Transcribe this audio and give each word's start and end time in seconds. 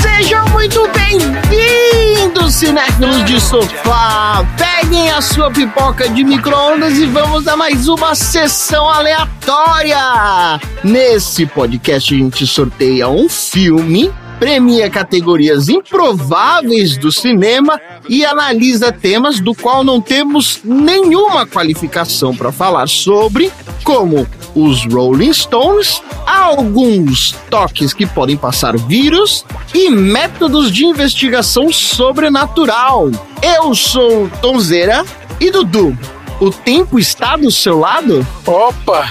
Sejam 0.00 0.48
muito 0.50 0.88
bem-vindos, 0.92 2.54
cinéfilos 2.54 3.24
de 3.24 3.40
sofá! 3.40 4.46
Peguem 4.56 5.10
a 5.10 5.20
sua 5.20 5.50
pipoca 5.50 6.08
de 6.08 6.22
micro-ondas 6.22 6.98
e 6.98 7.06
vamos 7.06 7.48
a 7.48 7.56
mais 7.56 7.88
uma 7.88 8.14
sessão 8.14 8.88
aleatória! 8.88 10.60
Nesse 10.84 11.46
podcast 11.46 12.14
a 12.14 12.18
gente 12.18 12.46
sorteia 12.46 13.08
um 13.08 13.28
filme 13.28 14.12
premia 14.38 14.90
categorias 14.90 15.68
improváveis 15.68 16.96
do 16.96 17.10
cinema 17.10 17.80
e 18.08 18.24
analisa 18.24 18.92
temas 18.92 19.40
do 19.40 19.54
qual 19.54 19.82
não 19.82 20.00
temos 20.00 20.60
nenhuma 20.64 21.46
qualificação 21.46 22.34
para 22.34 22.52
falar 22.52 22.88
sobre, 22.88 23.52
como 23.82 24.26
os 24.54 24.84
Rolling 24.86 25.32
Stones, 25.32 26.02
alguns 26.26 27.32
toques 27.50 27.92
que 27.92 28.06
podem 28.06 28.36
passar 28.36 28.76
vírus 28.76 29.44
e 29.74 29.90
métodos 29.90 30.70
de 30.70 30.84
investigação 30.84 31.72
sobrenatural. 31.72 33.10
Eu 33.42 33.74
sou 33.74 34.28
Tonzeira 34.40 35.04
e 35.40 35.50
Dudu. 35.50 35.96
O 36.40 36.50
tempo 36.50 36.98
está 36.98 37.36
do 37.36 37.50
seu 37.50 37.78
lado? 37.78 38.26
Opa! 38.44 39.06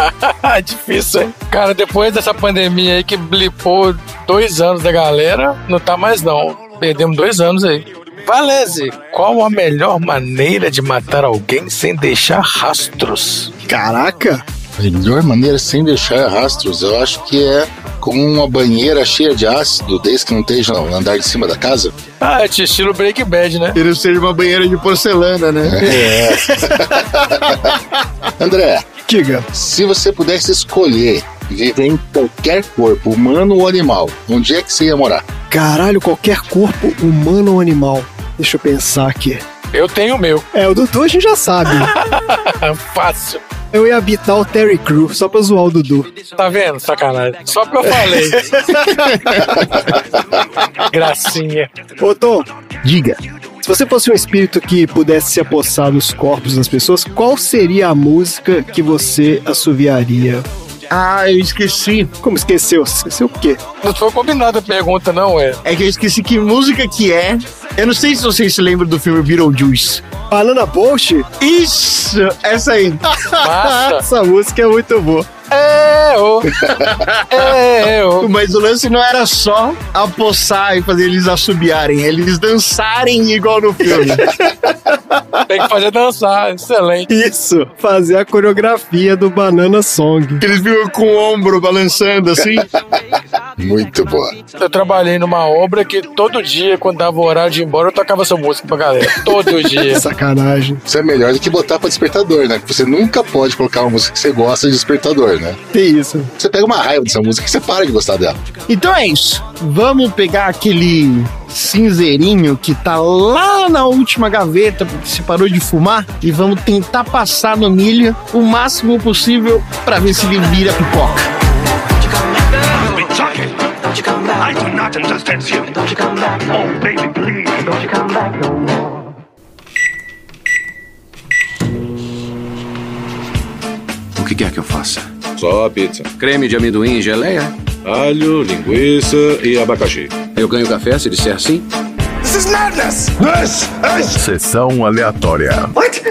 Difícil, 0.64 1.22
hein? 1.22 1.34
Cara, 1.50 1.74
depois 1.74 2.12
dessa 2.12 2.32
pandemia 2.32 2.96
aí 2.96 3.04
que 3.04 3.16
blipou 3.16 3.94
dois 4.26 4.60
anos 4.60 4.82
da 4.82 4.90
galera, 4.90 5.56
não 5.68 5.78
tá 5.78 5.96
mais 5.96 6.22
não. 6.22 6.56
Perdemos 6.80 7.16
dois 7.16 7.38
anos 7.38 7.64
aí. 7.64 7.84
Valese, 8.26 8.90
qual 9.12 9.44
a 9.44 9.50
melhor 9.50 10.00
maneira 10.00 10.70
de 10.70 10.80
matar 10.80 11.24
alguém 11.24 11.68
sem 11.68 11.94
deixar 11.94 12.40
rastros? 12.40 13.52
Caraca! 13.68 14.44
Melhor 14.78 15.22
maneira 15.22 15.58
sem 15.58 15.84
deixar 15.84 16.28
rastros, 16.28 16.82
eu 16.82 17.00
acho 17.00 17.22
que 17.24 17.42
é 17.42 17.68
com 18.00 18.12
uma 18.16 18.48
banheira 18.48 19.04
cheia 19.04 19.34
de 19.34 19.46
ácido, 19.46 19.98
desde 19.98 20.26
que 20.26 20.34
não 20.34 20.40
esteja 20.40 20.72
no 20.72 20.94
andar 20.94 21.16
de 21.18 21.24
cima 21.24 21.46
da 21.46 21.56
casa. 21.56 21.92
Ah, 22.20 22.42
é 22.42 22.46
estilo 22.46 22.92
Break 22.92 23.22
Bad, 23.24 23.58
né? 23.58 23.72
Ele 23.76 23.94
seja 23.94 24.18
uma 24.18 24.32
banheira 24.32 24.66
de 24.66 24.76
porcelana, 24.78 25.52
né? 25.52 25.70
É. 25.84 26.36
André, 28.42 28.82
Diga. 29.06 29.44
se 29.52 29.84
você 29.84 30.10
pudesse 30.10 30.50
escolher 30.50 31.22
viver 31.48 31.86
em 31.86 31.96
qualquer 32.12 32.64
corpo, 32.64 33.10
humano 33.10 33.56
ou 33.56 33.68
animal, 33.68 34.08
onde 34.28 34.56
é 34.56 34.62
que 34.62 34.72
você 34.72 34.86
ia 34.86 34.96
morar? 34.96 35.22
Caralho, 35.50 36.00
qualquer 36.00 36.40
corpo, 36.40 36.92
humano 37.00 37.54
ou 37.54 37.60
animal. 37.60 38.04
Deixa 38.38 38.56
eu 38.56 38.60
pensar 38.60 39.08
aqui. 39.08 39.38
Eu 39.72 39.88
tenho 39.88 40.16
o 40.16 40.18
meu. 40.18 40.42
É, 40.52 40.68
o 40.68 40.74
Dudu 40.74 41.02
a 41.02 41.08
gente 41.08 41.22
já 41.22 41.34
sabe. 41.34 41.70
Fácil. 42.94 43.40
Eu 43.72 43.86
ia 43.88 43.96
habitar 43.96 44.38
o 44.38 44.44
Terry 44.44 44.78
Crew, 44.78 45.12
só 45.12 45.28
pra 45.28 45.40
zoar 45.40 45.64
o 45.64 45.70
Dudu. 45.70 46.06
Tá 46.36 46.48
vendo? 46.48 46.78
Sacanagem. 46.78 47.40
Só 47.44 47.64
porque 47.66 47.78
eu 47.78 47.84
falei. 47.92 48.30
Gracinha. 50.92 51.68
Ô, 52.00 52.14
Tom, 52.14 52.44
Diga. 52.84 53.16
se 53.60 53.68
você 53.68 53.84
fosse 53.84 54.12
um 54.12 54.14
espírito 54.14 54.60
que 54.60 54.86
pudesse 54.86 55.32
se 55.32 55.40
apossar 55.40 55.90
dos 55.90 56.12
corpos 56.12 56.54
das 56.54 56.68
pessoas, 56.68 57.02
qual 57.02 57.36
seria 57.36 57.88
a 57.88 57.94
música 57.94 58.62
que 58.62 58.80
você 58.80 59.42
assoviaria? 59.44 60.40
Ah, 60.96 61.28
eu 61.28 61.40
esqueci. 61.40 62.08
Como 62.20 62.36
esqueceu? 62.36 62.84
Esqueceu 62.84 63.26
o 63.26 63.28
quê? 63.28 63.56
Não 63.82 63.92
foi 63.92 64.12
combinada 64.12 64.60
a 64.60 64.62
pergunta, 64.62 65.12
não, 65.12 65.40
é? 65.40 65.52
É 65.64 65.74
que 65.74 65.82
eu 65.82 65.88
esqueci 65.88 66.22
que 66.22 66.38
música 66.38 66.86
que 66.86 67.12
é. 67.12 67.36
Eu 67.76 67.88
não 67.88 67.94
sei 67.94 68.14
se 68.14 68.22
vocês 68.22 68.54
se 68.54 68.62
lembram 68.62 68.86
do 68.86 69.00
filme 69.00 69.20
Beetlejuice. 69.20 70.04
Banana 70.30 70.64
Bolt? 70.64 71.10
Isso! 71.40 72.20
Essa 72.44 72.74
aí. 72.74 72.96
Massa. 73.02 73.96
Essa 73.98 74.22
música 74.22 74.62
é 74.62 74.66
muito 74.66 75.00
boa. 75.02 75.26
É, 75.50 76.16
ô. 76.18 76.42
É, 77.30 78.04
ô. 78.04 78.28
Mas 78.28 78.54
o 78.54 78.60
lance 78.60 78.88
não 78.88 79.02
era 79.02 79.26
só 79.26 79.74
apossar 79.92 80.76
e 80.76 80.82
fazer 80.82 81.04
eles 81.04 81.26
assobiarem, 81.26 82.04
é 82.04 82.08
eles 82.08 82.38
dançarem 82.38 83.32
igual 83.32 83.60
no 83.60 83.72
filme. 83.72 84.06
Tem 85.48 85.60
que 85.60 85.68
fazer 85.68 85.90
dançar. 85.90 86.54
Excelente. 86.54 87.12
Isso, 87.12 87.66
fazer 87.78 88.16
a 88.16 88.24
coreografia 88.24 89.16
do 89.16 89.28
Banana 89.28 89.82
Song. 89.82 90.38
eles 90.42 90.58
ficam 90.60 90.88
com 90.90 91.06
o 91.06 91.32
ombro 91.32 91.60
balançando 91.60 92.30
assim. 92.30 92.56
Muito 93.58 94.04
boa. 94.04 94.30
Eu 94.58 94.70
trabalhei 94.70 95.18
numa 95.18 95.46
obra 95.46 95.84
que 95.84 96.02
todo 96.02 96.42
dia, 96.42 96.78
quando 96.78 96.98
dava 96.98 97.18
o 97.18 97.24
horário 97.24 97.50
de 97.50 97.62
ir 97.62 97.64
embora, 97.64 97.88
eu 97.88 97.92
tocava 97.92 98.22
essa 98.22 98.36
música 98.36 98.66
pra 98.66 98.76
galera. 98.76 99.06
Todo 99.24 99.62
dia. 99.62 99.98
Sacanagem. 100.00 100.80
Isso 100.84 100.98
é 100.98 101.02
melhor 101.02 101.32
do 101.32 101.38
que 101.40 101.50
botar 101.50 101.78
pra 101.78 101.88
despertador, 101.88 102.48
né? 102.48 102.58
Porque 102.58 102.72
você 102.72 102.84
nunca 102.84 103.22
pode 103.22 103.56
colocar 103.56 103.82
uma 103.82 103.90
música 103.90 104.12
que 104.12 104.18
você 104.18 104.32
gosta 104.32 104.66
de 104.66 104.72
despertador, 104.72 105.33
né? 105.38 105.54
Tem 105.72 105.98
isso. 105.98 106.24
Você 106.38 106.48
pega 106.48 106.64
uma 106.64 106.76
raiva 106.76 107.04
dessa 107.04 107.20
música 107.20 107.44
que 107.44 107.50
você 107.50 107.60
para 107.60 107.84
de 107.84 107.92
gostar 107.92 108.16
dela. 108.16 108.36
Então 108.68 108.94
é 108.94 109.06
isso. 109.06 109.42
Vamos 109.60 110.12
pegar 110.12 110.46
aquele 110.46 111.24
cinzeirinho 111.48 112.56
que 112.56 112.74
tá 112.74 112.98
lá 112.98 113.68
na 113.68 113.86
última 113.86 114.28
gaveta 114.28 114.84
porque 114.84 115.06
se 115.06 115.22
parou 115.22 115.48
de 115.48 115.60
fumar 115.60 116.04
e 116.22 116.30
vamos 116.30 116.60
tentar 116.62 117.04
passar 117.04 117.56
no 117.56 117.70
milho 117.70 118.16
o 118.32 118.40
máximo 118.42 118.98
possível 118.98 119.62
pra 119.84 119.98
ver 119.98 120.14
se 120.14 120.26
ele 120.26 120.40
vira 120.40 120.72
pipoca. 120.72 121.34
been 122.96 123.08
talking. 123.08 123.54
I 124.26 124.52
do 124.52 124.68
not 124.76 124.96
understand 124.96 125.48
you. 125.48 125.60
Oh, 125.60 126.80
baby, 126.80 127.08
please. 127.12 127.44
O 134.18 134.24
que 134.24 134.34
quer 134.34 134.50
que 134.50 134.58
eu 134.58 134.64
faça? 134.64 135.13
Só 135.36 135.66
a 135.66 135.70
pizza. 135.70 136.02
Creme 136.18 136.48
de 136.48 136.56
amendoim 136.56 136.98
e 136.98 137.02
geleia? 137.02 137.42
Alho, 137.84 138.42
linguiça 138.42 139.16
e 139.42 139.58
abacaxi. 139.58 140.08
Eu 140.36 140.48
ganho 140.48 140.66
café 140.66 140.98
se 140.98 141.10
disser 141.10 141.38
sim? 141.40 141.62
This 142.22 142.36
is 142.36 142.46
madness. 142.46 143.06
This 143.96 144.06
is 144.16 144.22
Sessão 144.22 144.84
aleatória. 144.86 145.68
what? 145.74 146.02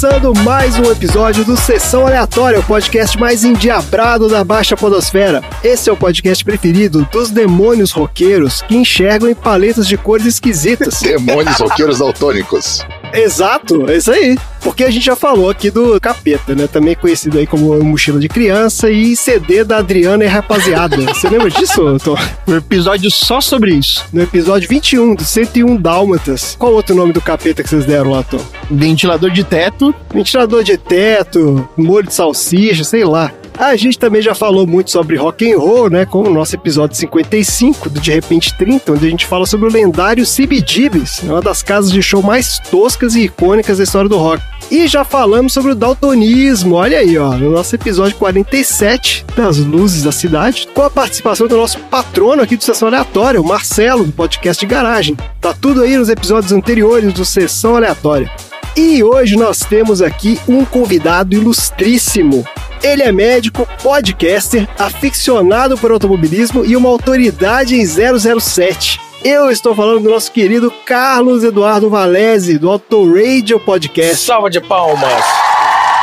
Começando 0.00 0.32
mais 0.44 0.78
um 0.78 0.92
episódio 0.92 1.44
do 1.44 1.56
Sessão 1.56 2.06
Aleatória, 2.06 2.60
o 2.60 2.62
podcast 2.62 3.18
mais 3.18 3.42
endiabrado 3.42 4.28
da 4.28 4.44
Baixa 4.44 4.76
Podosfera. 4.76 5.42
Esse 5.64 5.90
é 5.90 5.92
o 5.92 5.96
podcast 5.96 6.44
preferido 6.44 7.04
dos 7.10 7.32
demônios 7.32 7.90
roqueiros 7.90 8.62
que 8.62 8.76
enxergam 8.76 9.28
em 9.28 9.34
paletas 9.34 9.88
de 9.88 9.96
cores 9.96 10.24
esquisitas. 10.24 11.00
Demônios 11.00 11.58
roqueiros 11.58 11.98
daltônicos. 11.98 12.86
Exato, 13.12 13.90
é 13.90 13.96
isso 13.96 14.12
aí. 14.12 14.38
Porque 14.62 14.84
a 14.84 14.90
gente 14.90 15.04
já 15.04 15.16
falou 15.16 15.50
aqui 15.50 15.70
do 15.70 16.00
Capeta, 16.00 16.54
né? 16.54 16.66
Também 16.66 16.94
conhecido 16.94 17.38
aí 17.38 17.46
como 17.46 17.82
Mochila 17.82 18.20
de 18.20 18.28
Criança 18.28 18.90
e 18.90 19.16
CD 19.16 19.64
da 19.64 19.78
Adriana 19.78 20.24
e 20.24 20.26
Rapaziada. 20.26 20.96
Você 20.96 21.28
lembra 21.28 21.50
disso, 21.50 21.96
Tom? 22.04 22.16
Um 22.46 22.56
episódio 22.56 23.10
só 23.10 23.40
sobre 23.40 23.74
isso. 23.74 24.04
No 24.12 24.22
episódio 24.22 24.68
21 24.68 25.14
do 25.14 25.24
101 25.24 25.76
Dálmatas. 25.76 26.56
Qual 26.58 26.72
outro 26.72 26.94
nome 26.94 27.12
do 27.12 27.20
capeta 27.20 27.62
que 27.62 27.68
vocês 27.68 27.84
deram 27.84 28.10
lá, 28.10 28.22
Tom? 28.22 28.40
Ventilador 28.70 29.30
de 29.30 29.44
teto. 29.44 29.94
Ventilador 30.12 30.62
de 30.62 30.76
teto, 30.76 31.68
molho 31.76 32.06
de 32.06 32.14
salsicha, 32.14 32.84
sei 32.84 33.04
lá. 33.04 33.32
A 33.58 33.74
gente 33.74 33.98
também 33.98 34.22
já 34.22 34.36
falou 34.36 34.68
muito 34.68 34.88
sobre 34.90 35.16
rock 35.16 35.50
and 35.50 35.58
roll, 35.58 35.90
né? 35.90 36.06
Com 36.06 36.22
o 36.22 36.32
nosso 36.32 36.54
episódio 36.54 36.96
55 36.96 37.90
do 37.90 37.98
De 37.98 38.12
Repente 38.12 38.56
30, 38.56 38.92
onde 38.92 39.06
a 39.06 39.10
gente 39.10 39.26
fala 39.26 39.46
sobre 39.46 39.68
o 39.68 39.72
lendário 39.72 40.24
CBGBs, 40.24 41.24
uma 41.24 41.42
das 41.42 41.60
casas 41.60 41.90
de 41.90 42.00
show 42.00 42.22
mais 42.22 42.60
toscas 42.70 43.16
e 43.16 43.22
icônicas 43.22 43.78
da 43.78 43.84
história 43.84 44.08
do 44.08 44.16
rock. 44.16 44.40
E 44.70 44.86
já 44.86 45.02
falamos 45.02 45.54
sobre 45.54 45.72
o 45.72 45.74
daltonismo, 45.74 46.74
olha 46.74 46.98
aí, 46.98 47.16
ó, 47.16 47.32
no 47.32 47.50
nosso 47.50 47.74
episódio 47.74 48.18
47 48.18 49.24
das 49.34 49.56
luzes 49.56 50.02
da 50.02 50.12
cidade, 50.12 50.68
com 50.74 50.82
a 50.82 50.90
participação 50.90 51.46
do 51.46 51.56
nosso 51.56 51.78
patrono 51.84 52.42
aqui 52.42 52.54
do 52.54 52.62
Sessão 52.62 52.88
Aleatória, 52.88 53.40
o 53.40 53.44
Marcelo, 53.44 54.04
do 54.04 54.12
podcast 54.12 54.60
de 54.60 54.70
garagem. 54.70 55.16
Tá 55.40 55.54
tudo 55.54 55.82
aí 55.82 55.96
nos 55.96 56.10
episódios 56.10 56.52
anteriores 56.52 57.14
do 57.14 57.24
Sessão 57.24 57.76
Aleatória. 57.76 58.30
E 58.76 59.02
hoje 59.02 59.36
nós 59.36 59.60
temos 59.60 60.02
aqui 60.02 60.38
um 60.46 60.66
convidado 60.66 61.34
ilustríssimo. 61.34 62.46
Ele 62.82 63.02
é 63.02 63.10
médico, 63.10 63.66
podcaster, 63.82 64.68
aficionado 64.78 65.78
por 65.78 65.90
automobilismo 65.90 66.64
e 66.64 66.76
uma 66.76 66.90
autoridade 66.90 67.74
em 67.74 67.86
007. 67.86 69.00
Eu 69.24 69.50
estou 69.50 69.74
falando 69.74 70.04
do 70.04 70.10
nosso 70.10 70.30
querido 70.30 70.72
Carlos 70.86 71.42
Eduardo 71.42 71.90
Valese, 71.90 72.56
do 72.56 72.70
Auto 72.70 73.12
Radio 73.12 73.58
Podcast. 73.58 74.24
Salva 74.24 74.48
de 74.48 74.60
palmas. 74.60 75.24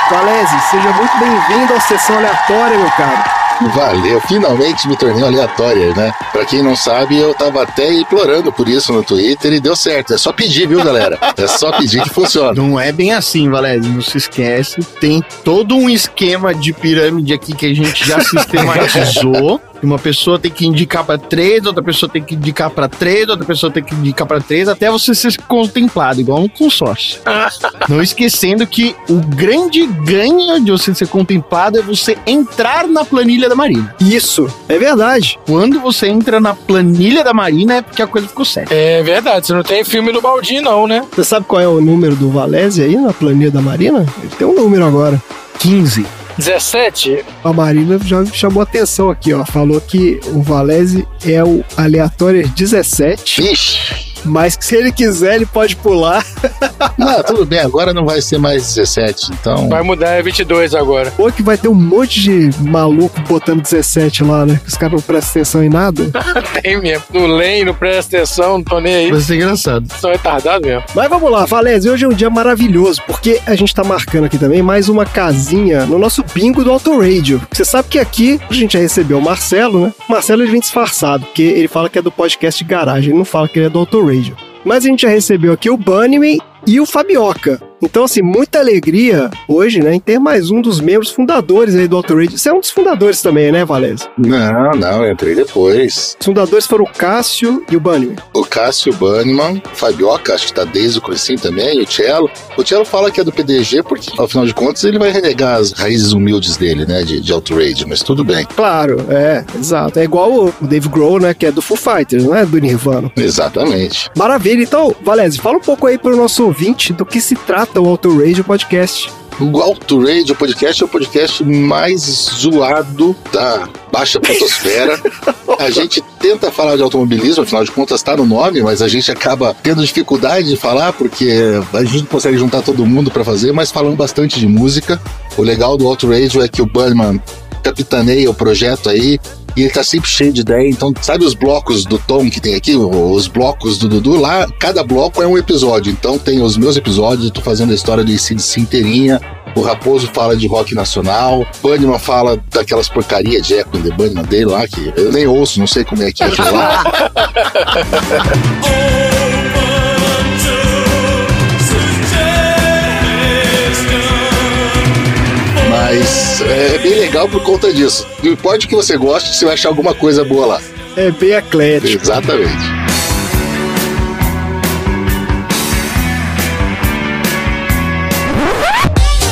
Valese, 0.09 0.59
seja 0.69 0.89
muito 0.91 1.17
bem-vindo 1.17 1.73
à 1.73 1.79
sessão 1.79 2.17
aleatória, 2.17 2.77
meu 2.77 2.91
caro. 2.91 3.45
Valeu, 3.73 4.19
finalmente 4.19 4.85
me 4.85 4.97
tornei 4.97 5.23
aleatória, 5.23 5.94
né? 5.95 6.13
Pra 6.33 6.44
quem 6.44 6.62
não 6.62 6.75
sabe, 6.75 7.17
eu 7.17 7.33
tava 7.33 7.63
até 7.63 7.89
implorando 7.94 8.51
por 8.51 8.67
isso 8.67 8.91
no 8.91 9.01
Twitter 9.01 9.53
e 9.53 9.62
deu 9.62 9.77
certo. 9.77 10.13
É 10.13 10.17
só 10.17 10.33
pedir, 10.33 10.67
viu, 10.67 10.83
galera? 10.83 11.17
É 11.38 11.47
só 11.47 11.71
pedir 11.71 12.03
que 12.03 12.09
funciona. 12.09 12.53
Não 12.53 12.77
é 12.77 12.91
bem 12.91 13.13
assim, 13.13 13.50
Valério, 13.50 13.85
não 13.85 14.01
se 14.01 14.17
esquece. 14.17 14.83
Tem 15.00 15.23
todo 15.44 15.75
um 15.77 15.89
esquema 15.89 16.53
de 16.53 16.73
pirâmide 16.73 17.33
aqui 17.33 17.56
que 17.56 17.65
a 17.65 17.73
gente 17.73 18.06
já 18.06 18.19
sistematizou. 18.25 19.62
Uma 19.86 20.00
pessoa 20.00 20.40
tem 20.40 20.52
que 20.52 20.66
indicar 20.66 21.06
pra 21.06 21.18
três, 21.18 21.66
outra 21.66 21.84
pessoa 21.84 22.10
tem 22.12 22.24
que 22.24 22.34
indicar 22.34 22.72
pra 22.72 22.88
três, 22.88 23.30
outra 23.30 23.46
pessoa 23.46 23.72
tem 23.72 23.84
que 23.84 23.94
indicar 23.94 24.28
pra 24.28 24.40
três, 24.40 24.68
até 24.68 24.90
você 24.90 25.14
ser 25.14 25.38
contemplado, 25.44 26.20
igual 26.20 26.42
um 26.42 26.50
consórcio. 26.50 27.22
Não 27.88 28.02
esquecendo 28.02 28.66
que 28.66 28.96
o 29.08 29.16
grande 29.16 29.86
ganho 29.86 30.64
de 30.64 30.72
você 30.72 30.94
ser 30.96 31.08
contemplado 31.08 31.78
é 31.78 31.82
você 31.82 32.18
entrar 32.26 32.88
na 32.88 33.06
planilha 33.06 33.48
da 33.48 33.56
Marina. 33.56 33.96
Isso, 34.00 34.52
é 34.68 34.80
verdade. 34.80 35.38
Quando 35.46 35.80
você 35.80 36.08
entra 36.08 36.40
na 36.40 36.56
planilha 36.56 37.24
da 37.24 37.34
Marina 37.34 37.76
é 37.76 37.82
porque 37.84 38.02
a 38.02 38.08
coisa 38.08 38.28
ficou 38.28 38.44
séria. 38.44 38.74
É 38.74 39.04
verdade, 39.04 39.46
você 39.46 39.54
não 39.54 39.64
tem 39.64 39.84
filme 39.84 40.12
do 40.12 40.22
Baldinho, 40.22 40.64
não, 40.64 40.88
né? 40.88 41.06
Você 41.12 41.24
sabe 41.24 41.46
qual 41.46 41.62
é 41.62 41.68
o 41.68 41.80
número 41.80 42.16
do 42.16 42.30
Valese 42.32 42.82
aí 42.82 42.96
na 42.96 43.14
planilha 43.14 43.52
da 43.52 43.62
Marina? 43.62 44.06
Ele 44.20 44.32
tem 44.38 44.48
um 44.48 44.56
número 44.56 44.84
agora. 44.84 45.22
15. 45.60 46.25
17? 46.38 47.24
A 47.44 47.54
Marina 47.54 48.00
já 48.00 48.26
chamou 48.26 48.62
atenção 48.62 49.10
aqui, 49.10 49.34
ó. 49.34 49.46
Falou 49.46 49.80
que 49.80 50.20
o 50.28 50.42
Valese 50.42 51.08
é 51.26 51.44
o 51.44 51.64
aleatório 51.78 52.48
17, 52.50 53.42
Vixe! 53.42 54.05
Mas 54.25 54.57
se 54.60 54.75
ele 54.75 54.92
quiser, 54.92 55.36
ele 55.36 55.45
pode 55.45 55.75
pular. 55.75 56.25
Não, 56.98 57.24
tudo 57.24 57.45
bem, 57.45 57.60
agora 57.60 57.94
não 57.94 58.06
vai 58.06 58.22
ser 58.22 58.38
mais 58.38 58.74
17, 58.74 59.31
então. 59.33 59.68
Vai 59.69 59.81
mudar, 59.81 60.12
é 60.12 60.22
22 60.22 60.74
agora. 60.74 61.13
Ou 61.18 61.31
que 61.31 61.44
vai 61.44 61.57
ter 61.57 61.68
um 61.68 61.74
monte 61.74 62.22
de 62.22 62.50
maluco 62.62 63.19
botando 63.22 63.62
17 63.62 64.24
lá, 64.24 64.45
né? 64.45 64.60
Que 64.63 64.69
os 64.69 64.75
caras 64.75 64.94
não 64.94 65.01
prestam 65.01 65.31
atenção 65.31 65.63
em 65.63 65.69
nada. 65.69 66.12
Tem 66.62 66.80
mesmo. 66.80 67.04
Não 67.13 67.27
leem, 67.27 67.66
não 67.66 67.74
presta 67.74 68.18
atenção, 68.18 68.54
não 68.54 68.63
tô 68.63 68.80
nem 68.80 68.95
aí. 68.95 69.12
Vai 69.12 69.19
ser 69.19 69.36
engraçado. 69.36 69.88
São 70.00 70.12
retardados 70.12 70.68
mesmo. 70.68 70.83
Mas 70.94 71.10
vamos 71.10 71.30
lá, 71.31 71.45
Valese, 71.45 71.89
hoje 71.89 72.06
é 72.06 72.07
um 72.07 72.13
dia 72.13 72.30
maravilhoso, 72.30 73.01
porque 73.06 73.42
a 73.45 73.56
gente 73.56 73.74
tá 73.74 73.83
marcando 73.83 74.25
aqui 74.25 74.38
também 74.38 74.62
mais 74.62 74.89
uma 74.89 75.06
casinha 75.06 75.86
no 75.86 76.00
nosso 76.00 76.24
bingo 76.33 76.63
do 76.63 76.72
Auto 76.72 77.00
Radio. 77.00 77.42
Você 77.51 77.66
sabe 77.66 77.89
que 77.89 78.00
aqui 78.00 78.39
a 78.50 78.54
gente 78.54 78.74
já 78.74 78.80
recebeu 78.80 79.18
o 79.18 79.22
Marcelo, 79.22 79.86
né? 79.86 79.94
O 80.07 80.12
Marcelo 80.12 80.44
ele 80.44 80.51
vem 80.51 80.60
disfarçado, 80.60 81.25
porque 81.25 81.42
ele 81.42 81.68
fala 81.68 81.89
que 81.89 82.00
é 82.00 82.01
do 82.01 82.12
podcast 82.12 82.63
garagem, 82.63 83.10
ele 83.10 83.18
não 83.18 83.25
fala 83.25 83.48
que 83.48 83.60
ele 83.60 83.68
é 83.68 83.69
do 83.69 83.80
Auto 83.80 84.00
Radio. 84.06 84.14
Mas 84.63 84.85
a 84.85 84.88
gente 84.89 85.01
já 85.03 85.09
recebeu 85.09 85.53
aqui 85.53 85.69
o 85.69 85.77
Bunnyman 85.77 86.39
e 86.67 86.79
o 86.79 86.85
Fabioca. 86.85 87.62
Então, 87.81 88.06
assim, 88.06 88.21
muita 88.21 88.59
alegria 88.59 89.29
hoje, 89.47 89.79
né, 89.79 89.94
em 89.94 90.00
ter 90.00 90.17
mais 90.17 90.50
um 90.50 90.62
dos 90.62 90.79
membros 90.79 91.12
fundadores 91.12 91.75
aí 91.75 91.88
do 91.88 91.97
Auto 91.97 92.15
Radio. 92.15 92.38
Você 92.38 92.50
é 92.50 92.53
um 92.53 92.59
dos 92.59 92.71
fundadores 92.71 93.21
também, 93.21 93.51
né, 93.51 93.63
Valese? 93.63 94.07
Não, 94.17 94.71
não, 94.71 95.07
entrei 95.07 95.35
depois. 95.35 96.17
Os 96.19 96.25
fundadores 96.25 96.65
foram 96.65 96.85
o 96.85 96.89
Cássio 96.89 97.63
e 97.69 97.75
o 97.75 97.79
Bunnyman. 97.79 98.15
O 98.33 98.44
Cássio 98.44 98.94
Banniman, 98.94 99.62
Fabioca, 99.73 100.33
acho 100.33 100.47
que 100.47 100.53
tá 100.53 100.63
desde 100.63 100.97
o 100.97 101.01
comecinho 101.01 101.39
também, 101.39 101.79
o 101.81 101.88
Cello. 101.88 102.29
O 102.57 102.65
Cello 102.65 102.85
fala 102.85 103.12
que 103.12 103.19
é 103.19 103.23
do 103.23 103.31
PDG 103.31 103.83
porque, 103.83 104.09
afinal 104.19 104.45
de 104.45 104.53
contas, 104.53 104.83
ele 104.83 104.97
vai 104.97 105.12
renegar 105.12 105.59
as 105.59 105.71
raízes 105.73 106.12
humildes 106.13 106.57
dele, 106.57 106.85
né, 106.85 107.03
de, 107.03 107.19
de 107.19 107.33
outrage, 107.33 107.85
mas 107.85 108.01
tudo 108.01 108.23
bem. 108.23 108.47
Claro, 108.56 109.06
é, 109.09 109.44
exato. 109.59 110.00
É 110.00 110.03
igual 110.03 110.31
o 110.31 110.53
Dave 110.62 110.89
Grohl, 110.89 111.19
né, 111.19 111.33
que 111.33 111.45
é 111.45 111.51
do 111.51 111.62
Foo 111.62 111.77
Fighters, 111.77 112.23
não 112.23 112.33
é 112.33 112.45
do 112.45 112.57
Nirvana. 112.57 113.12
Exatamente. 113.15 114.09
Maravilha. 114.17 114.63
Então, 114.63 114.95
Valese, 115.03 115.38
fala 115.38 115.57
um 115.57 115.62
pouco 115.62 115.85
aí 115.85 115.97
pro 115.97 116.15
nosso 116.15 116.55
ouvinte 116.56 116.94
do 116.94 117.06
que 117.06 117.19
se 117.19 117.36
trata 117.36 117.81
o 117.81 117.90
Auto 117.90 118.18
Radio 118.18 118.42
Podcast. 118.42 119.12
O 119.42 119.60
Auto 119.60 120.00
Radio 120.00 120.34
Podcast 120.34 120.81
é 120.81 120.86
o 120.86 120.88
podcast 120.88 121.44
mais 121.44 122.00
zoado 122.00 123.13
da 123.30 123.68
baixa 123.92 124.22
fotosfera. 124.25 124.98
a 125.60 125.69
gente 125.69 126.02
tenta 126.18 126.50
falar 126.50 126.78
de 126.78 126.81
automobilismo, 126.81 127.44
afinal 127.44 127.66
de 127.66 127.72
contas 127.72 128.02
tá 128.02 128.16
no 128.16 128.25
nome, 128.25 128.62
mas 128.62 128.81
a 128.81 128.88
gente 128.88 129.12
acaba 129.12 129.54
tendo 129.62 129.81
dificuldade 129.81 130.48
de 130.48 130.56
falar 130.56 130.94
porque 130.94 131.30
a 131.74 131.84
gente 131.84 131.98
não 131.98 132.06
consegue 132.06 132.38
juntar 132.38 132.62
todo 132.62 132.86
mundo 132.86 133.12
para 133.12 133.25
fazer, 133.25 133.51
mas 133.51 133.69
falamos 133.69 133.98
bastante 133.98 134.40
de 134.40 134.48
música. 134.48 134.98
O 135.38 135.42
legal 135.42 135.75
do 135.75 135.86
Auto 135.86 136.10
Radio 136.10 136.42
é 136.42 136.48
que 136.48 136.62
o 136.62 136.66
Bunnyman 136.66 137.22
capitaneia 137.62 138.31
o 138.31 138.34
projeto 138.34 138.90
aí 138.90 139.19
e 139.56 139.62
ele 139.62 139.72
tá 139.72 139.84
sempre 139.84 140.10
cheio 140.10 140.34
de 140.34 140.42
ideia. 140.42 140.68
Então, 140.69 140.94
sabe 141.02 141.24
os 141.25 141.34
blocos 141.34 141.86
do 141.86 141.98
Tom 141.98 142.30
que 142.30 142.42
tem 142.42 142.56
aqui? 142.56 142.75
Os 142.75 143.28
blocos 143.28 143.78
do 143.78 143.88
Dudu? 143.88 144.19
Lá, 144.19 144.48
cada 144.60 144.84
bloco 144.84 145.22
é 145.22 145.28
um 145.28 145.38
episódio. 145.38 145.92
Então, 145.92 146.18
tem 146.18 146.42
os 146.42 146.57
meus 146.57 146.75
episódios, 146.75 147.25
eu 147.25 147.31
tô 147.31 147.42
fazendo 147.42 147.72
a 147.72 147.75
história 147.75 148.04
do 148.04 148.12
ICDC 148.12 148.60
inteirinha. 148.60 149.22
O 149.56 149.62
Raposo 149.62 150.10
fala 150.13 150.36
de 150.36 150.48
rock 150.48 150.75
nacional. 150.75 151.48
Bunnyman 151.62 151.98
fala 151.98 152.38
daquelas 152.52 152.90
porcaria 152.90 153.42
de 153.42 153.54
Echo 153.54 153.69
the 153.69 153.92
Bunnyman 153.92 154.25
dele 154.25 154.46
lá, 154.46 154.68
que 154.68 154.92
eu 154.98 155.12
nem 155.13 155.25
ouço, 155.25 155.60
não 155.60 155.68
sei 155.68 155.86
como 155.86 156.04
é 156.04 156.12
que 156.12 156.24
é 156.24 156.28
aquilo 156.28 156.51
lá. 156.51 156.84
Mas 166.38 166.74
é 166.74 166.78
bem 166.80 166.96
legal 166.96 167.30
por 167.30 167.42
conta 167.44 167.72
disso. 167.72 168.06
Não 168.22 168.34
importa 168.34 168.66
o 168.66 168.68
que 168.68 168.76
você 168.76 168.98
goste, 168.98 169.34
você 169.34 169.46
vai 169.46 169.54
achar 169.54 169.70
alguma 169.70 169.94
coisa 169.94 170.26
boa 170.26 170.46
lá. 170.46 170.62
É 170.98 171.10
bem 171.10 171.32
eclético. 171.32 172.04
Exatamente. 172.04 172.52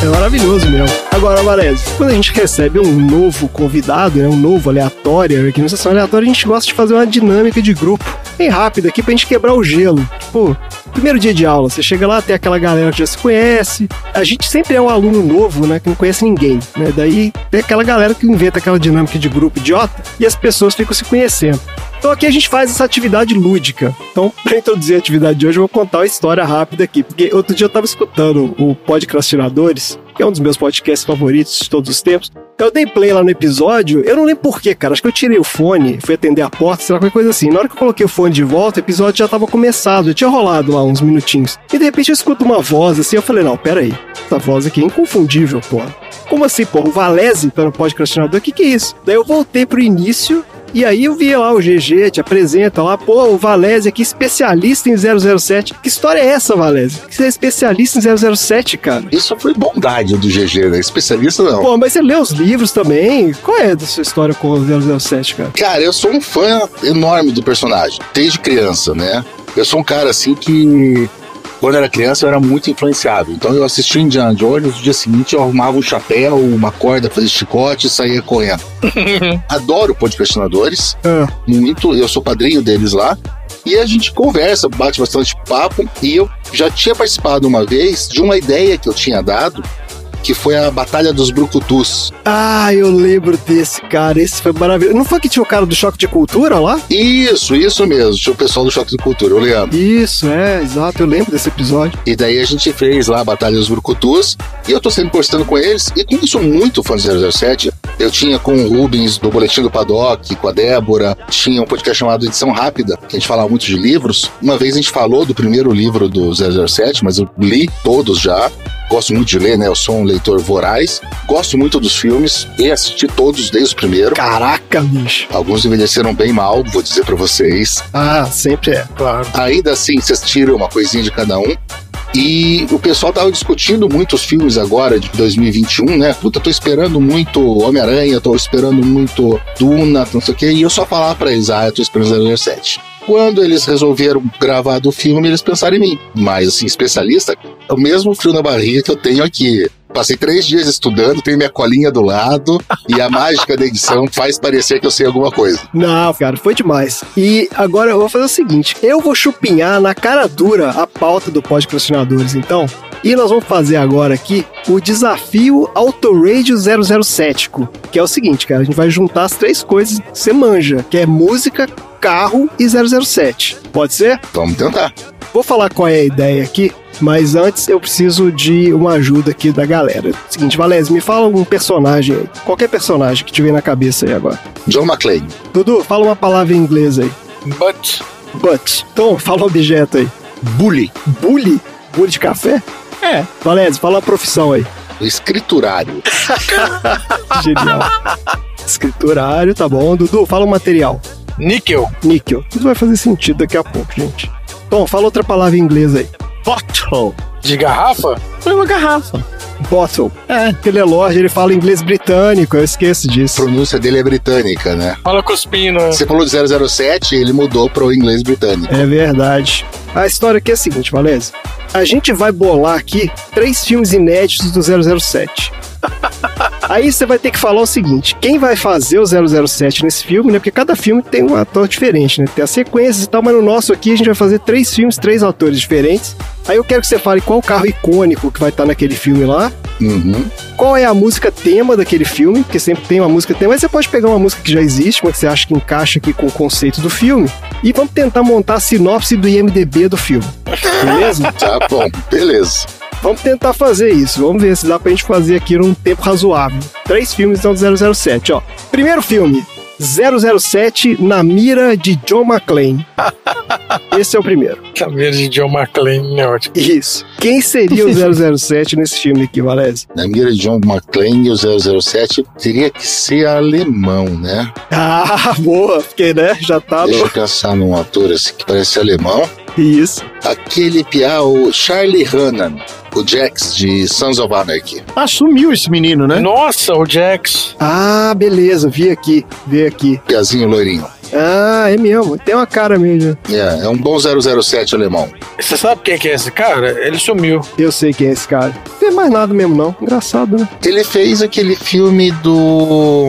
É 0.02 0.06
maravilhoso 0.06 0.70
mesmo. 0.70 0.96
Agora, 1.12 1.44
Valese, 1.44 1.84
quando 1.98 2.12
a 2.12 2.14
gente 2.14 2.32
recebe 2.32 2.80
um 2.80 2.94
novo 2.94 3.50
convidado, 3.50 4.20
né, 4.20 4.28
um 4.28 4.38
novo 4.38 4.70
aleatório, 4.70 5.50
aqui 5.50 5.62
no 5.62 5.68
Sessão 5.68 5.92
Aleatória, 5.92 6.26
a 6.26 6.34
gente 6.34 6.48
gosta 6.48 6.68
de 6.68 6.74
fazer 6.74 6.94
uma 6.94 7.06
dinâmica 7.06 7.62
de 7.62 7.74
grupo 7.74 8.06
bem 8.38 8.48
rápida 8.48 8.88
aqui 8.88 9.04
pra 9.04 9.12
gente 9.12 9.28
quebrar 9.28 9.54
o 9.54 9.64
gelo. 9.64 10.08
Tipo, 10.20 10.58
primeiro 10.94 11.20
dia 11.20 11.34
de 11.34 11.46
aula, 11.46 11.70
você 11.70 11.84
chega 11.84 12.08
lá, 12.08 12.22
tem 12.22 12.36
aquela 12.36 12.58
galera 12.58 12.92
que 12.92 13.00
já 13.00 13.06
se 13.06 13.18
conhece. 13.18 13.90
A 14.14 14.24
gente 14.24 14.48
sempre 14.48 14.76
é 14.76 14.82
um 14.82 14.90
aluno 14.90 15.22
novo, 15.22 15.68
né, 15.68 15.80
que 15.80 15.90
não 15.90 15.96
conhece 15.96 16.24
ninguém, 16.24 16.60
né? 16.78 16.94
Daí 16.96 17.34
tem 17.52 17.60
aquela 17.60 17.84
galera 17.84 18.14
que 18.14 18.26
inventa 18.26 18.60
aquela 18.60 18.80
dinâmica 18.80 19.20
de 19.20 19.28
grupo 19.28 19.60
idiota 19.60 20.02
e 20.20 20.26
as 20.26 20.36
pessoas 20.36 20.76
ficam 20.76 20.94
se 20.94 21.04
conhecendo. 21.04 21.60
Então 21.98 22.12
aqui 22.12 22.26
a 22.26 22.32
gente 22.32 22.50
faz 22.50 22.70
essa 22.70 22.84
atividade 22.84 23.34
lúdica. 23.34 23.96
Então, 24.12 24.32
para 24.44 24.58
introduzir 24.58 24.96
a 24.96 25.00
atividade 25.00 25.40
de 25.40 25.48
hoje, 25.48 25.58
eu 25.58 25.62
vou 25.62 25.70
contar 25.70 26.00
uma 26.00 26.06
história 26.06 26.44
rápida 26.44 26.84
aqui. 26.84 27.02
Porque 27.02 27.30
outro 27.34 27.56
dia 27.56 27.66
eu 27.66 27.70
tava 27.70 27.86
escutando 27.86 28.54
o 28.60 28.76
Podcrastinadores, 28.76 29.98
que 30.16 30.22
é 30.22 30.26
um 30.26 30.32
dos 30.32 30.40
meus 30.40 30.58
podcasts 30.58 31.06
favoritos 31.06 31.60
de 31.60 31.70
todos 31.70 31.90
os 31.90 32.02
tempos. 32.02 32.30
Eu 32.56 32.72
dei 32.72 32.86
play 32.86 33.12
lá 33.12 33.24
no 33.24 33.30
episódio, 33.32 34.02
eu 34.06 34.16
não 34.16 34.26
lembro 34.26 34.44
porquê, 34.44 34.76
cara. 34.76 34.94
Acho 34.94 35.02
que 35.02 35.08
eu 35.08 35.12
tirei 35.12 35.40
o 35.40 35.44
fone, 35.44 36.00
fui 36.06 36.14
atender 36.14 36.44
a 36.44 36.50
porta, 36.50 36.84
sei 36.84 36.94
lá, 36.94 37.00
qualquer 37.00 37.14
coisa 37.14 37.30
assim. 37.32 37.50
Na 37.50 37.60
hora 37.60 37.68
que 37.68 37.74
eu 37.74 37.80
coloquei 37.80 38.06
o 38.06 38.10
fone 38.10 38.34
de 38.34 38.44
volta, 38.44 38.80
o 38.80 38.84
episódio 38.84 39.18
já 39.18 39.28
tava 39.28 39.48
começado, 39.48 40.08
já 40.08 40.14
tinha 40.14 40.30
rolado 40.30 40.72
lá 40.72 40.84
uns 40.84 41.02
minutinhos. 41.02 41.58
E 41.74 41.78
de 41.80 41.84
repente 41.84 42.10
eu 42.10 42.14
escuto 42.14 42.46
uma 42.46 42.62
voz 42.62 43.00
assim, 43.00 43.16
eu 43.16 43.24
falei, 43.24 43.44
não, 43.44 43.58
pera 43.58 43.82
aí. 43.82 43.94
Essa 44.26 44.38
voz 44.38 44.68
aqui 44.68 44.82
é 44.82 44.86
inconfundível, 44.86 45.60
porra. 45.68 45.94
Como 46.30 46.46
assim, 46.46 46.66
porra? 46.66 46.88
O 46.88 46.92
Valese 46.92 47.50
tá 47.50 47.64
no 47.64 47.72
podcastinador? 47.72 48.40
O 48.40 48.42
que 48.42 48.52
que 48.52 48.64
é 48.64 48.68
isso? 48.68 48.96
Daí 49.04 49.16
eu 49.16 49.24
voltei 49.26 49.66
pro 49.66 49.82
início 49.82 50.46
e 50.74 50.84
aí 50.84 51.06
eu 51.06 51.16
vi 51.16 51.36
lá 51.36 51.54
o 51.54 51.60
GG, 51.60 52.12
te 52.12 52.22
apresenta 52.22 52.82
lá, 52.82 52.98
pô, 52.98 53.26
o 53.26 53.38
Valese 53.38 53.90
aqui, 53.90 54.02
especialista 54.02 54.90
em 54.90 54.96
007. 54.98 55.74
Que 55.76 55.88
história 55.88 56.20
é 56.20 56.28
essa, 56.28 56.56
Valese? 56.56 57.02
Que 57.08 57.16
você 57.16 57.24
é 57.24 57.28
especialista 57.28 58.00
em 58.00 58.36
007, 58.36 58.78
cara? 58.78 59.06
Isso 59.12 59.36
foi 59.38 59.54
bondade 59.54 60.18
do 60.18 60.28
GG, 60.28 60.70
né? 60.70 60.80
Especialista 60.80 61.44
não. 61.44 61.62
Pô, 61.62 61.78
mas 61.78 61.94
você 61.94 62.02
lê 62.02 62.16
os 62.16 62.32
livros 62.32 62.72
também? 62.72 63.34
Qual 63.34 63.58
é 63.58 63.72
a 63.72 63.80
sua 63.80 64.02
história 64.02 64.34
com 64.34 64.50
o 64.50 65.00
007, 65.00 65.36
cara? 65.36 65.52
Cara, 65.52 65.82
eu 65.82 65.94
sou 65.94 66.12
um 66.12 66.22
fã 66.22 66.68
enorme 66.84 67.32
do 67.32 67.44
personagem, 67.44 68.00
desde 68.14 68.40
criança, 68.40 68.94
né? 68.94 69.24
Eu 69.56 69.66
sou 69.66 69.80
um 69.80 69.84
cara 69.84 70.10
assim 70.10 70.34
que. 70.34 71.10
Quando 71.64 71.76
eu 71.76 71.80
era 71.80 71.88
criança, 71.90 72.26
eu 72.26 72.28
era 72.28 72.42
muito 72.42 72.70
influenciado. 72.70 73.32
Então, 73.32 73.54
eu 73.54 73.64
assistia 73.64 74.02
Indiana 74.02 74.36
Jones, 74.36 74.76
no 74.76 74.82
dia 74.84 74.92
seguinte, 74.92 75.34
eu 75.34 75.42
arrumava 75.42 75.78
um 75.78 75.82
chapéu, 75.82 76.38
uma 76.38 76.74
corda, 76.74 77.10
fazia 77.10 77.30
chicote 77.30 77.88
e 77.88 77.90
saía 77.90 78.22
correndo. 78.22 78.62
Adoro 79.48 79.96
podcastinadores, 79.96 80.98
Ah, 81.06 81.26
muito, 81.48 81.96
eu 81.96 82.06
sou 82.10 82.22
padrinho 82.22 82.62
deles 82.62 82.92
lá. 82.92 83.18
E 83.66 83.78
a 83.78 83.86
gente 83.86 84.12
conversa, 84.12 84.68
bate 84.68 85.00
bastante 85.00 85.34
papo. 85.48 85.90
E 86.02 86.18
eu 86.18 86.30
já 86.52 86.70
tinha 86.70 86.94
participado 86.94 87.48
uma 87.48 87.66
vez 87.66 88.10
de 88.10 88.22
uma 88.22 88.38
ideia 88.38 88.78
que 88.78 88.90
eu 88.90 88.94
tinha 88.94 89.24
dado, 89.24 89.64
que 90.24 90.34
foi 90.34 90.56
a 90.56 90.72
Batalha 90.72 91.12
dos 91.12 91.30
Brucutus. 91.30 92.12
Ah, 92.24 92.74
eu 92.74 92.90
lembro 92.90 93.38
desse, 93.46 93.82
cara. 93.82 94.22
Esse 94.22 94.42
foi 94.42 94.54
maravilhoso. 94.54 94.98
Não 94.98 95.04
foi 95.04 95.20
que 95.20 95.28
tinha 95.28 95.44
o 95.44 95.46
cara 95.46 95.66
do 95.66 95.76
Choque 95.76 95.98
de 95.98 96.08
Cultura 96.08 96.58
lá? 96.60 96.80
Isso, 96.90 97.56
isso 97.56 97.86
mesmo. 97.86 98.16
Tinha 98.16 98.34
o 98.34 98.38
pessoal 98.38 98.66
do 98.66 98.72
Choque 98.72 98.92
de 98.92 98.98
Cultura, 98.98 99.36
o 99.36 99.40
Leandro. 99.40 99.78
Isso, 99.78 100.28
é, 100.30 100.62
exato. 100.62 101.04
Eu 101.04 101.08
lembro 101.08 101.32
desse 101.32 101.50
episódio. 101.50 102.00
E 102.06 102.16
daí 102.16 102.40
a 102.40 102.46
gente 102.46 102.72
fez 102.72 103.08
lá 103.08 103.20
a 103.20 103.24
Batalha 103.24 103.56
dos 103.56 103.68
Brucutus. 103.68 104.38
E 104.68 104.72
eu 104.72 104.80
tô 104.80 104.90
sempre 104.90 105.12
postando 105.12 105.44
com 105.44 105.58
eles. 105.58 105.92
E 105.96 106.06
como 106.06 106.22
eu 106.22 106.28
sou 106.28 106.42
muito 106.42 106.82
fã 106.82 106.96
de 106.96 107.04
007, 107.32 107.72
eu 108.00 108.10
tinha 108.10 108.40
com 108.40 108.54
o 108.54 108.70
Rubens 108.70 109.18
do 109.18 109.30
Boletim 109.30 109.62
do 109.62 109.70
Paddock, 109.70 110.36
com 110.38 110.48
a 110.48 110.52
Débora. 110.54 111.18
Tinha 111.30 111.62
um 111.62 111.66
podcast 111.66 112.00
chamado 112.00 112.26
Edição 112.26 112.52
Rápida, 112.52 112.98
que 112.98 113.18
a 113.18 113.20
gente 113.20 113.28
falava 113.28 113.50
muito 113.50 113.66
de 113.66 113.76
livros. 113.76 114.32
Uma 114.42 114.58
vez 114.58 114.74
a 114.74 114.78
gente 114.78 114.90
falou 114.90 115.26
do 115.26 115.36
primeiro 115.36 115.72
livro 115.72 116.08
do 116.08 116.32
007, 116.34 117.04
mas 117.04 117.18
eu 117.18 117.30
li 117.38 117.70
todos 117.84 118.20
já. 118.20 118.50
Gosto 118.94 119.12
muito 119.12 119.28
de 119.28 119.40
ler, 119.40 119.58
né? 119.58 119.66
Eu 119.66 119.74
sou 119.74 119.98
um 119.98 120.04
leitor 120.04 120.40
voraz, 120.40 121.02
gosto 121.26 121.58
muito 121.58 121.80
dos 121.80 121.96
filmes 121.96 122.48
e 122.60 122.72
assisti 122.72 123.08
todos 123.08 123.50
desde 123.50 123.74
o 123.74 123.78
primeiro. 123.78 124.14
Caraca, 124.14 124.82
bicho. 124.82 125.28
Alguns 125.32 125.66
envelheceram 125.66 126.14
bem 126.14 126.32
mal, 126.32 126.64
vou 126.72 126.84
dizer 126.84 127.04
pra 127.04 127.16
vocês. 127.16 127.84
Ah, 127.92 128.28
sempre 128.32 128.76
é. 128.76 128.88
Claro. 128.96 129.28
Ainda 129.34 129.72
assim, 129.72 130.00
vocês 130.00 130.22
tiram 130.22 130.56
uma 130.56 130.70
coisinha 130.70 131.04
de 131.04 131.10
cada 131.10 131.40
um. 131.40 131.56
E 132.16 132.68
o 132.70 132.78
pessoal 132.78 133.12
tava 133.12 133.32
discutindo 133.32 133.90
muito 133.90 134.16
os 134.16 134.24
filmes 134.24 134.60
agora 134.60 135.00
de 135.00 135.10
2021, 135.10 135.98
né? 135.98 136.14
Puta, 136.14 136.40
tô 136.40 136.48
esperando 136.48 137.02
muito 137.02 137.42
Homem-Aranha, 137.58 138.22
tô 138.22 138.36
esperando 138.36 138.86
muito 138.86 139.42
Duna, 139.58 140.08
não 140.14 140.22
sei 140.22 140.34
o 140.36 140.38
quê. 140.38 140.52
E 140.52 140.62
eu 140.62 140.70
só 140.70 140.86
falava 140.86 141.16
pra 141.16 141.32
eles, 141.32 141.50
ah, 141.50 141.66
eu 141.66 141.72
tô 141.72 141.82
esperando 141.82 142.38
007. 142.38 142.80
Quando 143.06 143.44
eles 143.44 143.66
resolveram 143.66 144.24
gravar 144.40 144.80
do 144.80 144.92
filme, 144.92 145.28
eles 145.28 145.42
pensaram 145.42 145.76
em 145.76 145.80
mim. 145.80 146.00
Mas, 146.16 146.48
assim, 146.48 146.66
especialista, 146.66 147.38
é 147.68 147.74
o 147.74 147.78
mesmo 147.78 148.16
frio 148.16 148.34
na 148.34 148.42
barriga 148.42 148.82
que 148.82 148.92
eu 148.92 148.96
tenho 148.96 149.24
aqui. 149.24 149.68
Passei 149.94 150.18
três 150.18 150.48
dias 150.48 150.68
estudando, 150.68 151.22
tenho 151.22 151.38
minha 151.38 151.52
colinha 151.52 151.92
do 151.92 152.02
lado 152.02 152.60
e 152.90 153.00
a 153.00 153.10
mágica 153.10 153.56
da 153.56 153.64
edição 153.64 154.08
faz 154.12 154.40
parecer 154.40 154.80
que 154.80 154.88
eu 154.88 154.92
sei 154.92 155.06
alguma 155.06 155.32
coisa. 155.32 155.60
Não, 155.72 156.12
cara, 156.16 156.36
foi 156.36 156.56
demais. 156.56 157.04
E 157.16 157.48
agora 157.56 157.92
eu 157.92 158.00
vou 158.00 158.10
fazer 158.10 158.26
o 158.26 158.30
seguinte: 158.30 158.76
eu 158.82 159.00
vou 159.00 159.14
chupinhar 159.14 159.80
na 159.80 159.94
cara 159.94 160.28
dura 160.28 160.72
a 160.72 160.88
pauta 160.88 161.30
do 161.30 161.44
Podcastinadores, 161.44 162.34
então. 162.34 162.66
E 163.04 163.18
nós 163.18 163.30
vamos 163.30 163.44
fazer 163.44 163.76
agora 163.76 164.14
aqui 164.14 164.46
o 164.70 164.80
desafio 164.80 165.70
Autoradio 165.76 166.56
007, 166.58 167.52
que 167.92 168.00
é 168.00 168.04
o 168.04 168.08
seguinte, 168.08 168.48
cara, 168.48 168.62
a 168.62 168.64
gente 168.64 168.76
vai 168.76 168.90
juntar 168.90 169.24
as 169.24 169.34
três 169.34 169.62
coisas 169.62 170.00
que 170.00 170.06
você 170.18 170.32
manja, 170.32 170.86
que 170.90 170.98
é 170.98 171.06
música, 171.06 171.68
carro 172.00 172.50
e 172.58 172.66
007. 172.68 173.58
Pode 173.74 173.94
ser? 173.94 174.22
Vamos 174.32 174.56
tentar. 174.56 174.94
Vou 175.34 175.44
falar 175.44 175.70
qual 175.74 175.90
é 175.90 175.96
a 175.96 176.04
ideia 176.06 176.44
aqui, 176.44 176.72
mas 177.02 177.36
antes 177.36 177.68
eu 177.68 177.78
preciso 177.78 178.32
de 178.32 178.72
uma 178.72 178.94
ajuda 178.94 179.32
aqui 179.32 179.52
da 179.52 179.66
galera. 179.66 180.12
Seguinte, 180.30 180.56
Valézio, 180.58 180.94
me 180.94 181.02
fala 181.02 181.28
um 181.28 181.44
personagem 181.44 182.16
aí. 182.16 182.30
Qualquer 182.46 182.70
personagem 182.70 183.26
que 183.26 183.34
tiver 183.34 183.52
na 183.52 183.62
cabeça 183.62 184.06
aí 184.06 184.14
agora. 184.14 184.40
John 184.66 184.86
McClane. 184.86 185.28
Dudu, 185.52 185.84
fala 185.84 186.06
uma 186.06 186.16
palavra 186.16 186.54
em 186.54 186.58
inglês 186.58 187.00
aí. 187.00 187.12
But. 187.46 188.02
But. 188.36 188.86
Então, 188.94 189.20
fala 189.20 189.44
um 189.44 189.48
objeto 189.48 189.98
aí. 189.98 190.08
Bully. 190.42 190.90
Bully? 191.20 191.60
Bully 191.94 192.12
de 192.12 192.20
café? 192.20 192.62
É. 193.04 193.26
Valézio, 193.44 193.82
fala 193.82 193.96
uma 193.96 194.02
profissão 194.02 194.54
aí. 194.54 194.66
Escriturário. 195.02 196.02
Genial. 197.44 197.82
Escriturário, 198.66 199.54
tá 199.54 199.68
bom. 199.68 199.96
Dudu, 199.98 200.26
fala 200.26 200.46
um 200.46 200.50
material. 200.50 201.02
Níquel. 201.38 201.92
Níquel. 202.04 202.44
Tudo 202.50 202.64
vai 202.64 202.76
fazer 202.76 202.96
sentido 202.96 203.40
daqui 203.40 203.58
a 203.58 203.64
pouco, 203.64 203.92
gente. 203.94 204.32
Tom, 204.70 204.88
fala 204.88 205.06
outra 205.06 205.24
palavra 205.24 205.58
em 205.58 205.60
inglês 205.60 205.96
aí. 205.96 206.08
Bottle. 206.46 207.14
De 207.44 207.58
garrafa? 207.58 208.16
Foi 208.40 208.54
uma 208.54 208.66
garrafa. 208.66 209.24
Bottle. 209.70 210.12
É, 210.28 210.54
ele 210.66 210.80
é 210.80 210.84
Lorde, 210.84 211.20
ele 211.20 211.30
fala 211.30 211.54
inglês 211.54 211.82
britânico, 211.82 212.58
eu 212.58 212.64
esqueço 212.64 213.08
A 213.10 213.12
disso. 213.12 213.36
pronúncia 213.42 213.80
dele 213.80 214.00
é 214.00 214.04
britânica, 214.04 214.76
né? 214.76 214.96
Fala 215.04 215.22
cuspindo. 215.24 215.80
Você 215.82 216.06
falou 216.06 216.26
de 216.26 216.32
007, 216.70 217.16
ele 217.16 217.32
mudou 217.34 217.70
para 217.70 217.84
o 217.84 217.94
inglês 217.94 218.24
britânico. 218.24 218.74
É 218.74 218.86
verdade. 218.86 219.66
A 219.94 220.06
história 220.08 220.38
aqui 220.40 220.52
é 220.52 220.54
a 220.54 220.58
seguinte, 220.58 220.92
Valézio. 220.92 221.34
A 221.74 221.84
gente 221.86 222.12
vai 222.14 222.32
bolar 222.32 222.78
aqui 222.78 223.12
três 223.34 223.64
filmes 223.66 223.94
inéditos 223.94 224.52
do 224.52 224.62
007. 225.00 225.52
Aí 226.70 226.92
você 226.92 227.06
vai 227.06 227.20
ter 227.20 227.32
que 227.32 227.38
falar 227.40 227.62
o 227.62 227.66
seguinte: 227.66 228.16
quem 228.22 228.38
vai 228.40 228.56
fazer 228.56 229.00
o 229.00 229.06
007 229.48 229.84
nesse 229.84 230.04
filme, 230.04 230.32
né? 230.32 230.40
Porque 230.40 230.52
cada 230.52 230.76
filme 230.76 231.02
tem 231.02 231.24
um 231.24 231.36
ator 231.36 231.68
diferente, 231.68 232.22
né? 232.22 232.28
Tem 232.34 232.44
as 232.44 232.50
sequências 232.50 233.04
e 233.06 233.10
tal, 233.10 233.22
mas 233.22 233.34
no 233.36 233.42
nosso 233.42 233.74
aqui 233.74 233.92
a 233.92 233.96
gente 233.96 234.06
vai 234.06 234.16
fazer 234.16 234.40
três 234.40 234.74
filmes, 234.74 234.98
três 234.98 235.24
atores 235.24 235.60
diferentes. 235.60 236.16
Aí 236.48 236.58
eu 236.58 236.64
quero 236.64 236.82
que 236.82 236.88
você 236.88 237.00
fale 237.00 237.22
qual 237.22 237.42
carro 237.42 237.66
icônico 237.66 238.30
que 238.32 238.40
vai 238.40 238.50
estar 238.50 238.66
naquele 238.66 238.96
filme 238.96 239.24
lá, 239.26 239.52
Uhum. 239.80 240.26
qual 240.58 240.76
é 240.78 240.86
a 240.86 240.94
música 240.94 241.32
tema 241.32 241.76
daquele 241.78 242.06
filme, 242.06 242.44
porque 242.44 242.60
sempre 242.60 242.84
tem 242.86 243.00
uma 243.00 243.10
música 243.10 243.34
tema, 243.34 243.54
mas 243.54 243.62
você 243.62 243.70
pode 243.70 243.88
pegar 243.90 244.10
uma 244.10 244.20
música 244.20 244.42
que 244.42 244.52
já 244.52 244.62
existe, 244.62 245.02
uma 245.04 245.12
que 245.12 245.18
você 245.18 245.28
acha 245.28 245.48
que 245.48 245.54
encaixa 245.54 246.00
aqui 246.00 246.12
com 246.14 246.28
o 246.28 246.32
conceito 246.32 246.80
do 246.82 246.90
filme, 246.90 247.30
e 247.64 247.72
vamos 247.72 247.92
tentar 247.94 248.24
montar 248.24 248.56
a 248.56 248.60
sinopse 248.60 249.16
do 249.16 249.28
IMDB 249.28 249.88
do 249.88 249.98
filme. 249.98 250.26
Beleza? 250.84 251.32
Tá 251.32 251.60
bom, 251.70 251.90
beleza. 252.12 252.66
Vamos 253.04 253.22
tentar 253.22 253.52
fazer 253.52 253.90
isso. 253.92 254.22
Vamos 254.26 254.42
ver 254.42 254.56
se 254.56 254.66
dá 254.66 254.80
pra 254.80 254.90
gente 254.90 255.04
fazer 255.04 255.36
aqui 255.36 255.58
num 255.58 255.74
tempo 255.74 256.02
razoável. 256.02 256.58
Três 256.86 257.14
filmes 257.14 257.40
então 257.40 257.54
do 257.54 257.94
007, 257.94 258.32
ó. 258.32 258.42
Primeiro 258.72 259.02
filme, 259.02 259.46
007 259.78 261.02
na 261.04 261.22
mira 261.22 261.76
de 261.76 261.98
John 261.98 262.24
McClane. 262.24 262.88
Esse 264.00 264.16
é 264.16 264.20
o 264.20 264.24
primeiro. 264.24 264.64
Caveira 264.74 265.12
de 265.12 265.28
John 265.28 265.50
McClane, 265.52 266.18
é 266.18 266.26
ótimo. 266.26 266.56
Isso. 266.56 267.06
Quem 267.20 267.42
seria 267.42 267.86
o 267.86 267.92
007 268.38 268.78
nesse 268.78 269.02
filme 269.02 269.24
aqui, 269.24 269.42
Valézio? 269.42 269.90
Na 269.94 270.08
mira 270.08 270.32
de 270.32 270.38
John 270.38 270.62
McClane, 270.64 271.30
o 271.30 271.36
007 271.36 272.24
teria 272.40 272.70
que 272.70 272.88
ser 272.88 273.28
alemão, 273.28 274.06
né? 274.06 274.50
Ah, 274.72 275.36
boa, 275.40 275.82
porque 275.82 276.14
né, 276.14 276.38
já 276.40 276.62
tá 276.62 276.86
Deixa 276.86 277.00
no... 277.02 277.06
eu 277.06 277.10
pensar 277.12 277.54
num 277.56 277.76
ator 277.76 278.14
assim 278.14 278.34
que 278.38 278.46
parece 278.46 278.80
alemão. 278.80 279.30
Isso. 279.58 280.04
Aquele 280.24 280.84
piá, 280.84 281.22
o 281.22 281.52
Charlie 281.52 282.06
Hannan, 282.06 282.56
o 282.96 283.08
Jax 283.08 283.56
de 283.56 283.88
Sons 283.88 284.20
of 284.20 284.34
Anarchy. 284.34 284.84
Assumiu 284.96 285.52
esse 285.52 285.70
menino, 285.70 286.08
né? 286.08 286.20
Nossa, 286.20 286.74
o 286.74 286.86
Jax. 286.86 287.56
Ah, 287.60 288.14
beleza, 288.16 288.70
vi 288.70 288.90
aqui, 288.90 289.26
vi 289.46 289.66
aqui. 289.66 290.02
Piazinho 290.08 290.48
loirinho. 290.48 290.86
Ah, 291.16 291.70
é 291.70 291.78
mesmo, 291.78 292.18
tem 292.18 292.34
uma 292.34 292.48
cara 292.48 292.80
mesmo. 292.80 293.16
É, 293.30 293.66
é 293.66 293.70
um 293.70 293.78
bom 293.78 293.98
007 294.00 294.74
alemão. 294.74 295.08
Você 295.40 295.56
sabe 295.56 295.82
quem 295.84 295.98
que 295.98 296.10
é 296.10 296.16
esse 296.16 296.32
cara? 296.32 296.72
Ele 296.86 296.98
sumiu. 296.98 297.42
Eu 297.58 297.72
sei 297.72 297.94
quem 297.94 298.08
é 298.08 298.12
esse 298.12 298.28
cara. 298.28 298.54
Não 298.68 298.78
tem 298.80 298.92
mais 298.92 299.12
nada 299.12 299.34
mesmo 299.34 299.56
não, 299.56 299.76
engraçado, 299.80 300.38
né? 300.38 300.50
Ele 300.66 300.84
fez 300.84 301.22
aquele 301.22 301.56
filme 301.56 302.12
do. 302.12 303.08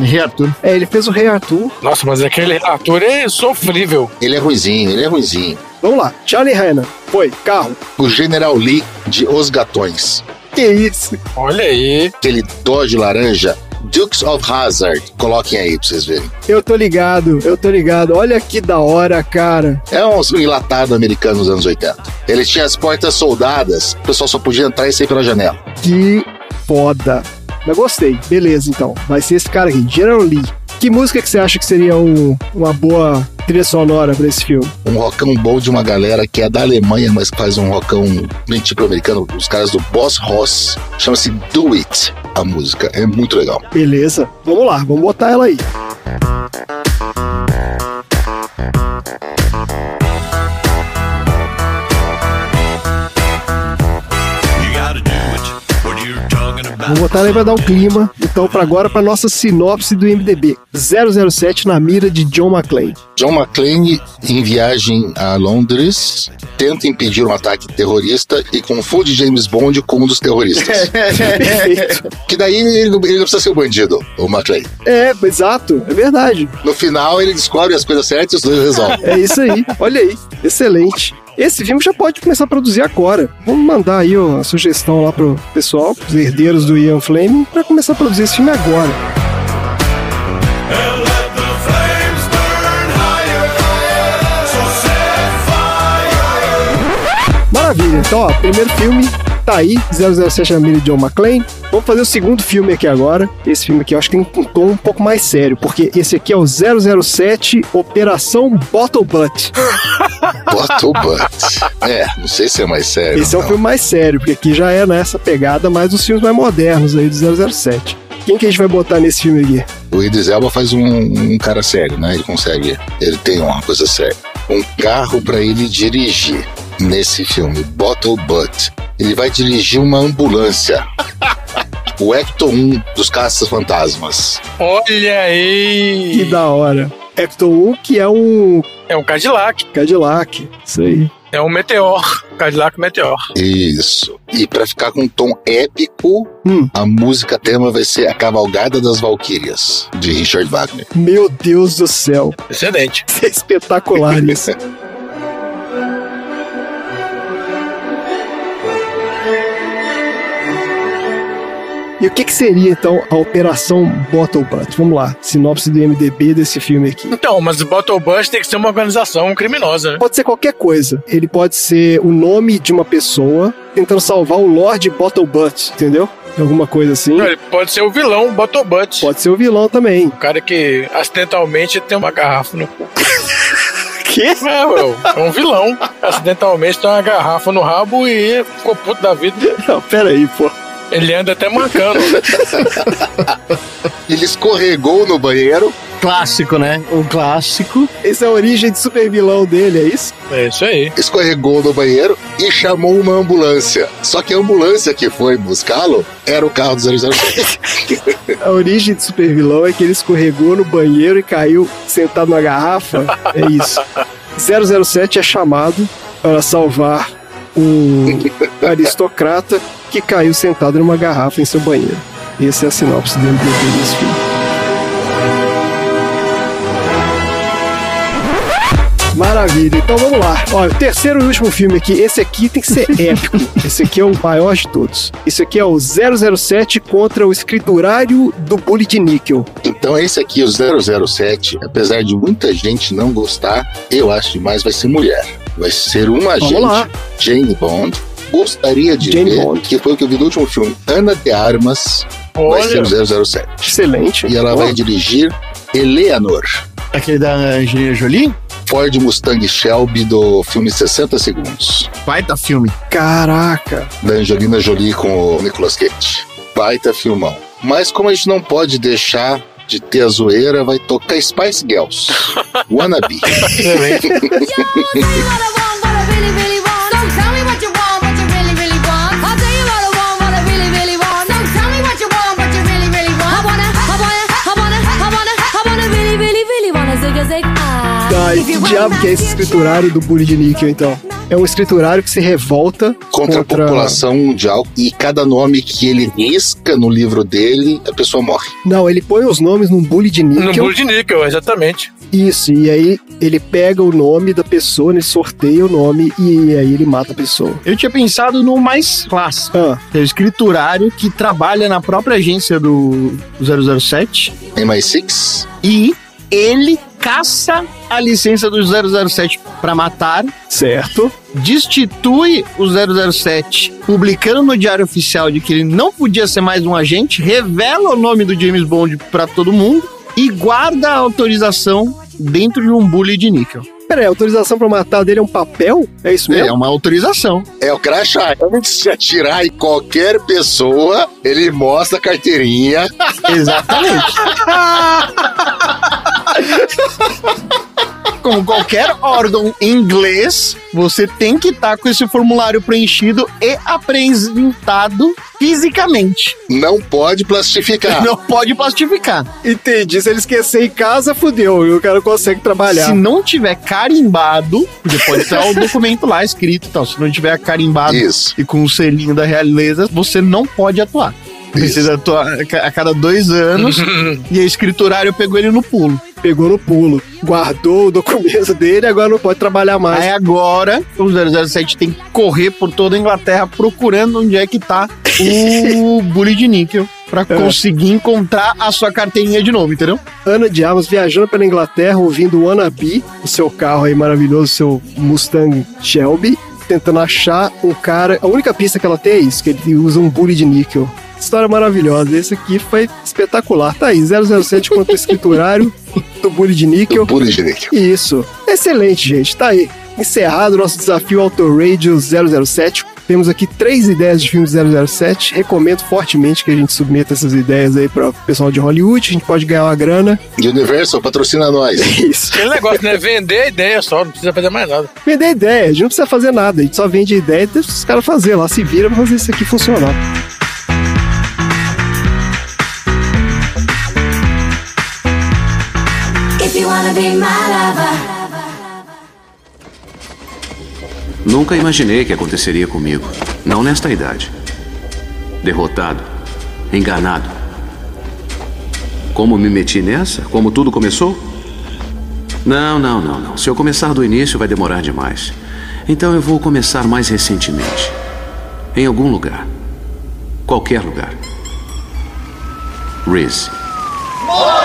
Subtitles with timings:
[0.00, 0.48] Reator.
[0.62, 1.70] É, ele fez o Rei Arthur.
[1.82, 4.08] Nossa, mas aquele ator é sofrível.
[4.20, 5.58] Ele é ruizinho, ele é ruizinho.
[5.82, 6.84] Vamos lá, Charlie Hanna.
[7.06, 7.76] Foi, carro.
[7.98, 10.22] O General Lee de Os Gatões.
[10.54, 11.16] Que isso?
[11.36, 12.06] Olha aí.
[12.14, 13.56] Aquele Dodge laranja.
[13.84, 15.02] Dukes of Hazard.
[15.16, 16.30] Coloquem aí pra vocês verem.
[16.46, 18.14] Eu tô ligado, eu tô ligado.
[18.14, 19.82] Olha que da hora, cara.
[19.90, 21.96] É um enlatado americano dos anos 80.
[22.28, 25.56] Ele tinha as portas soldadas, o pessoal só podia entrar e sair pela janela.
[25.82, 26.22] Que
[26.66, 27.22] foda.
[27.66, 28.18] Mas gostei.
[28.28, 28.94] Beleza, então.
[29.08, 30.44] Vai ser esse cara aqui, General Lee.
[30.78, 34.70] Que música que você acha que seria um- uma boa trilha sonora pra esse filme?
[34.86, 38.04] Um rockão bom de uma galera que é da Alemanha, mas faz um rockão
[38.48, 40.78] bem tipo americano, os caras do Boss Ross.
[40.98, 42.88] Chama-se Do It, a música.
[42.94, 43.60] É muito legal.
[43.72, 44.28] Beleza.
[44.44, 45.58] Vamos lá, vamos botar ela aí.
[57.00, 57.00] Talking about.
[57.00, 58.10] Vou botar ela aí pra dar o clima.
[58.20, 60.56] Então, pra agora, pra nossa sinopse do MDB.
[60.74, 62.94] 007 na mira de John McClane.
[63.16, 69.80] John McClane, em viagem a Londres, tenta impedir um ataque terrorista e confunde James Bond
[69.82, 70.90] com um dos terroristas.
[72.28, 74.66] Que daí ele não, ele não precisa ser o bandido, o McClane.
[74.86, 75.82] É, exato.
[75.88, 76.48] É verdade.
[76.64, 79.04] No final, ele descobre as coisas certas e os dois resolvem.
[79.04, 79.64] É isso aí.
[79.78, 80.16] Olha aí.
[80.44, 81.14] Excelente.
[81.40, 83.30] Esse filme já pode começar a produzir agora.
[83.46, 87.64] Vamos mandar aí ó, a sugestão lá pro pessoal, os herdeiros do Ian Fleming, pra
[87.64, 88.90] começar a produzir esse filme agora.
[97.50, 98.02] Maravilha.
[98.06, 99.08] Então, ó, primeiro filme,
[99.44, 101.44] Tá aí, 007 na mira de John McClane.
[101.70, 103.28] Vamos fazer o segundo filme aqui agora.
[103.46, 106.16] Esse filme aqui eu acho que tem um tom um pouco mais sério, porque esse
[106.16, 109.52] aqui é o 007 Operação Bottle Butt.
[110.50, 111.60] Bottle Butt.
[111.80, 113.22] É, não sei se é mais sério.
[113.22, 113.48] Esse é um não.
[113.48, 117.08] filme mais sério, porque aqui já é nessa pegada mais dos filmes mais modernos aí
[117.08, 117.96] do 007.
[118.26, 119.64] Quem que a gente vai botar nesse filme aqui?
[119.90, 122.14] O Idris Elba faz um, um cara sério, né?
[122.14, 122.78] Ele consegue.
[123.00, 124.16] Ele tem uma coisa séria.
[124.48, 126.46] Um carro pra ele dirigir
[126.78, 128.72] nesse filme, Bottle Butt.
[129.00, 130.86] Ele vai dirigir uma ambulância.
[131.98, 134.40] O Ecto 1 dos Caças Fantasmas.
[134.58, 136.12] Olha aí!
[136.14, 136.92] Que da hora.
[137.16, 139.64] Ecto 1, que é um É um Cadillac.
[139.66, 140.48] Cadillac.
[140.64, 141.10] Isso aí.
[141.32, 142.24] É um Meteor.
[142.38, 143.16] Cadillac Meteor.
[143.36, 144.18] Isso.
[144.32, 146.68] E pra ficar com um tom épico, Hum.
[146.74, 150.86] a música tema vai ser A Cavalgada das Valquírias, de Richard Wagner.
[150.94, 152.34] Meu Deus do céu.
[152.50, 153.04] Excelente.
[153.08, 154.50] Isso é espetacular isso.
[162.00, 164.74] E o que, que seria então a Operação Bottle Butt?
[164.78, 167.06] Vamos lá, sinopse do MDB desse filme aqui.
[167.08, 169.98] Então, mas o Bottle Bust tem que ser uma organização criminosa, né?
[169.98, 171.02] Pode ser qualquer coisa.
[171.06, 176.08] Ele pode ser o nome de uma pessoa tentando salvar o Lord Bottle Butt, entendeu?
[176.38, 177.16] Alguma coisa assim.
[177.16, 179.00] Não, ele pode ser o vilão Bottle Butt.
[179.02, 180.06] Pode ser o vilão também.
[180.06, 182.88] O cara que acidentalmente tem uma garrafa no cu.
[184.10, 184.22] Que?
[184.22, 185.78] É, ué, é um vilão.
[186.02, 189.36] Acidentalmente tem uma garrafa no rabo e ficou puto da vida.
[189.68, 190.50] Não, pera aí, pô.
[190.90, 192.00] Ele anda até mancando.
[194.08, 195.72] Ele escorregou no banheiro.
[196.00, 196.82] Clássico, né?
[196.90, 197.88] Um clássico.
[198.02, 200.14] Essa é a origem de super vilão dele, é isso?
[200.32, 200.90] É isso aí.
[200.96, 203.88] escorregou no banheiro e chamou uma ambulância.
[204.02, 207.60] Só que a ambulância que foi buscá-lo era o carro do 007.
[208.42, 212.40] A origem de super vilão é que ele escorregou no banheiro e caiu sentado na
[212.40, 213.04] garrafa.
[213.34, 213.80] É isso.
[214.84, 215.86] 007 é chamado
[216.22, 217.19] para salvar
[217.56, 218.18] um
[218.66, 221.96] aristocrata que caiu sentado numa garrafa em seu banheiro.
[222.40, 224.30] Essa é a sinopse do MDB desse filme.
[229.16, 230.42] Maravilha, então vamos lá.
[230.50, 233.36] Olha, o terceiro e último filme aqui, esse aqui tem que ser épico.
[233.62, 235.12] Esse aqui é o maior de todos.
[235.26, 239.44] Esse aqui é o 007 contra o escriturário do bully de níquel.
[239.62, 244.72] Então esse aqui, o 007, apesar de muita gente não gostar, eu acho demais vai
[244.72, 245.39] ser mulher.
[245.60, 246.90] Vai ser uma agente.
[247.18, 247.96] Jane Bond.
[248.32, 249.60] Gostaria de Jane ver, Bond.
[249.60, 253.02] que foi o que eu vi no último filme, Ana de Armas, vai ser Olha,
[253.02, 253.48] o 007.
[253.60, 254.26] Excelente.
[254.28, 255.34] E ela Pô, vai dirigir
[255.74, 256.42] Eleanor,
[256.92, 258.34] Aquele da Angelina Jolie?
[258.66, 262.70] Ford Mustang Shelby do filme 60 Segundos, Baita filme.
[262.88, 263.88] Caraca.
[264.02, 266.24] da Angelina Jolie com o Nicolas Cage.
[266.54, 267.36] Baita filmão.
[267.62, 272.12] Mas como a gente não pode deixar de ter a zoeira, vai tocar Spice Girls.
[272.68, 273.20] Wannabe.
[287.56, 288.08] ah.
[288.10, 290.98] Tá, e que diabo que é esse escriturário do bully de níquel, então?
[291.30, 296.12] É um escriturário que se revolta contra a população mundial e cada nome que ele
[296.16, 298.48] risca no livro dele, a pessoa morre.
[298.66, 300.64] Não, ele põe os nomes num bully de níquel.
[300.64, 301.92] bolo de níquel, exatamente.
[302.12, 306.74] Isso, e aí ele pega o nome da pessoa, ele sorteia o nome e aí
[306.74, 307.54] ele mata a pessoa.
[307.64, 309.56] Eu tinha pensado no mais clássico.
[309.56, 315.46] Ah, que é o escriturário que trabalha na própria agência do 007 MI6?
[315.62, 315.94] e
[316.30, 318.62] ele caça a licença do
[319.08, 321.10] 007 para matar, certo.
[321.34, 322.66] destitui o
[323.12, 327.90] 007, publicando no Diário Oficial de que ele não podia ser mais um agente, revela
[327.90, 329.82] o nome do James Bond para todo mundo
[330.16, 333.62] e guarda a autorização dentro de um bully de níquel.
[333.88, 335.84] Pera aí, a autorização pra matar dele é um papel?
[336.04, 336.54] É isso É mesmo?
[336.54, 337.42] uma autorização.
[337.60, 338.36] É o crachá.
[338.54, 342.86] Antes de atirar em qualquer pessoa, ele mostra a carteirinha.
[343.28, 344.14] Exatamente.
[348.22, 356.36] Como qualquer órgão inglês, você tem que estar com esse formulário preenchido e apresentado fisicamente.
[356.50, 358.04] Não pode plastificar.
[358.04, 359.24] Não pode plastificar.
[359.42, 360.02] Entendi.
[360.02, 361.66] Se ele esquecer em casa, fudeu.
[361.66, 362.86] E o cara consegue trabalhar.
[362.88, 366.84] Se não tiver carimbado, porque pode ter o documento lá escrito e tal.
[366.84, 368.34] Se não tiver carimbado Isso.
[368.36, 371.14] e com o selinho da realeza, você não pode atuar.
[371.52, 373.78] Precisa atuar a ca- a cada dois anos
[374.30, 376.00] e a escriturário pegou ele no pulo.
[376.22, 377.02] Pegou no pulo.
[377.24, 380.00] Guardou o documento dele agora não pode trabalhar mais.
[380.00, 381.08] Aí agora o
[381.46, 384.88] 007 tem que correr por toda a Inglaterra procurando onde é que tá
[385.20, 389.98] o bully de níquel pra conseguir encontrar a sua carteirinha de novo, entendeu?
[390.24, 394.82] Ana de Armas viajando pela Inglaterra, ouvindo o Wannabe, o seu carro aí maravilhoso, seu
[394.96, 396.38] Mustang Shelby.
[396.68, 398.18] tentando achar um cara.
[398.22, 400.88] A única pista que ela tem é isso, que ele usa um bully de níquel.
[401.20, 402.16] História maravilhosa.
[402.16, 403.74] Esse aqui foi espetacular.
[403.74, 405.72] Tá aí, 007 contra o escriturário
[406.22, 407.04] do bully de níquel.
[407.04, 407.72] Do bullying de níquel.
[407.72, 408.24] Isso.
[408.48, 409.36] Excelente, gente.
[409.36, 409.68] Tá aí.
[409.98, 412.84] Encerrado o nosso desafio Auto Radio 007.
[413.06, 415.34] Temos aqui três ideias de filmes 007.
[415.34, 419.08] Recomendo fortemente que a gente submeta essas ideias aí para o pessoal de Hollywood.
[419.10, 420.18] A gente pode ganhar uma grana.
[420.38, 421.80] Universal patrocina nós.
[421.98, 422.32] Isso.
[422.32, 422.96] Aquele negócio, né?
[422.96, 424.88] Vender a ideia só, não precisa fazer mais nada.
[425.04, 425.64] Vender ideia.
[425.64, 426.60] A gente não precisa fazer nada.
[426.60, 428.46] A gente só vende ideia e deixa os caras fazer lá.
[428.46, 429.92] Se vira pra fazer isso aqui funcionar.
[436.60, 438.20] You wanna be my lover.
[441.24, 443.08] Nunca imaginei que aconteceria comigo.
[443.44, 444.30] Não nesta idade.
[445.42, 446.02] Derrotado.
[446.72, 447.28] Enganado.
[449.14, 450.22] Como me meti nessa?
[450.22, 451.18] Como tudo começou?
[452.44, 453.36] Não, não, não, não.
[453.36, 455.32] Se eu começar do início, vai demorar demais.
[455.88, 457.90] Então eu vou começar mais recentemente.
[458.76, 459.46] Em algum lugar.
[460.46, 461.12] Qualquer lugar.
[463.06, 463.50] Riz.
[464.22, 464.59] Então,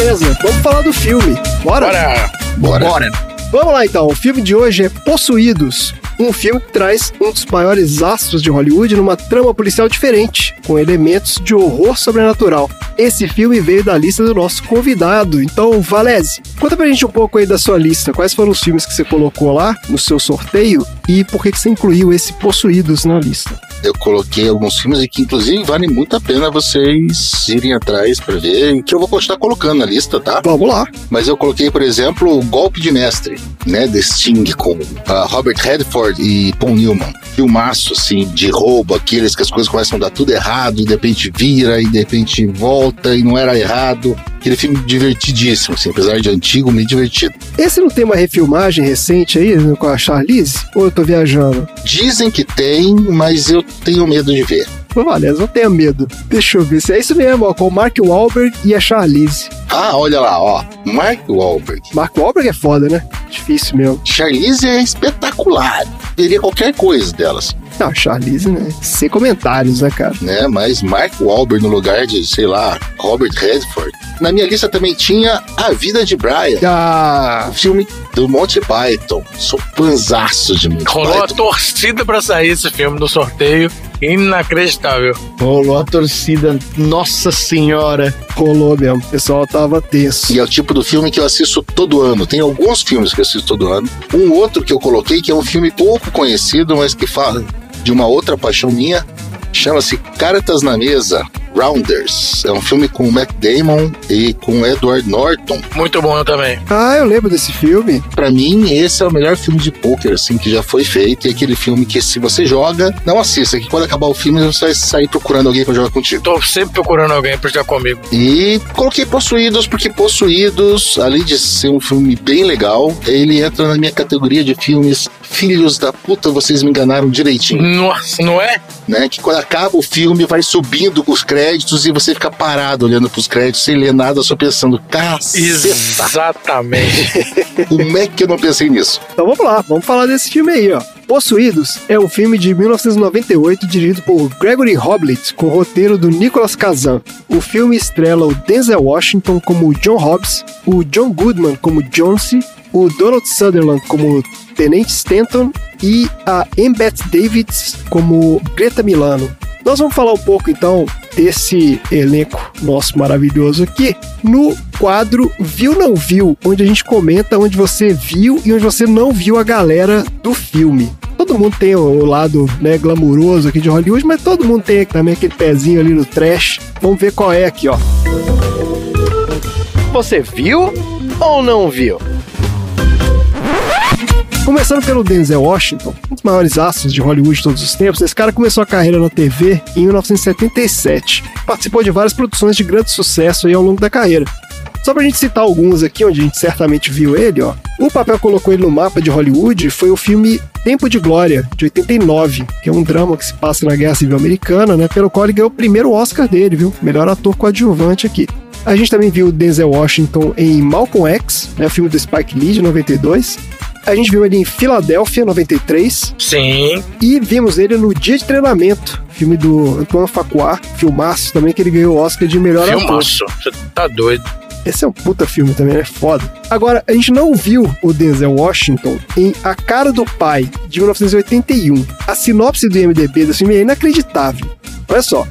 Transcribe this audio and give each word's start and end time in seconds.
beleza. 0.00 0.36
Vamos 0.42 0.62
falar 0.62 0.82
do 0.82 0.92
filme. 0.92 1.36
Bora? 1.62 1.86
Bora! 1.86 2.30
Bora. 2.56 2.84
Bora. 2.86 3.10
Vamos 3.52 3.72
lá 3.72 3.84
então, 3.84 4.06
o 4.06 4.14
filme 4.14 4.40
de 4.40 4.54
hoje 4.54 4.84
é 4.84 4.88
Possuídos, 4.88 5.92
um 6.20 6.32
filme 6.32 6.60
que 6.60 6.72
traz 6.72 7.12
um 7.20 7.32
dos 7.32 7.44
maiores 7.46 8.00
astros 8.00 8.40
de 8.40 8.48
Hollywood 8.48 8.94
numa 8.94 9.16
trama 9.16 9.52
policial 9.52 9.88
diferente, 9.88 10.54
com 10.64 10.78
elementos 10.78 11.34
de 11.42 11.52
horror 11.52 11.98
sobrenatural. 11.98 12.70
Esse 12.96 13.26
filme 13.26 13.60
veio 13.60 13.82
da 13.82 13.98
lista 13.98 14.22
do 14.22 14.34
nosso 14.34 14.62
convidado, 14.62 15.42
então 15.42 15.80
Valese, 15.80 16.40
conta 16.60 16.76
pra 16.76 16.86
gente 16.86 17.04
um 17.04 17.10
pouco 17.10 17.38
aí 17.38 17.46
da 17.46 17.58
sua 17.58 17.76
lista, 17.76 18.12
quais 18.12 18.32
foram 18.32 18.52
os 18.52 18.60
filmes 18.60 18.86
que 18.86 18.94
você 18.94 19.04
colocou 19.04 19.52
lá 19.52 19.76
no 19.88 19.98
seu 19.98 20.20
sorteio 20.20 20.86
e 21.10 21.24
por 21.24 21.42
que, 21.42 21.50
que 21.50 21.58
você 21.58 21.70
incluiu 21.70 22.12
esse 22.12 22.32
Possuídos 22.34 23.04
na 23.04 23.18
lista. 23.18 23.58
Eu 23.82 23.92
coloquei 23.94 24.48
alguns 24.48 24.78
filmes 24.78 25.04
que, 25.10 25.22
inclusive, 25.22 25.62
vale 25.64 25.88
muito 25.88 26.14
a 26.14 26.20
pena 26.20 26.50
vocês 26.50 27.48
irem 27.48 27.72
atrás 27.72 28.20
pra 28.20 28.36
ver, 28.36 28.82
que 28.82 28.94
eu 28.94 28.98
vou 28.98 29.08
continuar 29.08 29.38
colocando 29.38 29.78
na 29.78 29.86
lista, 29.86 30.20
tá? 30.20 30.40
Vamos 30.44 30.68
lá. 30.68 30.86
Mas 31.08 31.26
eu 31.26 31.36
coloquei, 31.36 31.70
por 31.70 31.82
exemplo, 31.82 32.38
o 32.38 32.42
Golpe 32.44 32.80
de 32.80 32.92
Mestre, 32.92 33.38
né? 33.66 33.88
The 33.88 34.00
Sting 34.00 34.44
com 34.52 34.78
ah, 35.06 35.26
Robert 35.28 35.56
Redford 35.58 36.22
e 36.22 36.52
Paul 36.54 36.76
Newman. 36.76 37.12
Filmaço, 37.34 37.94
assim, 37.94 38.26
de 38.28 38.50
roubo, 38.50 38.94
aqueles 38.94 39.34
que 39.34 39.42
as 39.42 39.50
coisas 39.50 39.68
começam 39.68 39.96
a 39.96 40.00
dar 40.00 40.10
tudo 40.10 40.32
errado, 40.32 40.80
e 40.80 40.84
de 40.84 40.90
repente 40.90 41.32
vira, 41.34 41.80
e 41.80 41.86
de 41.86 41.98
repente 41.98 42.46
volta, 42.46 43.14
e 43.16 43.22
não 43.22 43.36
era 43.36 43.58
errado. 43.58 44.16
Aquele 44.40 44.56
filme 44.56 44.78
divertidíssimo, 44.86 45.74
assim, 45.74 45.90
apesar 45.90 46.18
de 46.18 46.30
antigo, 46.30 46.72
meio 46.72 46.86
divertido. 46.86 47.34
Esse 47.58 47.78
não 47.78 47.88
tem 47.88 48.04
uma 48.04 48.16
refilmagem 48.16 48.82
recente 48.82 49.38
aí 49.38 49.54
né, 49.54 49.76
com 49.76 49.86
a 49.86 49.98
Charlize? 49.98 50.58
Ou 50.74 50.86
eu 50.86 50.90
tô 50.90 51.04
viajando? 51.04 51.68
Dizem 51.84 52.30
que 52.30 52.42
tem, 52.42 52.94
mas 52.94 53.50
eu 53.50 53.62
tenho 53.84 54.06
medo 54.06 54.34
de 54.34 54.42
ver. 54.42 54.66
Pô, 54.88 55.04
Valese, 55.04 55.38
não 55.38 55.46
tenha 55.46 55.68
medo. 55.68 56.08
Deixa 56.24 56.56
eu 56.56 56.64
ver 56.64 56.80
se 56.80 56.92
é 56.92 56.98
isso 56.98 57.14
mesmo, 57.14 57.44
ó, 57.44 57.52
com 57.52 57.68
o 57.68 57.70
Mark 57.70 57.96
Wahlberg 58.00 58.56
e 58.64 58.74
a 58.74 58.80
Charlize. 58.80 59.50
Ah, 59.68 59.94
olha 59.94 60.18
lá, 60.18 60.40
ó. 60.40 60.64
Mark 60.86 61.28
Wahlberg. 61.28 61.82
Mark 61.92 62.16
Wahlberg 62.16 62.48
é 62.48 62.52
foda, 62.54 62.88
né? 62.88 63.06
Difícil 63.30 63.76
mesmo. 63.76 64.00
Charlize 64.04 64.66
é 64.66 64.82
espetacular. 64.82 65.84
Veria 66.16 66.40
qualquer 66.40 66.74
coisa 66.74 67.12
delas, 67.12 67.54
Não, 67.80 67.94
Charlize, 67.94 68.50
né? 68.50 68.68
Sem 68.82 69.08
comentários, 69.08 69.80
né, 69.80 69.90
cara? 69.90 70.14
né? 70.20 70.46
Mas 70.46 70.82
Mark 70.82 71.12
Wahlberg 71.20 71.64
no 71.64 71.70
lugar 71.72 72.06
de, 72.06 72.26
sei 72.26 72.46
lá, 72.46 72.78
Robert 72.98 73.32
Redford. 73.34 73.90
Na 74.20 74.30
minha 74.30 74.46
lista 74.46 74.68
também 74.68 74.92
tinha 74.94 75.42
A 75.56 75.72
Vida 75.72 76.04
de 76.04 76.14
Brian. 76.14 76.58
Ah, 76.62 77.46
O 77.50 77.54
filme 77.54 77.88
do 78.14 78.28
Monty 78.28 78.60
Python. 78.60 79.24
Sou 79.38 79.58
panzaço 79.74 80.54
de 80.56 80.68
Monty 80.68 80.84
Rolou 80.86 81.14
a 81.14 81.20
Python. 81.22 81.34
torcida 81.36 82.04
pra 82.04 82.20
sair 82.20 82.48
esse 82.50 82.68
filme 82.70 83.00
no 83.00 83.08
sorteio. 83.08 83.70
Inacreditável. 84.02 85.14
Rolou 85.40 85.78
a 85.78 85.84
torcida. 85.84 86.58
Nossa 86.76 87.32
senhora. 87.32 88.14
rolou 88.34 88.76
mesmo. 88.76 88.98
O 88.98 89.10
pessoal 89.10 89.46
tava 89.46 89.80
tenso. 89.80 90.32
E 90.32 90.38
é 90.38 90.42
o 90.42 90.46
tipo 90.46 90.72
do 90.74 90.82
filme 90.84 91.10
que 91.10 91.18
eu 91.20 91.24
assisto 91.24 91.62
todo 91.62 92.00
ano. 92.02 92.26
Tem 92.26 92.40
alguns 92.40 92.82
filmes 92.82 93.12
que 93.12 93.20
eu 93.20 93.24
assisto 93.24 93.46
todo 93.46 93.68
ano. 93.72 93.88
Um 94.14 94.32
outro 94.32 94.62
que 94.62 94.72
eu 94.72 94.78
coloquei, 94.78 95.20
que 95.22 95.30
é 95.30 95.34
um 95.34 95.42
filme 95.44 95.70
pouco 95.70 96.10
conhecido, 96.10 96.76
mas 96.76 96.94
que 96.94 97.06
fala 97.06 97.44
de 97.82 97.92
uma 97.92 98.06
outra 98.06 98.36
paixão 98.36 98.70
minha, 98.70 99.06
chama-se 99.52 99.96
Cartas 99.96 100.62
na 100.62 100.76
Mesa. 100.76 101.26
Rounders. 101.54 102.44
É 102.44 102.52
um 102.52 102.60
filme 102.60 102.88
com 102.88 103.08
o 103.08 103.12
Matt 103.12 103.30
Damon 103.34 103.90
e 104.08 104.32
com 104.34 104.60
o 104.60 104.66
Edward 104.66 105.08
Norton. 105.08 105.60
Muito 105.74 106.00
bom 106.00 106.22
também. 106.24 106.58
Ah, 106.68 106.96
eu 106.98 107.04
lembro 107.04 107.28
desse 107.30 107.52
filme. 107.52 108.02
Pra 108.14 108.30
mim, 108.30 108.72
esse 108.72 109.02
é 109.02 109.06
o 109.06 109.12
melhor 109.12 109.36
filme 109.36 109.60
de 109.60 109.70
poker 109.70 110.12
assim 110.12 110.38
que 110.38 110.50
já 110.50 110.62
foi 110.62 110.84
feito. 110.84 111.26
E 111.26 111.30
aquele 111.30 111.54
filme 111.54 111.84
que 111.84 112.00
se 112.00 112.18
você 112.18 112.46
joga, 112.46 112.94
não 113.04 113.18
assista, 113.18 113.58
que 113.58 113.68
quando 113.68 113.84
acabar 113.84 114.06
o 114.06 114.14
filme 114.14 114.40
você 114.44 114.66
vai 114.66 114.74
sair 114.74 115.08
procurando 115.08 115.48
alguém 115.48 115.64
pra 115.64 115.74
jogar 115.74 115.90
contigo. 115.90 116.22
Tô 116.22 116.40
sempre 116.42 116.74
procurando 116.74 117.12
alguém 117.12 117.36
pra 117.38 117.50
jogar 117.50 117.64
comigo. 117.64 118.00
E 118.12 118.60
coloquei 118.74 119.04
Possuídos, 119.04 119.66
porque 119.66 119.90
Possuídos, 119.90 120.98
além 120.98 121.24
de 121.24 121.38
ser 121.38 121.68
um 121.68 121.80
filme 121.80 122.16
bem 122.16 122.44
legal, 122.44 122.94
ele 123.06 123.40
entra 123.40 123.66
na 123.66 123.76
minha 123.76 123.92
categoria 123.92 124.44
de 124.44 124.54
filmes 124.54 125.08
Filhos 125.30 125.78
da 125.78 125.92
puta, 125.92 126.28
vocês 126.30 126.62
me 126.62 126.70
enganaram 126.70 127.08
direitinho, 127.08 127.62
Nossa, 127.62 128.20
não 128.20 128.40
é? 128.42 128.60
né? 128.86 129.08
Que 129.08 129.20
quando 129.20 129.36
acaba 129.38 129.76
o 129.78 129.80
filme 129.80 130.26
vai 130.26 130.42
subindo 130.42 131.04
os 131.06 131.22
créditos 131.22 131.39
e 131.86 131.92
você 131.92 132.14
fica 132.14 132.30
parado 132.30 132.86
olhando 132.86 133.08
pros 133.08 133.26
créditos 133.26 133.64
sem 133.64 133.76
ler 133.76 133.92
nada, 133.92 134.22
só 134.22 134.36
pensando, 134.36 134.80
caceta, 134.90 135.68
Exatamente. 135.68 137.64
como 137.68 137.98
é 137.98 138.06
que 138.06 138.24
eu 138.24 138.28
não 138.28 138.38
pensei 138.38 138.68
nisso? 138.68 139.00
Então 139.12 139.26
vamos 139.26 139.44
lá, 139.44 139.64
vamos 139.66 139.84
falar 139.84 140.06
desse 140.06 140.30
filme 140.30 140.52
aí, 140.52 140.72
ó. 140.72 140.80
Possuídos 141.06 141.80
é 141.88 141.98
um 141.98 142.08
filme 142.08 142.38
de 142.38 142.54
1998 142.54 143.66
dirigido 143.66 144.02
por 144.02 144.28
Gregory 144.38 144.76
Hoblit, 144.76 145.34
com 145.34 145.48
roteiro 145.48 145.98
do 145.98 146.08
Nicholas 146.08 146.54
Kazan. 146.54 147.02
O 147.28 147.40
filme 147.40 147.76
estrela 147.76 148.26
o 148.26 148.34
Denzel 148.34 148.80
Washington 148.80 149.40
como 149.40 149.74
John 149.74 149.96
Hobbs, 149.96 150.44
o 150.64 150.84
John 150.84 151.12
Goodman 151.12 151.56
como 151.56 151.82
Jonesy, 151.92 152.38
o 152.72 152.88
Donald 152.90 153.28
Sutherland 153.28 153.82
como 153.88 154.22
Tenente 154.54 154.92
Stanton 154.92 155.50
e 155.82 156.08
a 156.24 156.46
Embeth 156.56 157.02
Davids 157.10 157.76
como 157.88 158.40
Greta 158.54 158.82
Milano. 158.82 159.28
Nós 159.64 159.78
vamos 159.78 159.94
falar 159.94 160.12
um 160.12 160.18
pouco 160.18 160.50
então 160.50 160.86
desse 161.14 161.80
elenco 161.90 162.40
nosso 162.62 162.98
maravilhoso 162.98 163.64
aqui 163.64 163.94
no 164.22 164.56
quadro 164.78 165.30
Viu 165.38 165.78
Não 165.78 165.94
Viu, 165.94 166.36
onde 166.44 166.62
a 166.62 166.66
gente 166.66 166.84
comenta 166.84 167.38
onde 167.38 167.56
você 167.56 167.92
viu 167.92 168.40
e 168.44 168.52
onde 168.52 168.64
você 168.64 168.86
não 168.86 169.12
viu 169.12 169.38
a 169.38 169.42
galera 169.42 170.04
do 170.22 170.32
filme. 170.32 170.90
Todo 171.16 171.38
mundo 171.38 171.56
tem 171.58 171.76
o 171.76 172.04
lado 172.04 172.46
né, 172.60 172.78
glamuroso 172.78 173.48
aqui 173.48 173.60
de 173.60 173.68
Hollywood, 173.68 174.04
mas 174.06 174.22
todo 174.22 174.44
mundo 174.44 174.62
tem 174.62 174.86
também 174.86 175.14
aquele 175.14 175.34
pezinho 175.34 175.78
ali 175.78 175.92
no 175.92 176.04
trash. 176.04 176.58
Vamos 176.80 176.98
ver 176.98 177.12
qual 177.12 177.32
é 177.32 177.44
aqui, 177.44 177.68
ó. 177.68 177.76
Você 179.92 180.20
viu 180.20 180.72
ou 181.20 181.42
não 181.42 181.68
viu? 181.68 181.98
Começando 184.50 184.84
pelo 184.84 185.04
Denzel 185.04 185.42
Washington, 185.42 185.94
um 186.10 186.14
dos 186.16 186.24
maiores 186.24 186.58
astros 186.58 186.92
de 186.92 187.00
Hollywood 187.00 187.36
de 187.36 187.42
todos 187.44 187.62
os 187.62 187.76
tempos, 187.76 188.00
esse 188.00 188.12
cara 188.12 188.32
começou 188.32 188.64
a 188.64 188.66
carreira 188.66 188.98
na 188.98 189.08
TV 189.08 189.62
em 189.76 189.84
1977. 189.84 191.22
Participou 191.46 191.84
de 191.84 191.92
várias 191.92 192.12
produções 192.12 192.56
de 192.56 192.64
grande 192.64 192.90
sucesso 192.90 193.46
ao 193.46 193.62
longo 193.62 193.80
da 193.80 193.88
carreira. 193.88 194.24
Só 194.82 194.92
pra 194.92 195.04
gente 195.04 195.18
citar 195.18 195.44
alguns 195.44 195.84
aqui, 195.84 196.04
onde 196.04 196.20
a 196.20 196.24
gente 196.24 196.36
certamente 196.36 196.90
viu 196.90 197.16
ele, 197.16 197.40
ó. 197.42 197.54
O 197.78 197.88
papel 197.88 198.16
que 198.16 198.22
colocou 198.22 198.52
ele 198.52 198.64
no 198.64 198.70
mapa 198.72 199.00
de 199.00 199.08
Hollywood 199.08 199.70
foi 199.70 199.88
o 199.88 199.96
filme 199.96 200.40
Tempo 200.64 200.90
de 200.90 200.98
Glória, 200.98 201.48
de 201.56 201.66
89, 201.66 202.44
que 202.60 202.68
é 202.68 202.72
um 202.72 202.82
drama 202.82 203.16
que 203.16 203.26
se 203.26 203.34
passa 203.34 203.64
na 203.64 203.76
Guerra 203.76 203.94
Civil 203.94 204.16
Americana, 204.16 204.76
né? 204.76 204.88
Pelo 204.88 205.08
qual 205.08 205.26
ele 205.26 205.32
ganhou 205.32 205.48
o 205.48 205.54
primeiro 205.54 205.92
Oscar 205.92 206.26
dele, 206.26 206.56
viu? 206.56 206.74
Melhor 206.82 207.08
ator 207.08 207.36
coadjuvante 207.36 208.04
aqui. 208.04 208.26
A 208.66 208.74
gente 208.74 208.90
também 208.90 209.10
viu 209.10 209.30
Denzel 209.30 209.70
Washington 209.70 210.34
em 210.36 210.60
Malcolm 210.60 211.08
X, 211.08 211.50
né, 211.56 211.66
o 211.66 211.70
filme 211.70 211.88
do 211.88 211.98
Spike 211.98 212.36
Lee 212.36 212.52
de 212.52 212.60
92. 212.60 213.38
A 213.86 213.94
gente 213.94 214.10
viu 214.10 214.24
ele 214.24 214.36
em 214.36 214.44
Filadélfia, 214.44 215.24
93. 215.24 216.14
Sim. 216.18 216.82
E 217.00 217.18
vimos 217.20 217.58
ele 217.58 217.76
no 217.76 217.94
Dia 217.94 218.18
de 218.18 218.24
Treinamento, 218.24 219.02
filme 219.10 219.36
do 219.36 219.80
Antoine 219.80 220.08
Fuqua, 220.08 220.60
filmaço 220.76 221.32
também, 221.32 221.52
que 221.52 221.62
ele 221.62 221.70
ganhou 221.70 221.96
o 221.96 222.00
Oscar 222.00 222.28
de 222.28 222.38
melhor 222.38 222.68
ator. 222.68 222.80
Filmaço. 222.80 223.24
Você 223.42 223.50
tá 223.74 223.88
doido. 223.88 224.24
Esse 224.64 224.84
é 224.84 224.88
um 224.88 224.92
puta 224.92 225.26
filme 225.26 225.54
também, 225.54 225.76
é 225.76 225.84
foda. 225.84 226.22
Agora, 226.50 226.84
a 226.86 226.92
gente 226.92 227.10
não 227.10 227.34
viu 227.34 227.74
o 227.82 227.92
Denzel 227.92 228.32
Washington 228.32 228.98
em 229.16 229.32
A 229.42 229.54
Cara 229.54 229.90
do 229.90 230.04
Pai, 230.04 230.48
de 230.68 230.80
1981. 230.80 231.86
A 232.06 232.14
sinopse 232.14 232.68
do 232.68 232.78
IMDB 232.78 233.24
desse 233.24 233.38
filme 233.38 233.56
é 233.56 233.60
inacreditável. 233.62 234.46
Olha 234.88 235.02
só. 235.02 235.26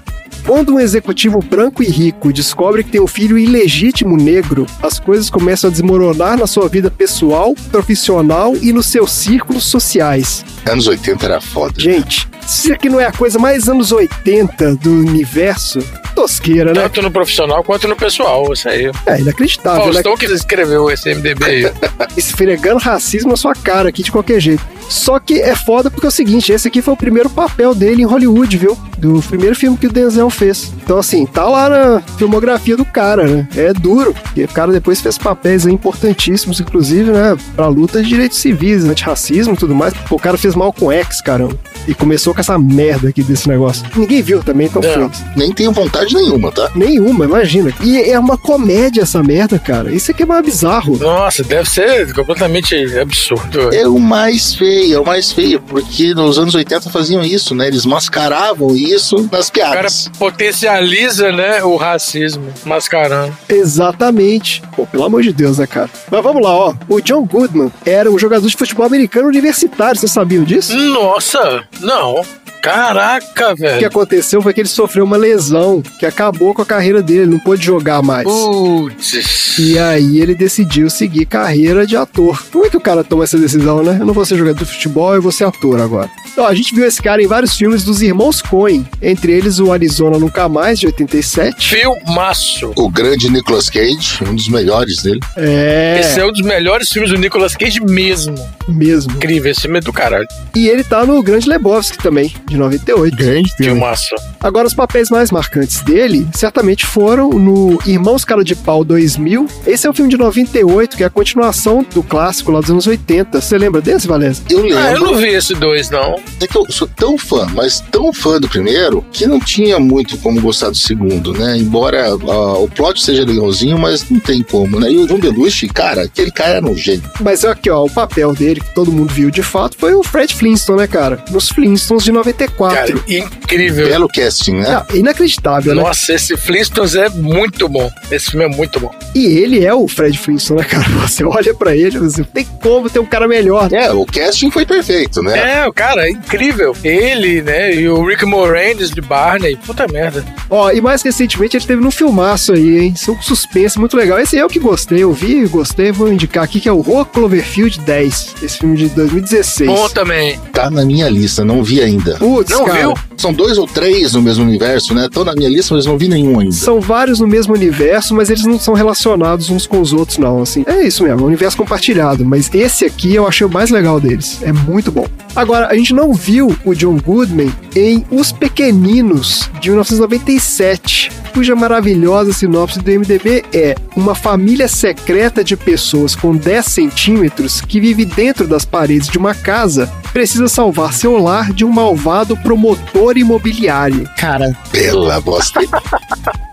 Quando 0.50 0.74
um 0.74 0.80
executivo 0.80 1.44
branco 1.44 1.84
e 1.84 1.86
rico 1.88 2.34
descobre 2.34 2.84
que 2.84 2.90
tem 2.90 3.00
um 3.00 3.06
filho 3.06 3.38
ilegítimo 3.38 4.18
negro, 4.18 4.66
as 4.82 5.00
coisas 5.00 5.30
começam 5.30 5.70
a 5.70 5.72
desmoronar 5.72 6.40
na 6.40 6.48
sua 6.48 6.68
vida 6.68 6.90
pessoal, 6.90 7.54
profissional 7.72 8.56
e 8.58 8.74
nos 8.74 8.88
seus 8.88 9.12
círculos 9.12 9.66
sociais. 9.66 10.44
Anos 10.66 10.88
80 10.88 11.24
era 11.24 11.40
foda. 11.40 11.80
Gente, 11.80 12.28
isso 12.44 12.74
aqui 12.74 12.90
não 12.90 13.00
é 13.00 13.06
a 13.06 13.12
coisa 13.12 13.38
mais 13.38 13.70
anos 13.70 13.92
80 13.92 14.78
do 14.78 14.90
universo? 14.92 15.82
Tosqueira, 16.20 16.74
né? 16.74 16.82
Tanto 16.82 17.02
no 17.02 17.12
profissional 17.12 17.64
quanto 17.64 17.88
no 17.88 17.96
pessoal, 17.96 18.52
isso 18.52 18.68
aí. 18.68 18.92
É 19.06 19.22
inacreditável, 19.22 19.88
né? 19.88 19.94
Faustão 19.94 20.18
que 20.18 20.26
escreveu 20.26 20.90
esse 20.92 21.14
MDB 21.14 21.46
aí. 21.46 21.72
esfregando 22.18 22.78
racismo 22.80 23.30
na 23.32 23.38
sua 23.38 23.56
cara 23.56 23.90
aqui 23.90 24.04
de 24.04 24.12
qualquer 24.12 24.40
jeito. 24.40 24.64
Só 24.90 25.20
que 25.20 25.40
é 25.40 25.56
foda 25.56 25.92
porque 25.92 26.08
é 26.08 26.10
o 26.10 26.12
seguinte, 26.12 26.52
esse 26.52 26.68
aqui 26.68 26.82
foi 26.82 26.94
o 26.94 26.98
primeiro 26.98 27.30
papel 27.30 27.76
dele 27.76 28.02
em 28.02 28.06
Hollywood, 28.06 28.58
viu? 28.58 28.78
Do 28.98 29.22
primeiro 29.22 29.56
filme 29.56 29.78
que 29.78 29.86
o 29.86 29.92
Denzel 29.92 30.30
fez. 30.32 30.74
Então, 30.84 30.98
assim, 30.98 31.26
tá 31.28 31.46
lá 31.46 31.70
na 31.70 32.02
filmografia 32.18 32.76
do 32.76 32.84
cara, 32.84 33.28
né? 33.28 33.48
É 33.56 33.72
duro. 33.72 34.16
E 34.36 34.44
o 34.44 34.48
cara 34.48 34.72
depois 34.72 35.00
fez 35.00 35.18
papéis 35.18 35.68
aí 35.68 35.72
importantíssimos, 35.74 36.60
inclusive, 36.60 37.12
né? 37.12 37.38
Pra 37.56 37.68
luta 37.68 38.02
de 38.02 38.10
direitos 38.10 38.40
civis, 38.40 38.84
antirracismo 38.84 39.54
e 39.54 39.58
tudo 39.58 39.76
mais. 39.76 39.94
Pô, 39.94 40.16
o 40.16 40.20
cara 40.20 40.38
fez 40.38 40.56
mal 40.56 40.74
com 40.74 40.92
X, 40.92 41.22
caramba. 41.22 41.56
E 41.88 41.94
começou 41.94 42.34
com 42.34 42.42
essa 42.42 42.58
merda 42.58 43.10
aqui 43.10 43.22
desse 43.24 43.48
negócio. 43.48 43.86
Ninguém 43.96 44.22
viu 44.24 44.44
também, 44.44 44.68
então 44.68 44.82
Não. 44.82 45.04
foda-se. 45.04 45.24
Nem 45.36 45.54
tenho 45.54 45.72
vontade 45.72 46.09
nenhuma, 46.14 46.52
tá? 46.52 46.70
Nenhuma, 46.76 47.26
imagina. 47.26 47.74
E 47.84 47.98
é 48.02 48.18
uma 48.20 48.38
comédia 48.38 49.02
essa 49.02 49.22
merda, 49.24 49.58
cara. 49.60 49.92
Isso 49.92 50.12
aqui 50.12 50.24
é 50.24 50.26
mais 50.26 50.44
bizarro. 50.46 50.98
Nossa, 50.98 51.44
deve 51.44 51.70
ser 51.70 52.14
completamente 52.14 52.76
absurdo. 52.98 53.74
É 53.74 53.88
o 53.88 54.00
mais 54.00 54.54
feio, 54.56 54.98
é 54.98 55.00
o 55.00 55.06
mais 55.06 55.32
feio, 55.32 55.60
porque 55.62 56.14
nos 56.14 56.38
anos 56.38 56.56
80 56.56 56.90
faziam 56.90 57.24
isso, 57.24 57.54
né? 57.56 57.68
Eles 57.68 57.86
mascaravam 57.86 58.76
isso 58.76 59.28
nas 59.32 59.48
O 59.50 59.52
cara 59.54 59.72
piadas. 59.76 60.10
potencializa, 60.18 61.32
né, 61.32 61.64
o 61.64 61.76
racismo, 61.76 62.44
mascarando. 62.66 63.36
Exatamente. 63.48 64.62
Pô, 64.76 64.86
pelo 64.86 65.04
amor 65.06 65.22
de 65.24 65.32
Deus, 65.34 65.58
né, 65.58 65.68
cara? 65.68 65.90
Mas 66.12 66.24
vamos 66.24 66.42
lá, 66.44 66.52
ó. 66.52 66.74
O 66.88 67.00
John 67.02 67.26
Goodman 67.26 67.72
era 67.86 68.10
um 68.12 68.18
jogador 68.20 68.48
de 68.48 68.56
futebol 68.58 68.86
americano 68.86 69.28
universitário. 69.28 70.00
Vocês 70.00 70.12
sabiam 70.12 70.44
disso? 70.44 70.76
Nossa, 70.76 71.64
não. 71.80 72.22
Caraca, 72.62 73.54
O 73.54 73.56
que 73.56 73.62
velho. 73.62 73.88
aconteceu 73.88 74.42
foi 74.42 74.54
que 74.54 74.60
ele 74.60 74.68
sofreu 74.68 75.06
uma 75.06 75.16
lesão 75.16 75.82
que 76.00 76.06
acabou 76.06 76.54
com 76.54 76.62
a 76.62 76.66
carreira 76.66 77.04
dele, 77.04 77.20
ele 77.24 77.32
não 77.32 77.40
pôde 77.40 77.64
jogar 77.66 78.02
mais. 78.02 78.24
Putz. 78.24 79.58
E 79.60 79.78
aí 79.78 80.20
ele 80.20 80.34
decidiu 80.34 80.90
seguir 80.90 81.26
carreira 81.26 81.86
de 81.86 81.98
ator. 81.98 82.42
Como 82.52 82.66
é 82.66 82.70
que 82.70 82.78
o 82.78 82.82
cara 82.82 83.04
toma 83.04 83.26
essa 83.26 83.38
decisão, 83.38 83.84
né? 83.84 83.98
Eu 84.00 84.06
não 84.06 84.14
vou 84.14 84.26
ser 84.26 84.38
jogador 84.38 84.64
de 84.64 84.72
futebol, 84.72 85.14
eu 85.14 85.22
vou 85.22 85.32
ser 85.32 85.44
ator 85.44 85.82
agora. 85.82 86.10
Ó, 86.38 86.48
a 86.48 86.56
gente 86.56 86.74
viu 86.74 86.86
esse 86.86 87.02
cara 87.02 87.22
em 87.22 87.28
vários 87.28 87.56
filmes 87.58 87.84
dos 87.84 88.02
irmãos 88.02 88.42
Coen, 88.42 88.88
entre 89.02 89.34
eles 89.34 89.60
o 89.60 89.74
Arizona 89.74 90.18
Nunca 90.18 90.48
Mais, 90.48 90.80
de 90.80 90.86
87. 90.86 91.70
Filmaço. 91.70 92.72
O 92.78 92.90
grande 92.90 93.30
Nicolas 93.30 93.70
Cage, 93.70 94.20
um 94.26 94.34
dos 94.34 94.48
melhores 94.48 95.02
dele. 95.04 95.20
É, 95.36 95.98
Esse 96.00 96.20
é 96.22 96.26
um 96.26 96.32
dos 96.32 96.42
melhores 96.42 96.90
filmes 96.90 97.12
do 97.12 97.18
Nicolas 97.18 97.56
Cage 97.56 97.82
mesmo. 97.82 98.36
mesmo. 98.70 99.12
Incrível, 99.12 99.52
esse 99.52 99.62
filme 99.62 99.80
é 99.80 99.82
do 99.82 99.92
caralho. 99.92 100.28
E 100.56 100.70
ele 100.70 100.84
tá 100.84 101.06
no 101.06 101.22
Grande 101.22 101.50
Lebowski 101.50 101.98
também, 101.98 102.34
de 102.48 102.56
98. 102.56 103.18
Grande 103.18 103.54
filme. 103.56 103.74
Filmaço. 103.74 104.16
Agora, 104.40 104.66
os 104.68 104.74
papéis 104.74 105.10
mais 105.10 105.32
marcantes 105.32 105.82
dele 105.90 106.28
certamente 106.36 106.86
foram 106.86 107.32
no 107.32 107.80
Irmãos 107.84 108.24
Cara 108.24 108.44
de 108.44 108.56
Pau 108.56 108.84
2000. 108.84 109.48
Esse 109.66 109.88
é 109.88 109.90
um 109.90 109.94
filme 109.94 110.12
de 110.12 110.18
98, 110.18 110.96
que 110.96 111.04
é 111.04 111.08
a 111.08 111.10
continuação 111.10 111.84
do 111.94 112.04
clássico 112.04 112.52
lá 112.52 112.60
dos 112.60 112.70
anos 112.70 112.86
80. 112.86 113.42
Você 113.42 113.58
lembra 113.58 113.82
desse, 113.82 114.08
Valézia? 114.08 114.44
Eu 114.50 114.62
lembro. 114.62 114.78
Ah, 114.78 114.92
eu 114.92 115.00
não 115.00 115.16
vi 115.16 115.30
esse 115.30 115.56
dois, 115.56 115.90
não. 115.90 116.16
É 116.40 116.46
que 116.46 116.56
eu 116.56 116.66
sou 116.70 116.88
tão 116.88 117.18
fã, 117.18 117.48
mas 117.56 117.82
tão 117.92 118.14
fã 118.14 118.40
do 118.40 118.48
primeiro, 118.48 119.04
que 119.12 119.26
não 119.26 119.40
tinha 119.40 119.80
muito 119.80 120.18
como 120.20 120.40
gostar 120.40 120.70
do 120.70 120.78
segundo, 120.78 121.34
né? 121.34 121.58
Embora 121.58 122.08
ah, 122.10 122.58
o 122.60 122.68
plot 122.68 123.04
seja 123.04 123.26
legalzinho, 123.26 123.78
mas 123.80 124.08
não 124.10 124.20
tem 124.20 124.44
como, 124.44 124.80
né? 124.80 124.92
E 124.92 124.98
o 124.98 125.08
John 125.08 125.20
Belushi, 125.20 125.68
cara, 125.70 126.04
aquele 126.04 126.32
cara 126.32 126.58
era 126.58 126.66
um 126.66 126.78
gênio. 126.78 127.10
Mas 127.22 127.44
aqui, 127.44 127.70
ó, 127.70 127.84
o 127.84 127.90
papel 127.90 128.34
dele, 128.34 128.62
que 128.62 128.76
todo 128.76 128.92
mundo 128.92 129.12
viu 129.12 129.32
de 129.32 129.42
fato, 129.42 129.76
foi 129.78 129.96
o 129.96 130.04
Fred 130.04 130.36
Flintstone, 130.36 130.82
né, 130.82 130.88
cara? 130.88 131.24
Nos 131.32 131.50
Flintstones 131.50 132.04
de 132.04 132.12
94. 132.12 132.76
Cara, 132.76 133.00
incrível. 133.08 133.88
Belo 133.88 134.08
casting, 134.08 134.58
né? 134.58 134.70
Ah, 134.70 134.86
inacreditável, 134.94 135.79
né? 135.80 135.88
Nossa, 135.88 136.14
esse 136.14 136.36
Flintstones 136.38 136.96
é 136.96 137.10
muito 137.10 137.68
bom. 137.68 137.92
Esse 138.12 138.32
filme 138.32 138.46
é 138.46 138.48
muito 138.48 138.80
bom. 138.80 138.92
E 139.16 139.26
ele 139.26 139.66
é 139.66 139.74
o 139.74 139.88
Fred 139.88 140.18
Flintstone, 140.18 140.62
né, 140.62 140.66
cara? 140.66 140.88
Você 141.08 141.24
olha 141.24 141.54
pra 141.54 141.76
ele 141.76 141.98
e 141.98 142.00
você 142.00 142.24
tem 142.24 142.46
como 142.62 142.90
ter 142.90 143.00
um 143.00 143.06
cara 143.06 143.28
melhor. 143.28 143.72
É, 143.72 143.92
o 143.92 144.06
casting 144.06 144.52
foi 144.52 144.66
perfeito, 144.66 145.22
né? 145.22 145.60
É, 145.62 145.68
o 145.68 145.74
cara 145.74 146.08
é 146.08 146.12
incrível. 146.12 146.76
Ele, 146.84 147.42
né, 147.42 147.74
e 147.74 147.88
o 147.90 148.04
Rick 148.06 148.26
Moranis 148.26 148.92
de 148.92 149.02
Barney. 149.02 149.58
Puta 149.66 149.88
merda. 149.88 150.24
Ó, 150.50 150.72
e 150.72 150.82
mais 150.82 151.02
recentemente 151.02 151.58
ele 151.58 151.66
teve 151.66 151.82
num 151.82 151.92
filmaço 151.92 152.54
aí, 152.54 152.80
hein? 152.80 152.94
Isso 152.96 153.12
é 153.12 153.14
um 153.14 153.22
suspense 153.22 153.80
muito 153.80 153.96
legal. 153.98 154.20
Esse 154.20 154.38
é 154.38 154.46
o 154.46 154.50
que 154.50 154.60
gostei, 154.60 155.04
eu 155.04 155.12
vi, 155.14 155.46
gostei, 155.48 155.92
vou 155.92 156.12
indicar 156.12 156.44
aqui, 156.44 156.60
que 156.60 156.70
é 156.70 156.72
o 156.72 156.82
Rua 156.82 157.06
Cloverfield 157.06 157.80
10. 157.82 158.36
Esse 158.44 158.58
filme 158.58 158.78
de 158.78 158.90
2016. 158.90 159.70
Bom 159.70 159.90
também. 159.90 160.40
Tá 160.54 160.70
na 160.70 160.84
minha 160.86 161.10
lista, 161.10 161.44
não 161.44 161.64
vi 161.64 161.82
ainda. 161.82 162.16
Putz, 162.18 162.52
Não 162.52 162.66
cara, 162.66 162.80
viu? 162.80 162.94
São 163.18 163.34
dois 163.34 163.58
ou 163.58 163.68
três 163.68 164.14
no 164.14 164.22
mesmo 164.22 164.44
universo, 164.44 164.94
né? 164.94 165.06
Estão 165.06 165.24
na 165.24 165.34
minha 165.34 165.50
lista, 165.50 165.69
mas 165.74 165.86
não 165.86 165.98
vi 165.98 166.08
nenhum 166.08 166.40
ainda. 166.40 166.52
São 166.52 166.80
vários 166.80 167.20
no 167.20 167.28
mesmo 167.28 167.54
universo, 167.54 168.16
mas 168.16 168.30
eles 168.30 168.46
não 168.46 168.60
são 168.60 168.74
relacionados 168.74 169.50
uns 169.50 169.66
com 169.66 169.82
os 169.82 169.94
outros, 169.94 170.18
não. 170.18 170.42
Assim, 170.42 170.64
é 170.68 170.86
isso 170.86 171.04
mesmo, 171.04 171.20
é 171.20 171.24
um 171.24 171.28
universo 171.28 171.58
compartilhado. 171.58 172.26
Mas 172.26 172.50
esse 172.54 172.86
aqui 172.86 173.16
eu 173.16 173.28
achei 173.28 173.46
o 173.46 173.50
mais 173.50 173.70
legal 173.70 174.00
deles. 174.00 174.40
É 174.42 174.52
muito 174.52 174.92
bom. 174.92 175.08
Agora, 175.36 175.68
a 175.68 175.76
gente 175.76 175.94
não 175.94 176.14
viu 176.14 176.56
o 176.66 176.74
John 176.74 176.98
Goodman 176.98 177.52
em 177.76 178.04
Os 178.10 178.32
Pequeninos, 178.32 179.50
de 179.62 179.70
1997, 179.70 181.12
cuja 181.34 181.56
maravilhosa 181.56 182.34
sinopse 182.34 182.80
do 182.80 182.92
MDB 182.92 183.46
é 183.54 183.76
uma 183.96 184.16
família 184.16 184.68
secreta 184.68 185.44
de 185.44 185.56
pessoas 185.56 186.16
com 186.16 186.36
10 186.36 186.66
centímetros 186.66 187.62
que 187.62 187.80
vive 187.80 188.06
dentro 188.06 188.48
das 188.48 188.66
paredes 188.66 189.08
de 189.08 189.18
uma 189.18 189.34
casa 189.34 189.90
precisa 190.12 190.48
salvar 190.48 190.94
seu 190.94 191.18
lar 191.18 191.54
de 191.54 191.64
um 191.64 191.72
malvado 191.72 192.36
promotor 192.38 193.18
imobiliário. 193.18 194.10
Cara, 194.18 194.56
Pela 194.72 195.22
bosta. 195.22 195.59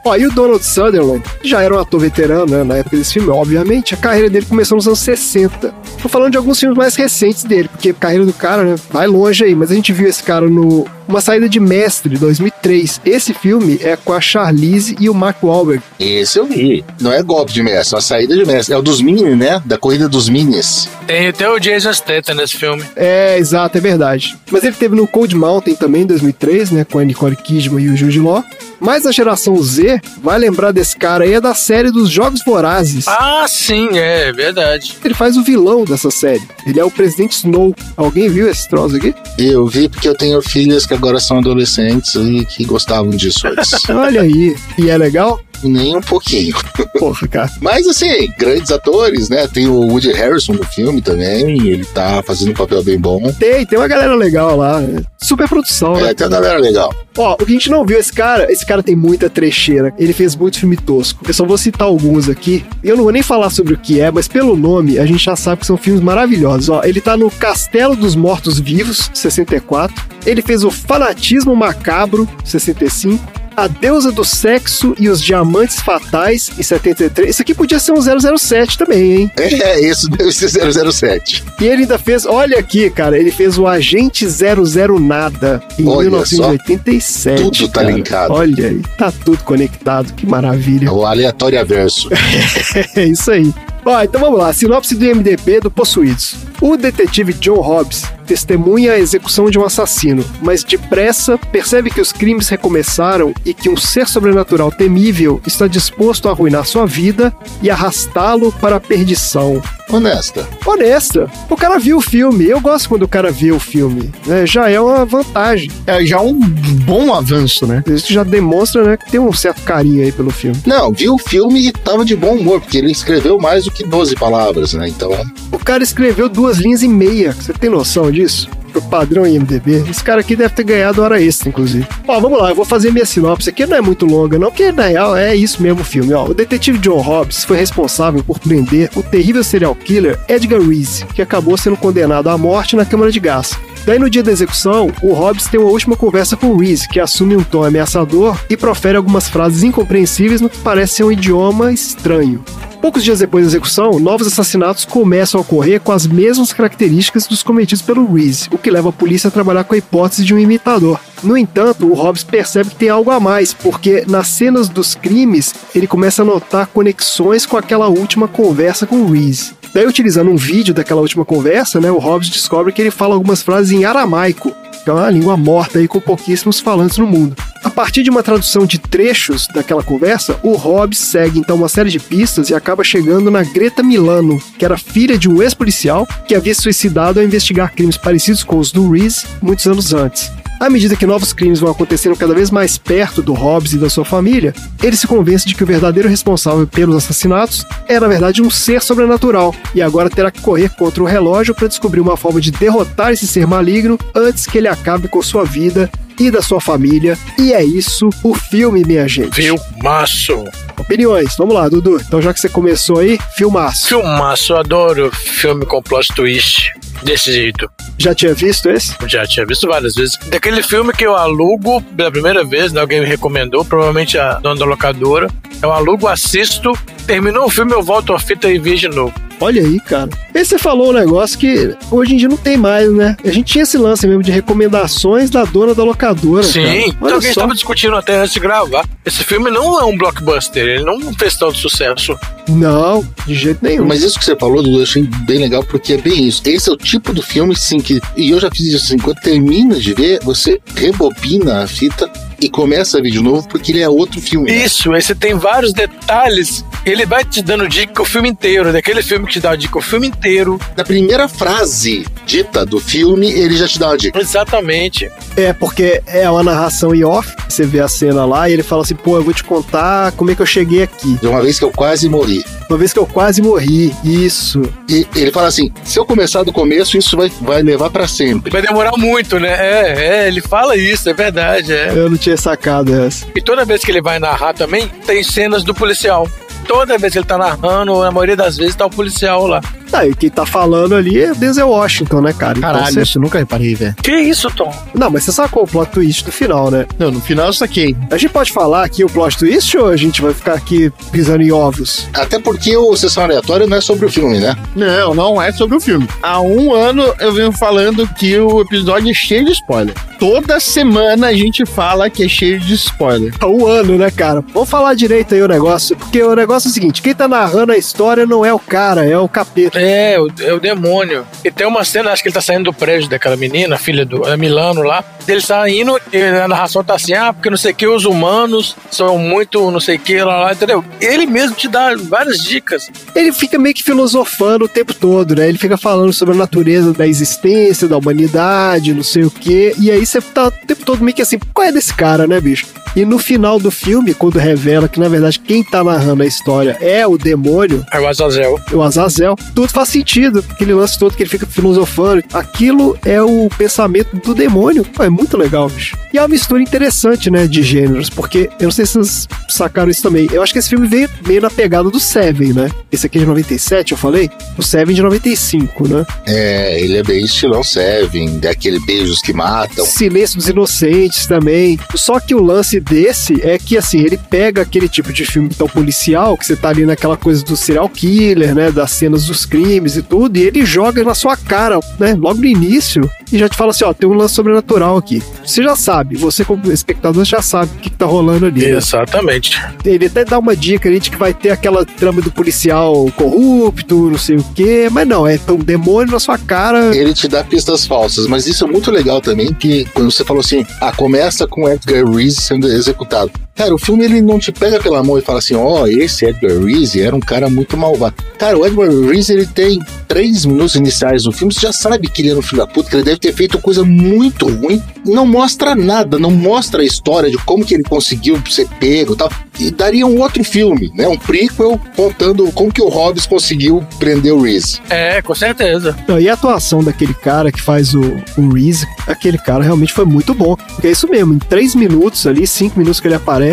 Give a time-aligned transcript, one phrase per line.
[0.06, 3.28] Ó, e o Donald Sutherland já era um ator veterano, né, na época desse filme,
[3.28, 3.92] obviamente.
[3.92, 5.74] A carreira dele começou nos anos 60.
[6.00, 9.08] Tô falando de alguns filmes mais recentes dele, porque a carreira do cara né, vai
[9.08, 13.00] longe aí, mas a gente viu esse cara no Uma Saída de Mestre, 2003.
[13.04, 15.82] Esse filme é com a Charlize e o Mark Wahlberg.
[15.98, 16.84] Esse eu vi.
[17.00, 18.74] Não é golpe de mestre, é uma saída de mestre.
[18.74, 19.60] É o dos mini, né?
[19.64, 20.88] Da corrida dos minis.
[21.06, 22.84] Tem até o Jason Statham nesse filme.
[22.94, 24.36] É, exato, é verdade.
[24.52, 27.88] Mas ele teve no Cold Mountain também, em 2003, né, com a Nicole Kidman e
[27.88, 28.44] o Jude Law.
[28.80, 33.06] Mas a geração Z vai lembrar desse cara aí é da série dos Jogos Vorazes.
[33.08, 34.96] Ah, sim, é verdade.
[35.04, 36.42] Ele faz o vilão dessa série.
[36.66, 37.74] Ele é o Presidente Snow.
[37.96, 39.14] Alguém viu esse troço aqui?
[39.38, 43.72] Eu vi porque eu tenho filhas que agora são adolescentes e que gostavam disso antes.
[43.88, 44.56] Olha aí.
[44.78, 45.40] E é legal?
[45.62, 46.54] Nem um pouquinho.
[46.98, 47.50] Porra, cara.
[47.60, 49.46] Mas assim, grandes atores, né?
[49.48, 51.68] Tem o Woody Harrison no filme também.
[51.68, 53.32] Ele tá fazendo um papel bem bom.
[53.32, 54.82] Tem, tem uma galera legal lá.
[55.20, 56.10] Super produção, né?
[56.10, 56.94] É, tem uma galera legal.
[57.16, 59.92] Ó, o que a gente não viu, esse cara, esse cara tem muita trecheira.
[59.98, 61.24] Ele fez muito filme tosco.
[61.26, 62.64] Eu só vou citar alguns aqui.
[62.82, 65.36] Eu não vou nem falar sobre o que é, mas pelo nome a gente já
[65.36, 66.68] sabe que são filmes maravilhosos.
[66.68, 70.16] Ó, ele tá no Castelo dos Mortos Vivos, 64.
[70.24, 73.45] Ele fez o Fanatismo Macabro, 65.
[73.56, 77.30] A Deusa do Sexo e os Diamantes Fatais, em 73.
[77.30, 79.30] Isso aqui podia ser um 007 também, hein?
[79.66, 80.50] É, esse deve ser
[80.92, 81.42] 007.
[81.60, 86.10] E ele ainda fez, olha aqui, cara, ele fez o Agente 00 Nada, em Olha
[86.10, 87.42] 1987.
[87.42, 87.92] Tudo tá cara.
[87.92, 88.34] linkado.
[88.34, 90.92] Olha aí, tá tudo conectado, que maravilha.
[90.92, 92.10] O aleatório verso.
[92.94, 93.52] É isso aí.
[93.84, 94.52] Ó, então vamos lá.
[94.52, 96.34] Sinopse do IMDB do Possuídos.
[96.60, 102.10] O detetive John Hobbs testemunha a execução de um assassino, mas depressa percebe que os
[102.12, 107.70] crimes recomeçaram e que um ser sobrenatural temível está disposto a arruinar sua vida e
[107.70, 109.62] arrastá-lo para a perdição.
[109.88, 110.48] Honesta.
[110.66, 112.44] Honesta, o cara viu o filme.
[112.44, 114.10] Eu gosto quando o cara vê o filme.
[114.26, 114.44] né?
[114.44, 115.70] Já é uma vantagem.
[115.86, 117.84] É já um bom avanço, né?
[117.86, 120.60] Isso já demonstra né, que tem um certo carinho aí pelo filme.
[120.66, 123.84] Não, viu o filme e tava de bom humor, porque ele escreveu mais do que
[123.84, 124.88] 12 palavras, né?
[124.88, 125.12] Então,
[125.52, 127.32] O cara escreveu duas linhas e meia.
[127.32, 128.48] Você tem noção disso?
[128.72, 129.84] Pro padrão IMDB.
[129.88, 131.86] Esse cara aqui deve ter ganhado hora extra, inclusive.
[132.06, 133.64] Ó, vamos lá, eu vou fazer minha sinopse aqui.
[133.66, 136.12] Não é muito longa, não, porque na real é isso mesmo o filme.
[136.12, 141.04] Ó, o detetive John Hobbs foi responsável por prender o terrível serial killer Edgar Reese,
[141.06, 143.58] que acabou sendo condenado à morte na câmara de gás.
[143.86, 146.98] Daí, no dia da execução, o Hobbs tem uma última conversa com o Reese, que
[146.98, 151.72] assume um tom ameaçador e profere algumas frases incompreensíveis no que parece ser um idioma
[151.72, 152.44] estranho.
[152.80, 157.42] Poucos dias depois da execução, novos assassinatos começam a ocorrer com as mesmas características dos
[157.42, 160.38] cometidos pelo Reese, o que leva a polícia a trabalhar com a hipótese de um
[160.38, 161.00] imitador.
[161.22, 165.54] No entanto, o Hobbs percebe que tem algo a mais, porque nas cenas dos crimes
[165.74, 169.54] ele começa a notar conexões com aquela última conversa com o Reese.
[169.74, 173.42] Daí, utilizando um vídeo daquela última conversa, né, o Hobbs descobre que ele fala algumas
[173.42, 177.36] frases em aramaico, é uma língua morta aí com pouquíssimos falantes no mundo.
[177.64, 181.90] A partir de uma tradução de trechos daquela conversa, o Hobbs segue então uma série
[181.90, 186.34] de pistas e acaba chegando na Greta Milano, que era filha de um ex-policial que
[186.34, 190.30] havia se suicidado ao investigar crimes parecidos com os do Reese muitos anos antes.
[190.58, 193.90] À medida que novos crimes vão acontecendo cada vez mais perto do Hobbs e da
[193.90, 198.40] sua família, ele se convence de que o verdadeiro responsável pelos assassinatos é, na verdade,
[198.40, 202.40] um ser sobrenatural e agora terá que correr contra o relógio para descobrir uma forma
[202.40, 206.60] de derrotar esse ser maligno antes que ele acabe com sua vida e da sua
[206.60, 207.18] família.
[207.38, 209.34] E é isso o filme, minha gente.
[209.34, 210.44] Filmaço.
[210.78, 212.00] Opiniões, vamos lá, Dudu.
[212.00, 213.88] Então, já que você começou aí, filmaço.
[213.88, 216.72] Filmaço, eu adoro filme com plot twist.
[217.02, 217.70] Desse jeito.
[217.98, 218.94] Já tinha visto esse?
[219.06, 220.16] Já tinha visto várias vezes.
[220.28, 224.60] Daquele filme que eu alugo pela primeira vez, né, alguém me recomendou, provavelmente a dona
[224.60, 225.28] da locadora.
[225.62, 226.72] Eu alugo, assisto,
[227.06, 229.14] terminou o filme, eu volto a fita e vejo de novo.
[229.40, 230.08] Olha aí, cara.
[230.34, 233.16] E você falou um negócio que hoje em dia não tem mais, né?
[233.24, 236.42] A gente tinha esse lance mesmo de recomendações da dona da locadora.
[236.42, 236.76] Sim, cara.
[236.78, 237.40] então Olha alguém só.
[237.40, 238.84] estava discutindo até antes de gravar.
[239.04, 242.18] Esse filme não é um blockbuster, ele não fez tanto sucesso.
[242.48, 243.86] Não, de jeito nenhum.
[243.86, 246.42] Mas isso que você falou, Dudu, eu achei bem legal, porque é bem isso.
[246.44, 248.00] Esse é o tipo do filme, sim, que.
[248.16, 252.48] E eu já fiz isso assim, quando termina de ver, você rebobina a fita e
[252.48, 254.50] começa a ver de novo, porque ele é outro filme.
[254.50, 254.64] né?
[254.64, 256.64] Isso, aí você tem vários detalhes.
[256.84, 259.78] Ele vai te dando dica o filme inteiro, daquele filme que te dá a dica
[259.78, 260.60] o filme inteiro.
[260.76, 264.18] Na primeira frase dita do filme, ele já te dá uma dica.
[264.18, 265.10] Exatamente.
[265.36, 267.34] É, porque é uma narração em off.
[267.48, 270.30] Você vê a cena lá e ele fala assim: pô, eu vou te contar como
[270.30, 271.14] é que eu cheguei aqui.
[271.20, 272.44] De uma vez que eu quase morri.
[272.68, 273.94] Uma vez que eu quase morri.
[274.02, 274.62] Isso.
[274.88, 278.50] E ele fala assim: se eu começar do começo, isso vai, vai levar pra sempre.
[278.50, 279.50] Vai demorar muito, né?
[279.50, 281.90] É, é, ele fala isso, é verdade, é.
[281.94, 283.26] Eu não tinha sacado essa.
[283.34, 286.28] E toda vez que ele vai narrar também, tem cenas do policial.
[286.66, 289.60] Toda vez que ele tá narrando, na maioria das vezes tá o policial lá.
[289.96, 292.58] Ah, e quem tá falando ali é Denzel Washington, né, cara?
[292.58, 293.94] Então Caralho, você- isso eu nunca reparei, velho.
[294.02, 294.72] Que isso, Tom?
[294.94, 296.86] Não, mas você sacou o plot twist do final, né?
[296.98, 297.96] Não, no final eu saquei.
[298.10, 301.42] A gente pode falar aqui o plot twist ou a gente vai ficar aqui pisando
[301.42, 302.08] em ovos?
[302.12, 304.54] Até porque o Sessão Aleatória não é sobre o filme, né?
[304.74, 306.06] Não, não é sobre o filme.
[306.22, 309.94] Há um ano eu venho falando que o episódio é cheio de spoiler.
[310.18, 313.32] Toda semana a gente fala que é cheio de spoiler.
[313.40, 314.42] Há um ano, né, cara?
[314.52, 317.72] Vamos falar direito aí o negócio, porque o negócio é o seguinte: quem tá narrando
[317.72, 319.78] a história não é o cara, é o capeta.
[319.78, 319.85] É,
[320.18, 321.26] o, é o demônio.
[321.44, 324.26] E tem uma cena, acho que ele tá saindo do prédio daquela menina, filha do
[324.26, 325.04] é Milano lá.
[325.26, 328.04] Ele tá indo e a narração tá assim, ah, porque não sei o que, os
[328.04, 330.84] humanos são muito não sei o que, lá, lá, entendeu?
[331.00, 332.90] Ele mesmo te dá várias dicas.
[333.14, 335.48] Ele fica meio que filosofando o tempo todo, né?
[335.48, 339.74] Ele fica falando sobre a natureza da existência, da humanidade, não sei o quê.
[339.78, 342.40] E aí você tá o tempo todo meio que assim, qual é desse cara, né,
[342.40, 342.66] bicho?
[342.94, 346.78] E no final do filme, quando revela que na verdade quem tá narrando a história
[346.80, 348.58] é o demônio, Aí o Azazel.
[348.72, 350.42] o Azazel, tudo faz sentido.
[350.50, 352.24] Aquele lance todo que ele fica filosofando.
[352.32, 354.86] Aquilo é o pensamento do demônio.
[354.98, 355.96] É muito legal, bicho.
[356.12, 359.90] E é uma mistura interessante, né, de gêneros, porque eu não sei se vocês sacaram
[359.90, 360.28] isso também.
[360.30, 362.70] Eu acho que esse filme veio meio na pegada do Seven, né?
[362.96, 364.30] esse aqui é de 97, eu falei?
[364.58, 366.04] O Seven de 95, né?
[366.26, 369.84] É, ele é bem estilão Seven, daquele beijos que matam.
[369.84, 371.78] Silêncio dos Inocentes também.
[371.94, 375.68] Só que o lance desse é que, assim, ele pega aquele tipo de filme tão
[375.68, 378.70] policial, que você tá ali naquela coisa do serial killer, né?
[378.70, 382.14] Das cenas dos crimes e tudo, e ele joga na sua cara, né?
[382.14, 385.22] Logo no início, e já te fala assim: ó, tem um lance sobrenatural aqui.
[385.44, 388.60] Você já sabe, você como espectador já sabe o que, que tá rolando ali.
[388.60, 388.76] né?
[388.76, 389.62] Exatamente.
[389.84, 394.10] Ele até dá uma dica ali de que vai ter aquela trama do policial corrupto,
[394.10, 396.94] não sei o quê, mas não, é um demônio na sua cara.
[396.94, 400.40] Ele te dá pistas falsas, mas isso é muito legal também, que quando você falou
[400.40, 403.30] assim, ah, começa com Edgar Reese sendo executado.
[403.56, 406.26] Cara, o filme ele não te pega pela mão e fala assim, ó, oh, esse
[406.26, 408.14] Edgar Reese era um cara muito malvado.
[408.38, 412.20] Cara, o Edgar Reese, ele tem três minutos iniciais do filme, você já sabe que
[412.20, 414.82] ele era um filho da puta, que ele deve ter feito coisa muito ruim.
[415.04, 419.16] Não mostra nada, não mostra a história de como que ele conseguiu ser pego e
[419.16, 419.30] tal.
[419.58, 421.08] E daria um outro filme, né?
[421.08, 424.80] Um prequel contando como que o Hobbs conseguiu prender o Reese.
[424.90, 425.96] É, com certeza.
[426.06, 428.02] Não, e a atuação daquele cara que faz o,
[428.36, 430.56] o Reese, aquele cara realmente foi muito bom.
[430.56, 433.45] Porque é isso mesmo, em três minutos ali, cinco minutos que ele aparece,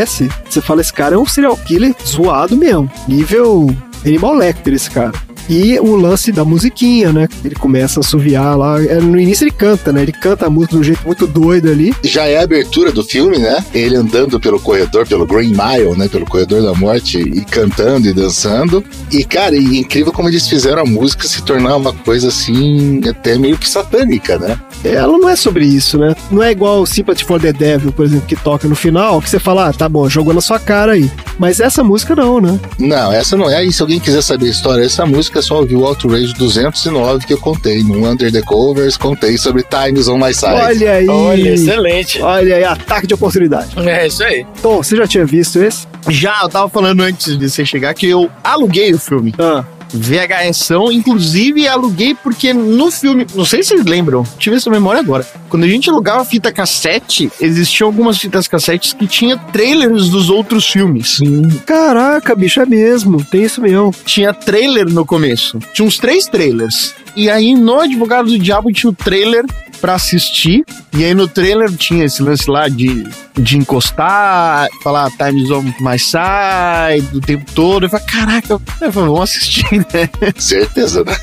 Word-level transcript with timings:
você 0.50 0.62
fala, 0.62 0.82
esse 0.82 0.94
cara 0.94 1.16
é 1.16 1.18
um 1.18 1.26
serial 1.26 1.56
killer 1.58 1.96
zoado 2.06 2.56
mesmo. 2.56 2.91
Nível 3.08 3.68
Animal 4.06 4.36
Lecter, 4.36 4.74
esse 4.74 4.89
cara. 4.89 5.12
E 5.50 5.80
o 5.80 5.96
lance 5.96 6.32
da 6.32 6.46
musiquinha, 6.46 7.12
né? 7.12 7.28
Ele 7.44 7.56
começa 7.56 8.00
a 8.00 8.02
assoviar 8.02 8.58
lá. 8.58 8.82
É, 8.82 8.96
No 9.00 9.20
início 9.20 9.44
ele 9.44 9.52
canta, 9.52 9.91
né? 9.91 10.02
Ele 10.02 10.12
canta 10.12 10.48
a 10.48 10.50
música 10.50 10.76
de 10.76 10.80
um 10.82 10.84
jeito 10.84 11.02
muito 11.06 11.28
doido 11.28 11.70
ali. 11.70 11.94
Já 12.04 12.26
é 12.26 12.38
a 12.38 12.44
abertura 12.44 12.91
do 12.91 13.04
filme, 13.04 13.38
né? 13.38 13.64
Ele 13.74 13.96
andando 13.96 14.39
pelo 14.39 14.60
corredor, 14.60 15.08
pelo 15.08 15.26
Green 15.26 15.50
Mile, 15.52 15.98
né? 15.98 16.08
Pelo 16.08 16.26
corredor 16.26 16.62
da 16.62 16.74
morte 16.74 17.20
e 17.20 17.41
cantando 17.46 18.08
e 18.08 18.14
dançando. 18.14 18.84
E, 19.12 19.24
cara, 19.24 19.56
e 19.56 19.78
incrível 19.80 20.12
como 20.14 20.30
eles 20.30 20.48
fizeram 20.48 20.82
a 20.82 20.86
música 20.86 21.28
se 21.28 21.41
tornar 21.44 21.76
uma 21.76 21.94
coisa 21.94 22.28
assim, 22.30 23.02
até 23.08 23.38
meio 23.38 23.58
que 23.58 23.70
satânica, 23.70 24.38
né? 24.38 24.60
Ela 24.84 25.18
não 25.18 25.30
é 25.30 25.36
sobre 25.36 25.66
isso, 25.66 25.98
né? 25.98 26.14
Não 26.30 26.44
é 26.44 26.52
igual 26.52 26.82
o 26.82 26.86
Sympathy 26.86 27.24
for 27.24 27.39
the 27.39 27.54
Devil, 27.54 27.91
por 27.91 28.06
exemplo, 28.06 28.26
que 28.28 28.36
toca 28.36 28.68
no 28.68 28.76
final, 28.76 29.22
que 29.22 29.30
você 29.30 29.39
fala, 29.39 29.70
ah, 29.70 29.74
tá 29.74 29.88
bom, 29.88 30.10
jogou 30.10 30.34
na 30.34 30.41
sua 30.41 30.60
cara 30.60 30.94
aí. 30.94 31.10
Mas 31.39 31.60
essa 31.60 31.84
música 31.84 32.16
não, 32.16 32.41
né? 32.41 32.60
Não, 32.78 33.12
essa 33.12 33.38
não 33.38 33.50
é. 33.50 33.64
E 33.64 33.72
se 33.72 33.82
alguém 33.82 34.00
quiser 34.00 34.22
saber 34.22 34.48
a 34.48 34.52
história 34.52 34.84
dessa 34.84 35.06
música, 35.06 35.33
é 35.38 35.42
só 35.42 35.60
ouvir 35.60 35.76
o 35.76 35.86
Outrage 35.86 36.34
209 36.34 37.26
que 37.26 37.34
eu 37.34 37.38
contei. 37.38 37.84
No 37.84 38.10
Under 38.10 38.32
the 38.32 38.42
Covers, 38.42 38.98
contei 38.98 39.38
sobre 39.38 39.64
Times 39.64 40.08
on 40.08 40.18
My 40.18 40.34
Side. 40.34 40.54
Olha 40.54 40.92
aí. 40.94 41.08
Olha, 41.08 41.50
excelente. 41.54 42.22
Olha 42.22 42.56
aí, 42.56 42.64
ataque 42.64 43.08
de 43.08 43.14
oportunidade. 43.14 43.70
É 43.78 44.08
isso 44.08 44.24
aí. 44.24 44.46
Tom, 44.62 44.78
você 44.78 44.96
já 44.96 45.08
tinha 45.08 45.26
visto 45.26 45.62
esse? 45.62 45.88
Já, 46.10 46.42
eu 46.44 46.50
tava 46.50 46.70
falando 46.70 47.02
antes 47.02 47.38
de 47.38 47.50
você 47.50 47.66
chegar 47.66 47.94
que 47.94 48.08
eu 48.08 48.30
aluguei 48.44 48.94
o 48.94 49.00
filme. 49.00 49.34
Ah, 49.40 49.64
VHSão, 49.94 50.91
inclusive 50.91 51.68
aluguei 51.68 52.16
porque 52.16 52.54
no 52.54 52.91
filme, 52.91 53.26
não 53.36 53.46
sei 53.46 53.62
se 53.62 53.70
vocês 53.70 53.86
lembram, 53.86 54.24
tive 54.38 54.56
essa 54.56 54.70
memória 54.70 55.00
agora. 55.00 55.26
Quando 55.50 55.64
a 55.64 55.68
gente 55.68 55.89
alugava 55.89 56.26
fita 56.26 56.52
cassete, 56.52 57.32
existiam 57.39 57.88
algumas 57.88 58.18
fitas 58.18 58.48
cassetes 58.48 58.94
que 58.94 59.08
tinha 59.08 59.38
trailers 59.38 60.10
dos 60.10 60.30
outros 60.30 60.68
filmes. 60.68 61.20
caraca, 61.66 62.36
bicho, 62.36 62.60
é 62.60 62.66
mesmo. 62.66 63.24
Tem 63.24 63.44
isso 63.44 63.62
mesmo. 63.62 63.94
Tinha 64.06 64.34
trailer 64.34 64.88
no 64.89 65.06
começo. 65.06 65.60
Tinha 65.74 65.88
uns 65.88 65.98
três 65.98 66.26
trailers. 66.26 66.94
E 67.16 67.30
aí 67.30 67.54
no 67.54 67.80
Advogado 67.80 68.30
do 68.30 68.39
Diabo 68.39 68.72
tinha 68.72 68.89
o 68.89 68.96
trailer 68.96 69.46
pra 69.84 69.96
assistir. 69.96 70.64
E 70.94 71.04
aí 71.04 71.14
no 71.14 71.28
trailer 71.28 71.70
tinha 71.74 72.06
esse 72.06 72.24
lance 72.24 72.50
lá 72.50 72.70
de, 72.70 73.06
de 73.38 73.58
encostar, 73.58 74.70
falar 74.82 75.12
Times 75.12 75.52
on 75.52 75.64
my 75.82 76.00
side 76.00 77.06
o 77.14 77.20
tempo 77.20 77.44
todo. 77.54 77.86
Eu 77.86 77.90
falei, 77.90 78.06
caraca, 78.06 78.54
eu 78.54 78.60
falei, 78.60 78.92
vamos 78.94 79.20
assistir, 79.20 79.80
né? 79.94 80.10
Certeza, 80.38 81.04
né? 81.04 81.14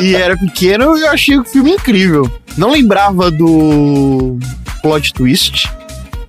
e 0.00 0.14
era 0.14 0.38
pequeno 0.38 0.96
e 0.96 1.02
eu 1.02 1.10
achei 1.10 1.36
o 1.36 1.44
filme 1.44 1.72
incrível. 1.72 2.30
Não 2.56 2.70
lembrava 2.70 3.30
do 3.30 4.38
plot 4.80 5.12
twist. 5.12 5.70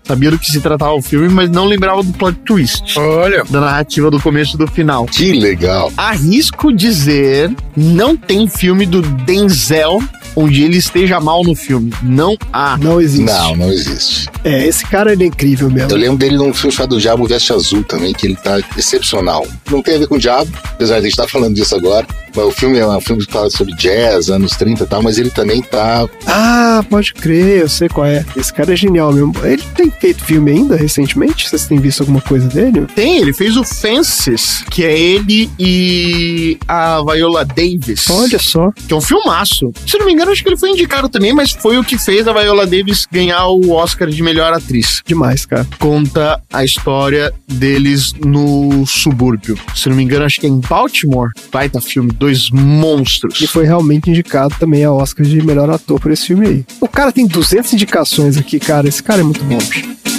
Sabia 0.04 0.32
do 0.32 0.40
que 0.40 0.52
se 0.52 0.60
tratava 0.60 0.94
o 0.96 1.02
filme, 1.02 1.30
mas 1.30 1.50
não 1.50 1.66
lembrava 1.66 2.04
do 2.04 2.12
plot 2.12 2.38
twist. 2.40 3.00
Olha. 3.00 3.46
Da 3.50 3.62
narrativa 3.62 4.12
do 4.12 4.20
começo 4.20 4.56
e 4.56 4.58
do 4.58 4.68
final. 4.68 5.06
Que 5.06 5.32
legal. 5.40 5.94
Arrisco 5.96 6.74
dizer, 6.74 7.56
não 7.78 8.18
tem 8.18 8.50
filme 8.50 8.86
do 8.86 9.02
Denzel 9.02 10.02
onde 10.40 10.64
ele 10.64 10.78
esteja 10.78 11.20
mal 11.20 11.44
no 11.44 11.54
filme. 11.54 11.94
Não 12.02 12.38
há. 12.54 12.78
Não 12.78 13.02
existe. 13.02 13.26
Não, 13.26 13.56
não 13.58 13.72
existe. 13.72 14.30
É, 14.44 14.66
esse 14.66 14.86
cara 14.86 15.12
ele 15.12 15.26
é 15.26 15.28
incrível 15.28 15.70
mesmo. 15.70 15.92
Eu 15.92 15.98
lembro 15.98 16.18
dele 16.18 16.38
num 16.38 16.54
filme 16.54 16.74
chamado 16.74 17.00
Diabo 17.00 17.28
Veste 17.28 17.52
Azul 17.52 17.84
também, 17.84 18.14
que 18.14 18.26
ele 18.26 18.36
tá 18.36 18.58
excepcional. 18.78 19.46
Não 19.70 19.82
tem 19.82 19.96
a 19.96 20.00
ver 20.00 20.08
com 20.08 20.16
o 20.16 20.20
diabo, 20.20 20.50
apesar 20.64 20.96
de 20.96 21.00
a 21.00 21.04
gente 21.04 21.12
estar 21.12 21.28
falando 21.28 21.56
disso 21.56 21.76
agora. 21.76 22.08
Mas 22.36 22.46
o 22.46 22.52
filme 22.52 22.78
é 22.78 22.88
um 22.88 23.02
filme 23.02 23.26
que 23.26 23.32
fala 23.32 23.50
sobre 23.50 23.74
jazz, 23.76 24.30
anos 24.30 24.52
30 24.54 24.84
e 24.84 24.88
tal, 24.88 25.02
mas 25.02 25.18
ele 25.18 25.30
também 25.30 25.62
tá. 25.62 26.08
Ah, 26.28 26.84
pode 26.90 27.14
crer, 27.14 27.62
eu 27.62 27.70
sei 27.70 27.90
qual 27.90 28.06
é. 28.06 28.24
Esse 28.36 28.54
cara 28.54 28.74
é 28.74 28.76
genial 28.76 29.12
mesmo. 29.12 29.34
Ele 29.44 29.64
tem 29.76 29.92
feito 29.92 30.24
filme 30.24 30.52
ainda 30.52 30.76
recentemente? 30.76 31.50
Vocês 31.50 31.66
têm 31.66 31.80
visto 31.80 32.02
alguma 32.02 32.22
coisa 32.22 32.48
dele? 32.48 32.86
Tem, 32.96 33.18
ele 33.18 33.34
fez 33.34 33.58
o 33.58 33.64
Fences, 33.64 34.64
que 34.70 34.84
é 34.86 34.98
ele 34.98 35.50
e 35.60 36.58
a 36.68 37.02
Viola 37.02 37.44
Davis. 37.44 38.10
Olha 38.10 38.40
só. 38.40 38.72
Que 38.88 38.94
é 38.94 38.96
um 38.96 39.02
filmaço. 39.02 39.72
Se 39.86 39.98
não 39.98 40.06
me 40.06 40.14
engano, 40.14 40.29
acho 40.30 40.44
que 40.44 40.50
ele 40.50 40.58
foi 40.58 40.70
indicado 40.70 41.10
também, 41.10 41.34
mas 41.34 41.52
foi 41.52 41.78
o 41.78 41.84
que 41.84 41.98
fez 41.98 42.28
a 42.28 42.34
Viola 42.34 42.66
Davis 42.66 43.08
ganhar 43.12 43.48
o 43.48 43.72
Oscar 43.72 44.10
de 44.10 44.22
melhor 44.22 44.54
atriz. 44.54 45.02
Demais, 45.06 45.46
cara. 45.46 45.68
Conta 45.80 46.42
a 46.52 46.64
história 46.64 47.34
deles 47.48 48.14
no 48.14 48.86
subúrbio. 48.86 49.58
Se 49.76 49.90
não 49.90 49.96
me 49.96 50.04
engano, 50.04 50.26
acho 50.26 50.40
que 50.40 50.46
é 50.46 50.50
em 50.50 50.60
Baltimore. 50.60 51.32
Baita 51.52 51.82
filme, 51.82 52.12
dois 52.12 52.50
monstros. 52.52 53.42
E 53.42 53.48
foi 53.48 53.66
realmente 53.66 54.10
indicado 54.10 54.56
também 54.60 54.84
a 54.84 54.92
Oscar 54.92 55.26
de 55.26 55.42
melhor 55.42 55.70
ator 55.70 56.00
por 56.00 56.12
esse 56.12 56.28
filme 56.28 56.48
aí. 56.48 56.66
O 56.80 56.88
cara 56.88 57.12
tem 57.12 57.26
200 57.28 57.74
indicações 57.74 58.38
aqui, 58.38 58.60
cara. 58.60 58.88
Esse 58.88 59.02
cara 59.02 59.22
é 59.22 59.24
muito 59.24 59.44
bom, 59.44 59.58
bicho. 59.58 60.19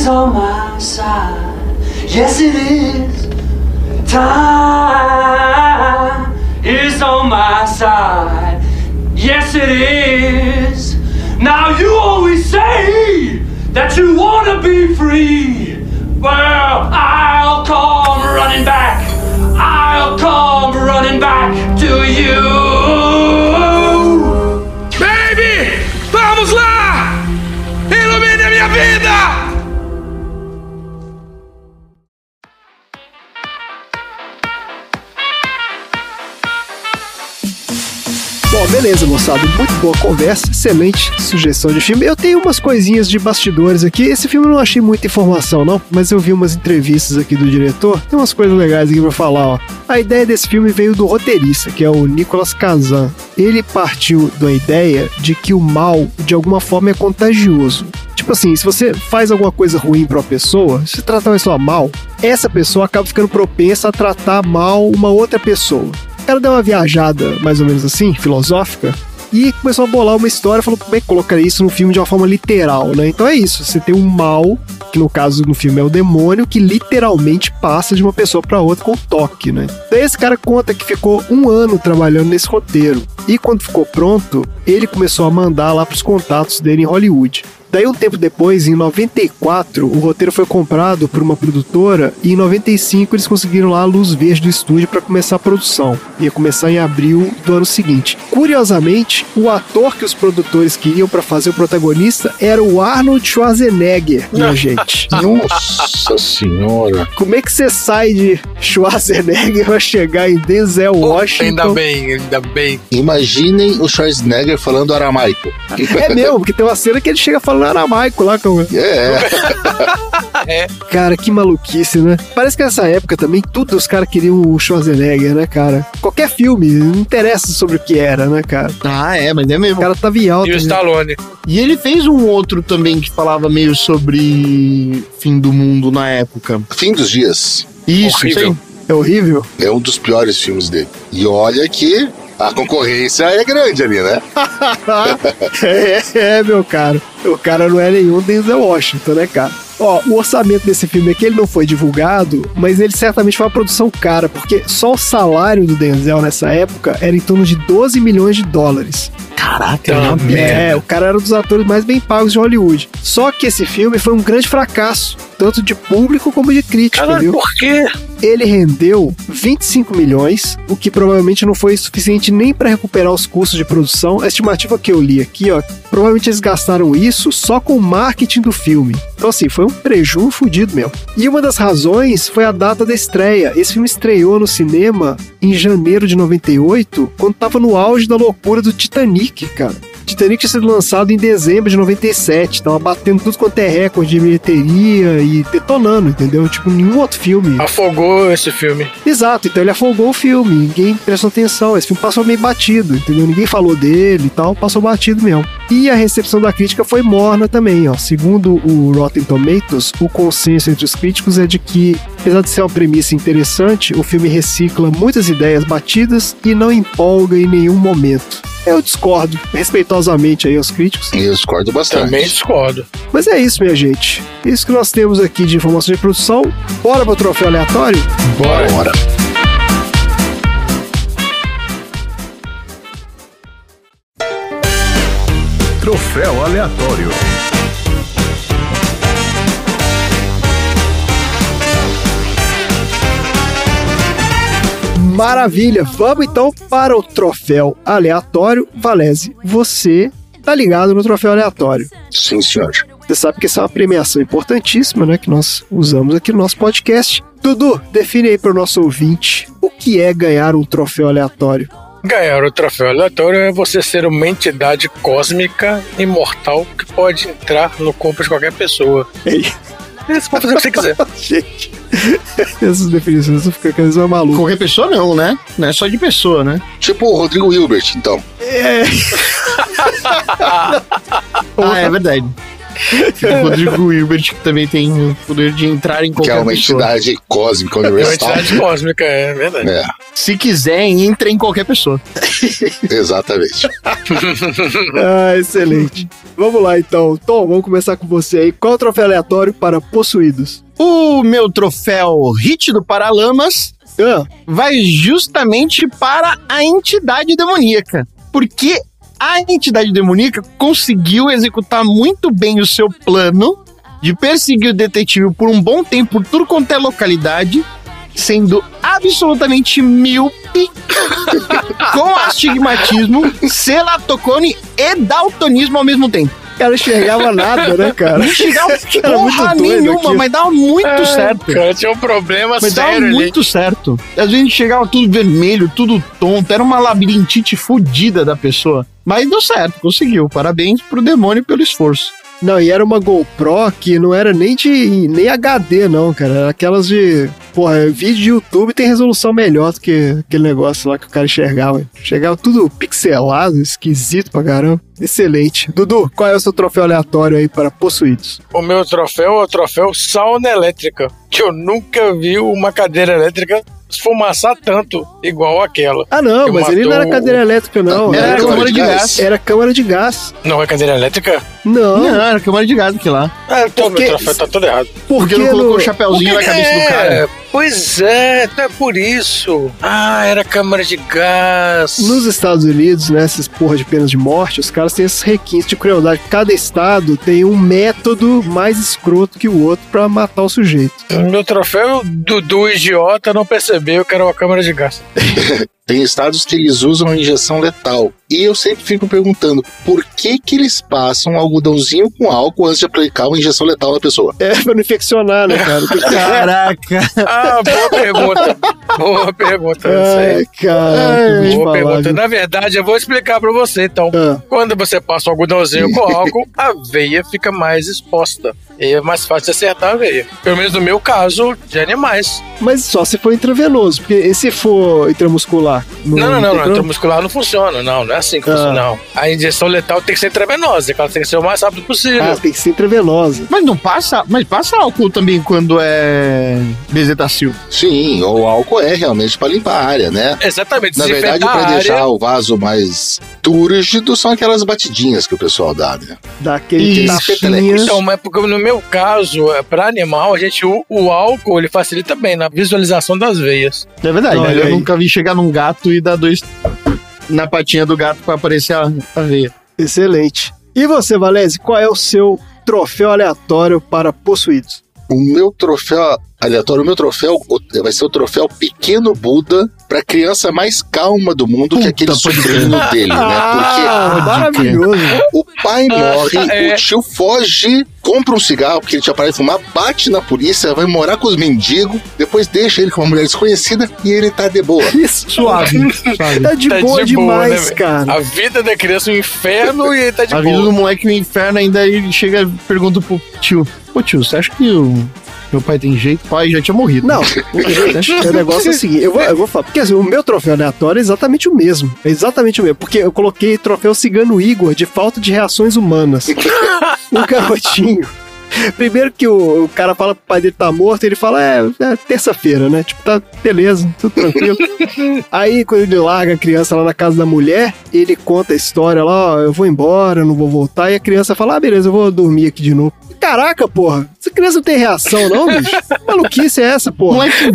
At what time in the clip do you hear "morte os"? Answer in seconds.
384.16-384.70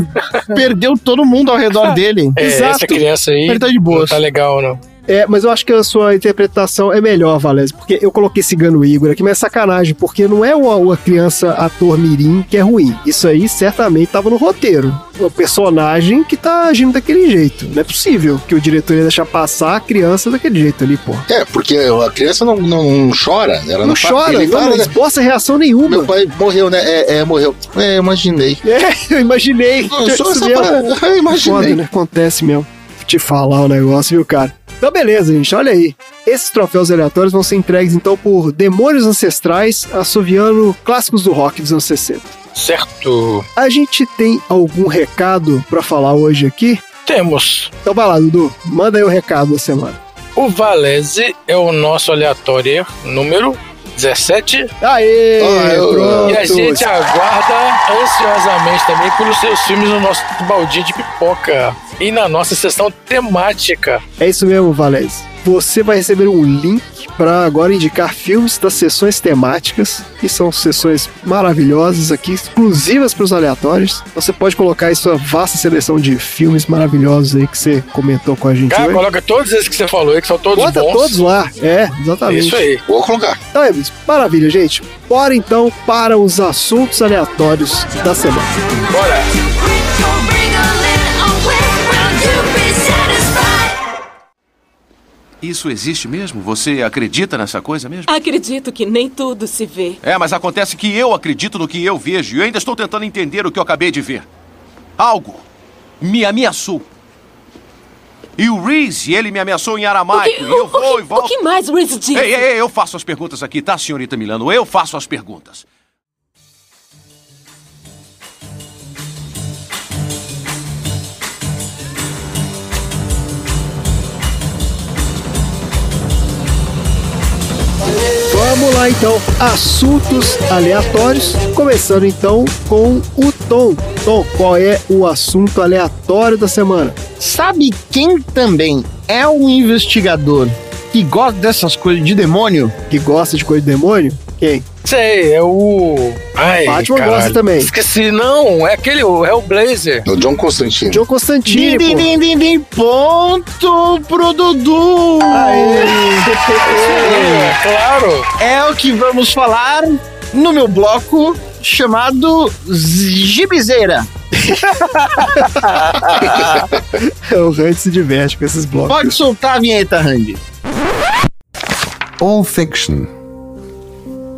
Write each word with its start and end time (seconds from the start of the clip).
perdeu 0.53 0.93
todo 0.97 1.25
mundo 1.25 1.51
ao 1.51 1.57
redor 1.57 1.91
dele. 1.95 2.31
É, 2.37 2.45
Exato. 2.45 2.75
essa 2.75 2.87
criança 2.87 3.31
aí 3.31 3.49
Ele 3.49 3.59
tá 3.59 3.67
de 3.67 3.75
não 3.75 3.81
boas. 3.83 4.09
tá 4.11 4.17
legal, 4.17 4.61
não. 4.61 4.79
É, 5.07 5.25
mas 5.27 5.43
eu 5.43 5.51
acho 5.51 5.65
que 5.65 5.71
a 5.73 5.83
sua 5.83 6.15
interpretação 6.15 6.91
é 6.91 6.99
melhor, 6.99 7.37
Valézio, 7.39 7.75
porque 7.75 7.99
eu 8.01 8.11
coloquei 8.11 8.41
Cigano 8.41 8.83
Igor 8.83 9.11
aqui, 9.11 9.21
mas 9.21 9.33
é 9.33 9.35
sacanagem, 9.35 9.93
porque 9.93 10.27
não 10.27 10.43
é 10.43 10.55
uma, 10.55 10.75
uma 10.75 10.97
criança 10.97 11.51
ator 11.51 11.97
mirim 11.97 12.43
que 12.49 12.57
é 12.57 12.61
ruim. 12.61 12.95
Isso 13.05 13.27
aí 13.27 13.47
certamente 13.47 14.09
tava 14.09 14.29
no 14.29 14.37
roteiro. 14.37 14.93
O 15.19 15.29
personagem 15.31 16.23
que 16.23 16.35
tá 16.35 16.63
agindo 16.63 16.93
daquele 16.93 17.29
jeito. 17.29 17.65
Não 17.73 17.81
é 17.81 17.83
possível 17.83 18.39
que 18.47 18.53
o 18.55 18.59
diretor 18.59 18.95
ia 18.95 19.03
deixar 19.03 19.25
passar 19.25 19.75
a 19.75 19.79
criança 19.79 20.29
daquele 20.29 20.59
jeito 20.59 20.83
ali, 20.83 20.97
pô. 20.97 21.13
É, 21.29 21.45
porque 21.45 21.77
a 21.77 22.09
criança 22.11 22.43
não, 22.43 22.57
não 22.57 23.11
chora, 23.11 23.61
ela 23.67 23.85
não, 23.85 23.87
Não 23.87 23.95
chora, 23.95 24.33
ele 24.33 24.45
não, 24.47 24.51
fala, 24.53 24.69
não 24.71 24.77
né? 24.77 24.83
esboça 24.83 25.21
reação 25.21 25.57
nenhuma. 25.57 25.89
Meu 25.89 26.03
pai 26.05 26.27
morreu, 26.37 26.69
né? 26.69 26.79
É, 26.83 27.17
é, 27.19 27.23
morreu. 27.25 27.55
É, 27.77 27.97
imaginei. 27.97 28.57
É, 28.65 28.93
eu 29.15 29.19
imaginei. 29.21 29.87
Eu 29.91 30.05
mesmo. 30.05 30.59
pra- 30.61 30.79
Eu 30.85 30.95
Foda, 30.95 31.17
imaginei. 31.17 31.75
né? 31.75 31.83
Acontece 31.83 32.43
mesmo. 32.43 32.65
Te 33.07 33.19
falar 33.19 33.61
o 33.61 33.67
negócio, 33.67 34.17
viu, 34.17 34.25
cara? 34.25 34.53
Então, 34.77 34.91
beleza, 34.91 35.33
gente. 35.33 35.53
Olha 35.55 35.71
aí. 35.71 35.95
Esses 36.25 36.49
troféus 36.49 36.91
aleatórios 36.91 37.31
vão 37.31 37.43
ser 37.43 37.55
entregues, 37.55 37.93
então, 37.93 38.17
por 38.17 38.51
Demônios 38.51 39.05
Ancestrais, 39.05 39.87
assoviando 39.93 40.75
clássicos 40.83 41.23
do 41.23 41.31
rock 41.31 41.61
dos 41.61 41.71
anos 41.71 41.85
60. 41.85 42.21
Certo. 42.53 43.45
A 43.55 43.69
gente 43.69 44.05
tem 44.17 44.41
algum 44.49 44.87
recado 44.87 45.63
pra 45.69 45.81
falar 45.81 46.13
hoje 46.13 46.47
aqui? 46.47 46.79
Temos. 47.05 47.69
Então 47.81 47.93
vai 47.93 48.07
lá, 48.07 48.19
Dudu. 48.19 48.53
Manda 48.65 48.97
aí 48.97 49.03
o 49.03 49.09
recado 49.09 49.51
da 49.53 49.59
semana. 49.59 49.99
O 50.35 50.49
Valese 50.49 51.35
é 51.47 51.55
o 51.55 51.71
nosso 51.71 52.11
aleatório 52.11 52.85
número 53.03 53.57
17. 53.95 54.67
Aê! 54.81 55.39
Pronto. 55.91 56.29
E 56.31 56.37
a 56.37 56.45
gente 56.45 56.83
aguarda 56.83 57.53
ansiosamente 58.01 58.85
também 58.85 59.11
pelos 59.11 59.37
seus 59.39 59.59
filmes 59.61 59.89
no 59.89 59.99
nosso 59.99 60.21
baldinho 60.47 60.85
de 60.85 60.93
pipoca. 60.93 61.75
E 61.99 62.11
na 62.11 62.27
nossa 62.27 62.55
sessão 62.55 62.91
temática. 62.91 64.01
É 64.19 64.27
isso 64.27 64.45
mesmo, 64.45 64.73
Valese. 64.73 65.34
Você 65.45 65.83
vai 65.83 65.97
receber 65.97 66.27
um 66.27 66.43
link 66.43 66.81
para 67.15 67.45
agora 67.45 67.71
indicar 67.71 68.13
filmes 68.13 68.57
das 68.57 68.73
sessões 68.73 69.19
temáticas, 69.19 70.01
que 70.19 70.27
são 70.27 70.51
sessões 70.51 71.07
maravilhosas 71.23 72.11
aqui, 72.11 72.33
exclusivas 72.33 73.13
para 73.13 73.23
os 73.23 73.31
aleatórios. 73.31 74.03
Você 74.15 74.33
pode 74.33 74.55
colocar 74.55 74.87
aí 74.87 74.95
sua 74.95 75.15
vasta 75.15 75.57
seleção 75.57 75.99
de 75.99 76.17
filmes 76.17 76.65
maravilhosos 76.65 77.35
aí 77.35 77.45
que 77.47 77.57
você 77.57 77.83
comentou 77.93 78.35
com 78.35 78.47
a 78.47 78.55
gente 78.55 78.71
Cara, 78.71 78.85
hoje. 78.85 78.93
coloca 78.95 79.21
todos 79.21 79.53
esses 79.53 79.67
que 79.67 79.75
você 79.75 79.87
falou 79.87 80.15
aí, 80.15 80.21
que 80.21 80.27
são 80.27 80.39
todos 80.39 80.63
Bota 80.65 80.81
bons. 80.81 80.93
todos 80.93 81.17
lá. 81.19 81.47
É, 81.61 81.87
exatamente. 82.01 82.47
Isso 82.47 82.55
aí. 82.55 82.79
Vou 82.87 83.03
colocar. 83.03 83.39
Então 83.51 83.63
é 83.63 83.69
isso. 83.69 83.93
Maravilha, 84.07 84.49
gente. 84.49 84.81
Bora 85.07 85.35
então 85.35 85.71
para 85.85 86.17
os 86.17 86.39
assuntos 86.39 87.03
aleatórios 87.03 87.85
da 88.03 88.15
semana. 88.15 88.41
Bora. 88.91 89.54
Isso 95.41 95.69
existe 95.69 96.07
mesmo? 96.07 96.41
Você 96.41 96.81
acredita 96.81 97.37
nessa 97.37 97.61
coisa 97.61 97.87
mesmo? 97.89 98.05
Acredito 98.07 98.71
que 98.71 98.85
nem 98.85 99.09
tudo 99.09 99.45
se 99.47 99.65
vê. 99.65 99.97
É, 100.01 100.17
mas 100.17 100.33
acontece 100.33 100.75
que 100.77 100.91
eu 100.95 101.13
acredito 101.13 101.59
no 101.59 101.67
que 101.67 101.83
eu 101.83 101.97
vejo 101.97 102.35
e 102.35 102.39
eu 102.39 102.45
ainda 102.45 102.57
estou 102.57 102.75
tentando 102.75 103.03
entender 103.05 103.45
o 103.45 103.51
que 103.51 103.59
eu 103.59 103.63
acabei 103.63 103.91
de 103.91 104.01
ver. 104.01 104.23
Algo 104.97 105.39
me 106.01 106.23
ameaçou. 106.25 106.81
E 108.37 108.49
o 108.49 108.61
Reese, 108.61 109.13
ele 109.13 109.31
me 109.31 109.39
ameaçou 109.39 109.77
em 109.77 109.85
aramaico. 109.85 110.43
e 110.43 110.49
eu 110.49 110.67
vou 110.67 110.99
e 110.99 111.03
O 111.03 111.05
volto. 111.05 111.27
que 111.27 111.37
mais 111.41 111.69
Reese 111.69 111.97
disse? 111.99 112.17
Ei, 112.17 112.33
ei, 112.35 112.59
eu 112.59 112.67
faço 112.67 112.97
as 112.97 113.03
perguntas 113.03 113.41
aqui, 113.43 113.61
tá, 113.61 113.77
senhorita 113.77 114.17
Milano? 114.17 114.51
Eu 114.51 114.65
faço 114.65 114.97
as 114.97 115.05
perguntas. 115.07 115.65
Vamos 128.57 128.73
lá 128.73 128.89
então, 128.89 129.21
assuntos 129.37 130.37
aleatórios, 130.49 131.33
começando 131.53 132.05
então 132.05 132.45
com 132.69 133.01
o 133.17 133.31
Tom. 133.49 133.75
Tom, 134.05 134.25
qual 134.37 134.55
é 134.55 134.79
o 134.89 135.05
assunto 135.05 135.61
aleatório 135.61 136.37
da 136.37 136.47
semana? 136.47 136.93
Sabe 137.19 137.69
quem 137.91 138.21
também 138.21 138.81
é 139.09 139.27
um 139.27 139.49
investigador 139.49 140.47
que 140.93 141.03
gosta 141.03 141.37
dessas 141.37 141.75
coisas 141.75 142.01
de 142.05 142.15
demônio? 142.15 142.71
Que 142.89 142.97
gosta 142.97 143.35
de 143.35 143.43
coisa 143.43 143.59
de 143.59 143.73
demônio? 143.73 144.17
Quem? 144.39 144.63
Sei, 144.85 145.33
é 145.33 145.41
o. 145.41 146.13
Ai, 146.35 146.65
Batman 146.65 146.97
caralho. 146.97 147.15
gosta 147.15 147.33
também. 147.33 147.57
Esqueci, 147.57 148.11
não, 148.11 148.67
é 148.67 148.73
aquele, 148.73 149.03
o 149.03 149.25
Hellblazer. 149.25 150.03
O 150.07 150.15
John 150.15 150.35
Constantine. 150.35 150.91
John 150.91 151.05
Constantine, 151.07 151.75
Din, 151.77 151.95
din, 151.95 152.19
din, 152.19 152.37
din, 152.37 152.59
ponto 152.59 153.99
pro 154.07 154.31
Dudu! 154.31 155.19
É, 155.23 155.85
claro. 157.63 158.23
É 158.39 158.63
o 158.65 158.75
que 158.75 158.91
vamos 158.91 159.33
falar 159.33 159.81
no 160.33 160.53
meu 160.53 160.67
bloco 160.67 161.35
chamado 161.63 162.53
Gibizeira. 162.69 164.05
o 167.35 167.49
Randy 167.49 167.73
se 167.75 167.89
diverte 167.89 168.37
com 168.37 168.45
esses 168.45 168.65
blocos. 168.65 168.95
Pode 168.95 169.11
soltar 169.11 169.55
a 169.55 169.59
vinheta, 169.59 169.99
Randy. 169.99 170.37
All 172.21 172.43
fiction 172.43 173.14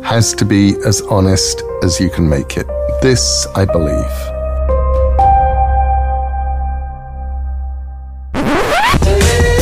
has 0.08 0.32
to 0.32 0.46
be 0.46 0.74
as 0.86 1.02
honest 1.02 1.62
as 1.82 2.00
you 2.00 2.08
can 2.08 2.26
make 2.26 2.56
it. 2.56 2.66
This 3.02 3.46
I 3.54 3.66
believe. 3.66 4.14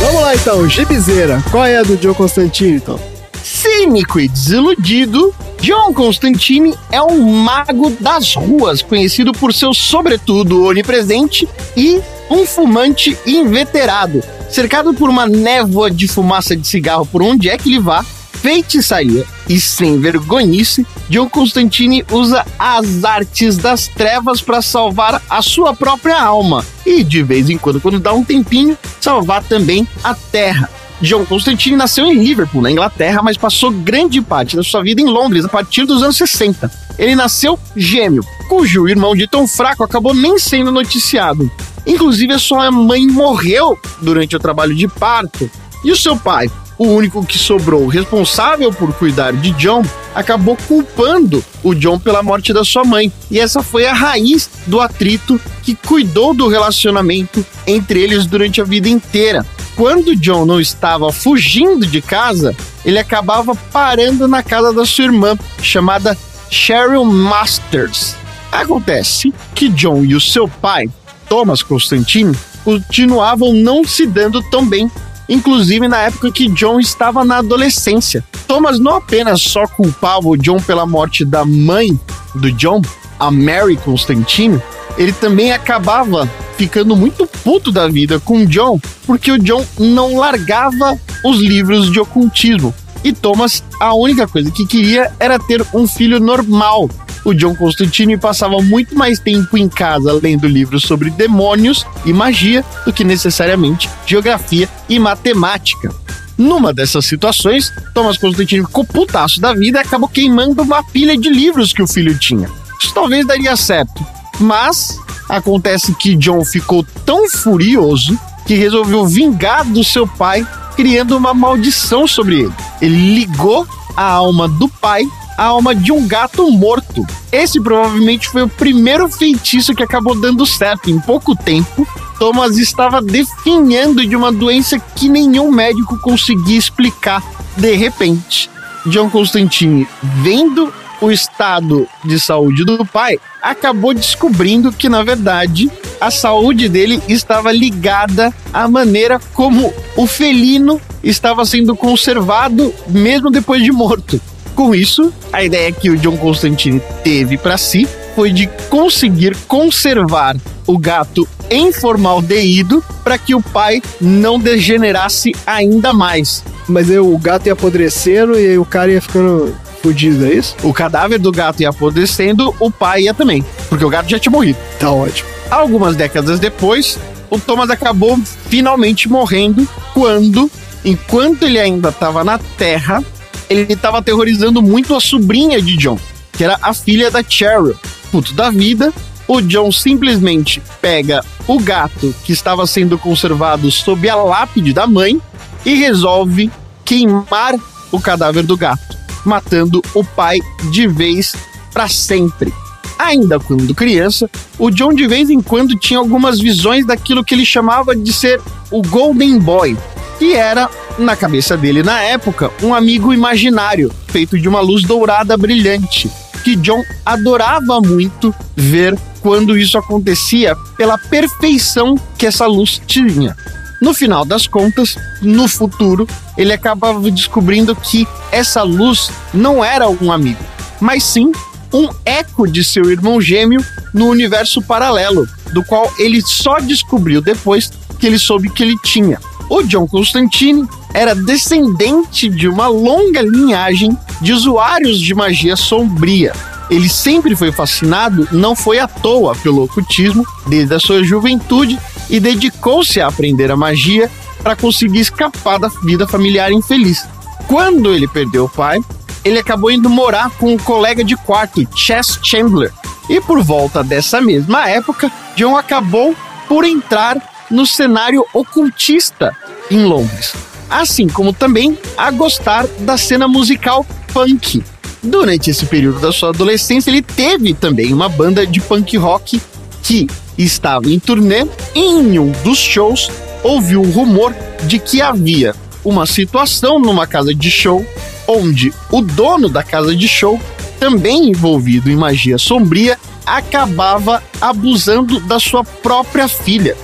Vamos 0.01 0.21
lá 0.23 0.35
então, 0.37 0.69
Gibizeira. 0.69 1.43
Qual 1.51 1.65
é 1.65 1.79
a 1.79 1.83
do 1.83 1.97
John 1.97 2.15
Constantine, 2.15 2.77
então? 2.77 2.99
Cínico 3.43 4.21
e 4.21 4.29
desiludido, 4.29 5.35
John 5.61 5.93
Constantine 5.93 6.77
é 6.93 7.03
um 7.03 7.23
mago 7.23 7.91
das 7.99 8.35
ruas, 8.35 8.83
conhecido 8.83 9.33
por 9.33 9.53
seu 9.53 9.75
sobretudo 9.75 10.65
onipresente 10.65 11.49
e 11.77 12.01
um 12.31 12.47
fumante 12.47 13.19
inveterado. 13.27 14.23
Cercado 14.49 14.95
por 14.95 15.09
uma 15.11 15.27
névoa 15.27 15.91
de 15.91 16.07
fumaça 16.07 16.57
de 16.57 16.67
cigarro 16.67 17.05
por 17.05 17.21
onde 17.21 17.51
é 17.51 17.59
que 17.59 17.69
ele 17.69 17.81
vá, 17.81 18.05
feitiçaria 18.33 19.27
e 19.49 19.61
sem 19.61 20.01
vergonhice, 20.01 20.87
John 21.09 21.29
Constantine 21.29 22.05
usa 22.11 22.45
as 22.59 23.05
artes 23.05 23.57
das 23.57 23.87
trevas 23.89 24.41
para 24.41 24.61
salvar 24.61 25.23
a 25.29 25.41
sua 25.43 25.75
própria 25.75 26.21
alma 26.21 26.65
e, 26.85 27.03
de 27.03 27.23
vez 27.23 27.49
em 27.49 27.59
quando, 27.59 27.81
quando 27.81 28.01
dá 28.01 28.13
um 28.13 28.25
tempinho, 28.25 28.77
salvar 29.01 29.43
também 29.45 29.87
a 30.03 30.15
Terra. 30.15 30.69
John 31.01 31.27
Constantine 31.27 31.77
nasceu 31.77 32.07
em 32.07 32.15
Liverpool, 32.15 32.63
na 32.63 32.71
Inglaterra, 32.71 33.21
mas 33.23 33.37
passou 33.37 33.71
grande 33.71 34.23
parte 34.23 34.57
da 34.57 34.63
sua 34.63 34.83
vida 34.83 35.01
em 35.01 35.07
Londres 35.07 35.45
a 35.45 35.49
partir 35.49 35.85
dos 35.85 36.03
anos 36.03 36.17
60. 36.17 36.71
Ele 36.99 37.15
nasceu 37.15 37.59
gêmeo, 37.77 38.25
cujo 38.49 38.89
irmão 38.89 39.15
de 39.15 39.29
tão 39.29 39.47
fraco 39.47 39.85
acabou 39.85 40.15
nem 40.15 40.39
sendo 40.39 40.73
noticiado. 40.73 41.51
Inclusive, 41.87 42.33
a 42.33 42.39
sua 42.39 42.71
mãe 42.71 43.07
morreu 43.07 43.79
durante 44.01 44.35
o 44.35 44.41
trabalho 44.41 44.75
de 44.75 44.89
parto. 44.89 45.49
E 45.85 45.93
o 45.93 45.97
seu 45.97 46.17
pai, 46.17 46.51
o 46.79 46.87
único 46.87 47.25
que 47.25 47.39
sobrou 47.39 47.87
responsável 47.87 48.73
por 48.73 48.93
cuidar 48.95 49.33
de 49.33 49.51
John, 49.53 49.83
acabou 50.15 50.57
culpando 50.69 51.45
o 51.63 51.75
John 51.75 51.99
pela 51.99 52.23
morte 52.23 52.53
da 52.53 52.65
sua 52.65 52.85
mãe. 52.85 53.13
E 53.31 53.39
essa 53.39 53.63
foi 53.63 53.87
a 53.87 53.93
raiz 53.93 54.51
do 54.67 54.81
atrito 54.81 55.41
que 55.63 55.75
cuidou 55.75 56.35
do 56.35 56.49
relacionamento 56.49 57.45
entre 57.67 58.01
eles 58.01 58.27
durante 58.27 58.61
a 58.61 58.65
vida 58.65 58.89
inteira. 58.89 59.45
Quando 59.75 60.17
John 60.17 60.47
não 60.47 60.61
estava 60.61 61.13
fugindo 61.13 61.87
de 61.87 62.01
casa, 62.01 62.55
ele 62.85 62.99
acabava 62.99 63.55
parando 63.73 64.27
na 64.27 64.43
casa 64.43 64.73
da 64.73 64.87
sua 64.87 65.05
irmã, 65.05 65.37
chamada 65.61 66.17
Cheryl 66.51 67.05
Masters. 67.05 68.17
Acontece 68.51 69.35
que 69.55 69.69
John 69.69 70.05
e 70.05 70.15
o 70.15 70.21
seu 70.21 70.49
pai, 70.49 70.89
Thomas 71.29 71.63
Constantine, 71.63 72.35
continuavam 72.65 73.53
não 73.53 73.85
se 73.85 74.07
dando 74.07 74.43
tão 74.51 74.67
bem 74.67 74.91
inclusive 75.29 75.89
na 75.89 75.99
época 76.03 76.31
que 76.31 76.49
John 76.49 76.79
estava 76.81 77.25
na 77.25 77.39
adolescência. 77.39 78.25
Thomas 78.47 78.79
não 78.79 78.97
apenas 78.97 79.43
só 79.43 79.67
culpava 79.67 80.29
o 80.29 80.37
John 80.37 80.61
pela 80.61 80.87
morte 80.87 81.25
da 81.25 81.45
mãe 81.45 81.99
do 82.35 82.53
John, 82.53 82.83
a 83.19 83.31
Mary 83.31 83.77
Constantine, 83.77 84.61
ele 84.97 85.13
também 85.13 85.53
acabava 85.53 86.29
ficando 86.57 86.97
muito 86.97 87.27
puto 87.27 87.71
da 87.71 87.87
vida 87.87 88.19
com 88.19 88.39
o 88.39 88.47
John, 88.47 88.81
porque 89.07 89.31
o 89.31 89.39
John 89.39 89.65
não 89.79 90.17
largava 90.17 90.99
os 91.25 91.39
livros 91.39 91.91
de 91.91 92.01
ocultismo. 92.01 92.75
E 93.05 93.13
Thomas, 93.13 93.63
a 93.79 93.95
única 93.95 94.27
coisa 94.27 94.51
que 94.51 94.67
queria 94.67 95.13
era 95.21 95.39
ter 95.39 95.65
um 95.75 95.87
filho 95.87 96.19
normal. 96.19 96.89
O 97.27 97.35
John 97.35 97.57
Constantine 97.57 98.17
passava 98.17 98.63
muito 98.63 98.95
mais 98.95 99.19
tempo 99.19 99.59
em 99.59 99.69
casa 99.69 100.13
lendo 100.13 100.47
livros 100.47 100.85
sobre 100.85 101.11
demônios 101.11 101.85
e 102.05 102.13
magia 102.13 102.65
do 102.85 102.93
que 102.93 103.03
necessariamente 103.03 103.91
geografia 104.07 104.69
e 104.89 104.97
matemática. 104.97 105.93
Numa 106.39 106.73
dessas 106.73 107.05
situações, 107.05 107.73
Thomas 107.93 108.17
Constantine 108.17 108.65
ficou 108.65 108.85
putaço 108.85 109.41
da 109.41 109.53
vida 109.53 109.79
e 109.79 109.81
acabou 109.81 110.09
queimando 110.09 110.63
uma 110.63 110.85
pilha 110.85 111.19
de 111.19 111.29
livros 111.29 111.73
que 111.73 111.83
o 111.83 111.89
filho 111.89 112.17
tinha. 112.17 112.49
Isso 112.81 112.95
talvez 112.95 113.27
daria 113.27 113.57
certo, 113.57 114.07
mas 114.39 114.97
acontece 115.29 115.93
que 115.97 116.15
John 116.15 116.45
ficou 116.45 116.87
tão 117.05 117.29
furioso 117.29 118.17
que 118.47 118.55
resolveu 118.55 119.05
vingar 119.05 119.65
do 119.65 119.83
seu 119.83 120.07
pai, 120.07 120.47
criando 120.77 121.17
uma 121.17 121.35
maldição 121.35 122.07
sobre 122.07 122.43
ele. 122.43 122.55
Ele 122.81 123.19
ligou 123.19 123.67
a 123.97 124.05
alma 124.05 124.47
do 124.47 124.69
pai 124.69 125.03
à 125.37 125.45
alma 125.45 125.75
de 125.75 125.93
um 125.93 126.07
gato 126.07 126.51
morto. 126.51 127.07
Esse 127.31 127.61
provavelmente 127.61 128.29
foi 128.29 128.43
o 128.43 128.49
primeiro 128.49 129.09
feitiço 129.09 129.75
que 129.75 129.83
acabou 129.83 130.19
dando 130.19 130.47
certo. 130.47 130.91
Em 130.91 130.99
pouco 130.99 131.35
tempo, 131.37 131.87
Thomas 132.19 132.57
estava 132.57 133.03
definhando 133.03 134.07
de 134.07 134.17
uma 134.17 134.33
doença 134.33 134.79
que 134.79 135.09
nenhum 135.09 135.51
médico 135.51 135.99
conseguia 135.99 136.59
explicar. 136.59 137.23
De 137.57 137.75
repente, 137.75 138.51
John 138.87 139.11
Constantine, 139.11 139.87
vendo 140.23 140.73
o 141.01 141.11
estado 141.11 141.87
de 142.05 142.19
saúde 142.19 142.65
do 142.65 142.85
pai, 142.87 143.19
acabou 143.43 143.93
descobrindo 143.93 144.73
que, 144.73 144.89
na 144.89 145.03
verdade, 145.03 145.71
a 146.01 146.11
saúde 146.11 146.69
dele 146.69 147.03
estava 147.09 147.53
ligada 147.53 148.33
à 148.53 148.67
maneira 148.69 149.21
como 149.35 149.73
o 149.97 150.07
felino 150.07 150.81
estava 151.03 151.45
sendo 151.45 151.77
conservado 151.77 152.73
mesmo 152.89 153.31
depois 153.31 153.63
de 153.63 153.73
morto. 153.73 154.21
Com 154.57 154.75
isso, 154.75 155.13
a 155.31 155.45
ideia 155.45 155.71
que 155.71 155.91
o 155.91 155.99
John 155.99 156.17
Constantine 156.17 156.81
teve 157.05 157.37
para 157.37 157.59
si 157.59 157.87
foi 158.15 158.33
de 158.33 158.49
conseguir 158.71 159.37
conservar 159.47 160.35
o 160.67 160.79
gato 160.79 161.29
em 161.51 161.71
formaldeído 161.73 162.83
para 163.05 163.19
que 163.19 163.35
o 163.35 163.43
pai 163.43 163.83
não 164.01 164.39
degenerasse 164.39 165.33
ainda 165.47 165.93
mais. 165.93 166.43
Mas 166.67 166.91
aí 166.91 166.99
o 166.99 167.19
gato 167.19 167.47
ia 167.47 167.53
apodrecendo 167.53 168.41
e 168.41 168.47
aí 168.47 168.59
o 168.59 168.65
cara 168.65 168.91
ia 168.91 169.03
ficando 169.03 169.55
fudido, 169.83 170.25
é 170.25 170.33
isso? 170.33 170.57
O 170.63 170.73
cadáver 170.73 171.19
do 171.19 171.31
gato 171.31 171.61
ia 171.61 171.69
apodrecendo, 171.69 172.55
o 172.59 172.71
pai 172.71 173.03
ia 173.03 173.13
também, 173.15 173.45
porque 173.69 173.85
o 173.85 173.91
gato 173.91 174.09
já 174.09 174.19
tinha 174.19 174.33
morrido. 174.33 174.59
Tá 174.81 174.91
ótimo. 174.91 175.29
Algumas 175.51 175.95
décadas 175.95 176.41
depois, 176.41 176.99
o 177.29 177.39
Thomas 177.39 177.69
acabou 177.69 178.19
finalmente 178.49 179.07
morrendo 179.07 179.69
quando, 179.93 180.51
enquanto 180.83 181.45
ele 181.45 181.61
ainda 181.61 181.91
estava 181.91 182.25
na 182.25 182.39
Terra, 182.39 183.05
ele 183.49 183.73
estava 183.73 183.99
aterrorizando 183.99 184.63
muito 184.63 184.95
a 184.95 185.01
sobrinha 185.01 185.61
de 185.61 185.77
John, 185.77 185.99
que 186.33 186.45
era 186.45 186.59
a 186.61 186.75
filha 186.75 187.11
da 187.11 187.23
Cheryl. 187.23 187.77
Puto 188.11 188.35
da 188.35 188.51
vida, 188.51 188.93
o 189.29 189.41
John 189.41 189.73
simplesmente 189.73 190.63
pega 190.81 191.25
o 191.47 191.59
gato 191.59 192.15
que 192.25 192.33
estava 192.33 192.67
sendo 192.67 192.99
conservado 192.99 193.71
sob 193.71 194.09
a 194.09 194.17
lápide 194.17 194.73
da 194.73 194.87
mãe 194.87 195.21
e 195.65 195.75
resolve 195.75 196.51
queimar 196.85 197.55
o 197.91 198.01
cadáver 198.01 198.45
do 198.45 198.57
gato, 198.57 198.97
matando 199.25 199.83
o 199.95 200.05
pai 200.05 200.39
de 200.71 200.87
vez 200.87 201.35
para 201.73 201.89
sempre. 201.89 202.53
Ainda 202.99 203.39
quando 203.39 203.75
criança, 203.75 204.31
o 204.59 204.71
John 204.71 204.95
de 204.95 205.07
vez 205.07 205.29
em 205.29 205.43
quando 205.43 205.77
tinha 205.77 205.99
algumas 205.99 206.41
visões 206.41 206.87
daquilo 206.87 207.25
que 207.25 207.35
ele 207.35 207.45
chamava 207.45 207.95
de 207.95 208.13
ser 208.13 208.41
o 208.71 208.81
Golden 208.81 209.39
Boy, 209.39 209.77
que 210.19 210.33
era, 210.33 210.71
na 210.99 211.17
cabeça 211.17 211.57
dele 211.57 211.83
na 211.83 212.01
época, 212.01 212.51
um 212.63 212.75
amigo 212.75 213.13
imaginário, 213.13 213.93
feito 214.09 214.39
de 214.39 214.49
uma 214.49 214.61
luz 214.61 214.83
dourada 214.83 215.37
brilhante, 215.37 216.11
que 216.43 216.57
John 216.57 216.83
adorava 217.05 217.81
muito 217.81 218.35
ver 218.55 218.97
quando 219.21 219.59
isso 219.59 219.77
acontecia 219.77 220.55
pela 220.77 220.97
perfeição 220.97 221.97
que 222.17 222.27
essa 222.27 222.47
luz 222.47 222.81
tinha. 222.87 223.37
No 223.81 223.93
final 223.93 224.25
das 224.25 224.47
contas, 224.47 224.97
no 225.21 225.49
futuro, 225.49 226.07
ele 226.39 226.53
acabava 226.53 227.11
descobrindo 227.11 227.75
que 227.77 228.07
essa 228.33 228.63
luz 228.63 229.11
não 229.35 229.63
era 229.63 229.89
um 229.89 230.11
amigo, 230.11 230.43
mas 230.81 231.03
sim 231.05 231.31
um 231.73 231.89
eco 232.05 232.47
de 232.47 232.65
seu 232.65 232.91
irmão 232.91 233.21
gêmeo 233.21 233.63
no 233.93 234.07
universo 234.07 234.63
paralelo, 234.63 235.29
do 235.53 235.63
qual 235.65 235.93
ele 235.99 236.23
só 236.23 236.59
descobriu 236.59 237.21
depois 237.21 237.71
que 237.99 238.07
ele 238.07 238.19
soube 238.19 238.49
que 238.49 238.63
ele 238.63 238.77
tinha. 238.83 239.19
O 239.49 239.63
John 239.63 239.87
Constantine 239.87 240.69
era 240.93 241.15
descendente 241.15 242.29
de 242.29 242.49
uma 242.49 242.67
longa 242.67 243.23
linhagem 243.23 243.97
de 244.21 244.33
usuários 244.33 245.01
de 245.01 245.15
magia 245.15 245.57
sombria. 245.57 246.33
Ele 246.69 246.89
sempre 246.89 247.37
foi 247.37 247.53
fascinado, 247.53 248.27
não 248.33 248.57
foi 248.57 248.81
à 248.81 248.89
toa, 248.89 249.37
pelo 249.37 249.65
ocultismo 249.65 250.27
desde 250.49 250.75
a 250.75 250.81
sua 250.81 251.05
juventude 251.05 251.79
e 252.11 252.19
dedicou-se 252.19 253.01
a 253.01 253.07
aprender 253.07 253.51
a 253.53 253.57
magia 253.57 254.11
para 254.43 254.57
conseguir 254.57 255.01
escapar 255.01 255.59
da 255.59 255.69
vida 255.69 256.09
familiar 256.09 256.51
infeliz. 256.51 257.07
Quando 257.47 257.93
ele 257.93 258.09
perdeu 258.09 258.45
o 258.45 258.49
pai, 258.49 258.81
ele 259.25 259.39
acabou 259.39 259.71
indo 259.71 259.89
morar 259.89 260.31
com 260.31 260.53
um 260.53 260.59
colega 260.59 261.05
de 261.05 261.17
quarto, 261.17 261.67
Chess 261.77 262.19
Chandler. 262.23 262.73
E 263.09 263.21
por 263.21 263.43
volta 263.43 263.85
dessa 263.85 264.21
mesma 264.21 264.69
época, 264.69 265.11
John 265.37 265.57
acabou 265.57 266.17
por 266.49 266.65
entrar 266.65 267.36
no 267.51 267.67
cenário 267.67 268.25
ocultista 268.33 269.37
em 269.71 269.85
Londres, 269.85 270.35
assim 270.69 271.07
como 271.09 271.33
também 271.33 271.79
a 271.97 272.11
gostar 272.11 272.67
da 272.81 272.97
cena 272.97 273.27
musical 273.29 273.85
punk. 274.13 274.63
Durante 275.03 275.51
esse 275.51 275.67
período 275.67 276.01
da 276.01 276.11
sua 276.13 276.31
adolescência, 276.31 276.91
ele 276.91 277.03
teve 277.03 277.55
também 277.55 277.93
uma 277.93 278.09
banda 278.09 278.47
de 278.47 278.61
punk 278.61 278.97
rock 278.97 279.41
que 279.83 280.09
estava 280.37 280.89
em 280.91 280.99
turnê 280.99 281.47
e 281.75 281.81
em 281.81 282.19
um 282.19 282.33
dos 282.43 282.59
shows 282.59 283.11
ouviu 283.43 283.83
um 283.83 283.91
rumor 283.91 284.35
de 284.65 284.79
que 284.79 285.01
havia 285.01 285.55
uma 285.85 286.07
situação 286.07 286.81
numa 286.81 287.07
casa 287.07 287.33
de 287.33 287.51
show 287.51 287.87
onde 288.27 288.73
o 288.91 289.01
dono 289.01 289.49
da 289.49 289.63
casa 289.63 289.95
de 289.95 290.09
show, 290.09 290.41
também 290.79 291.31
envolvido 291.31 291.91
em 291.91 291.97
magia 291.97 292.39
sombria, 292.39 292.99
acabava 293.25 294.23
abusando 294.41 295.21
da 295.21 295.39
sua 295.39 295.65
própria 295.65 296.29
filha. 296.29 296.77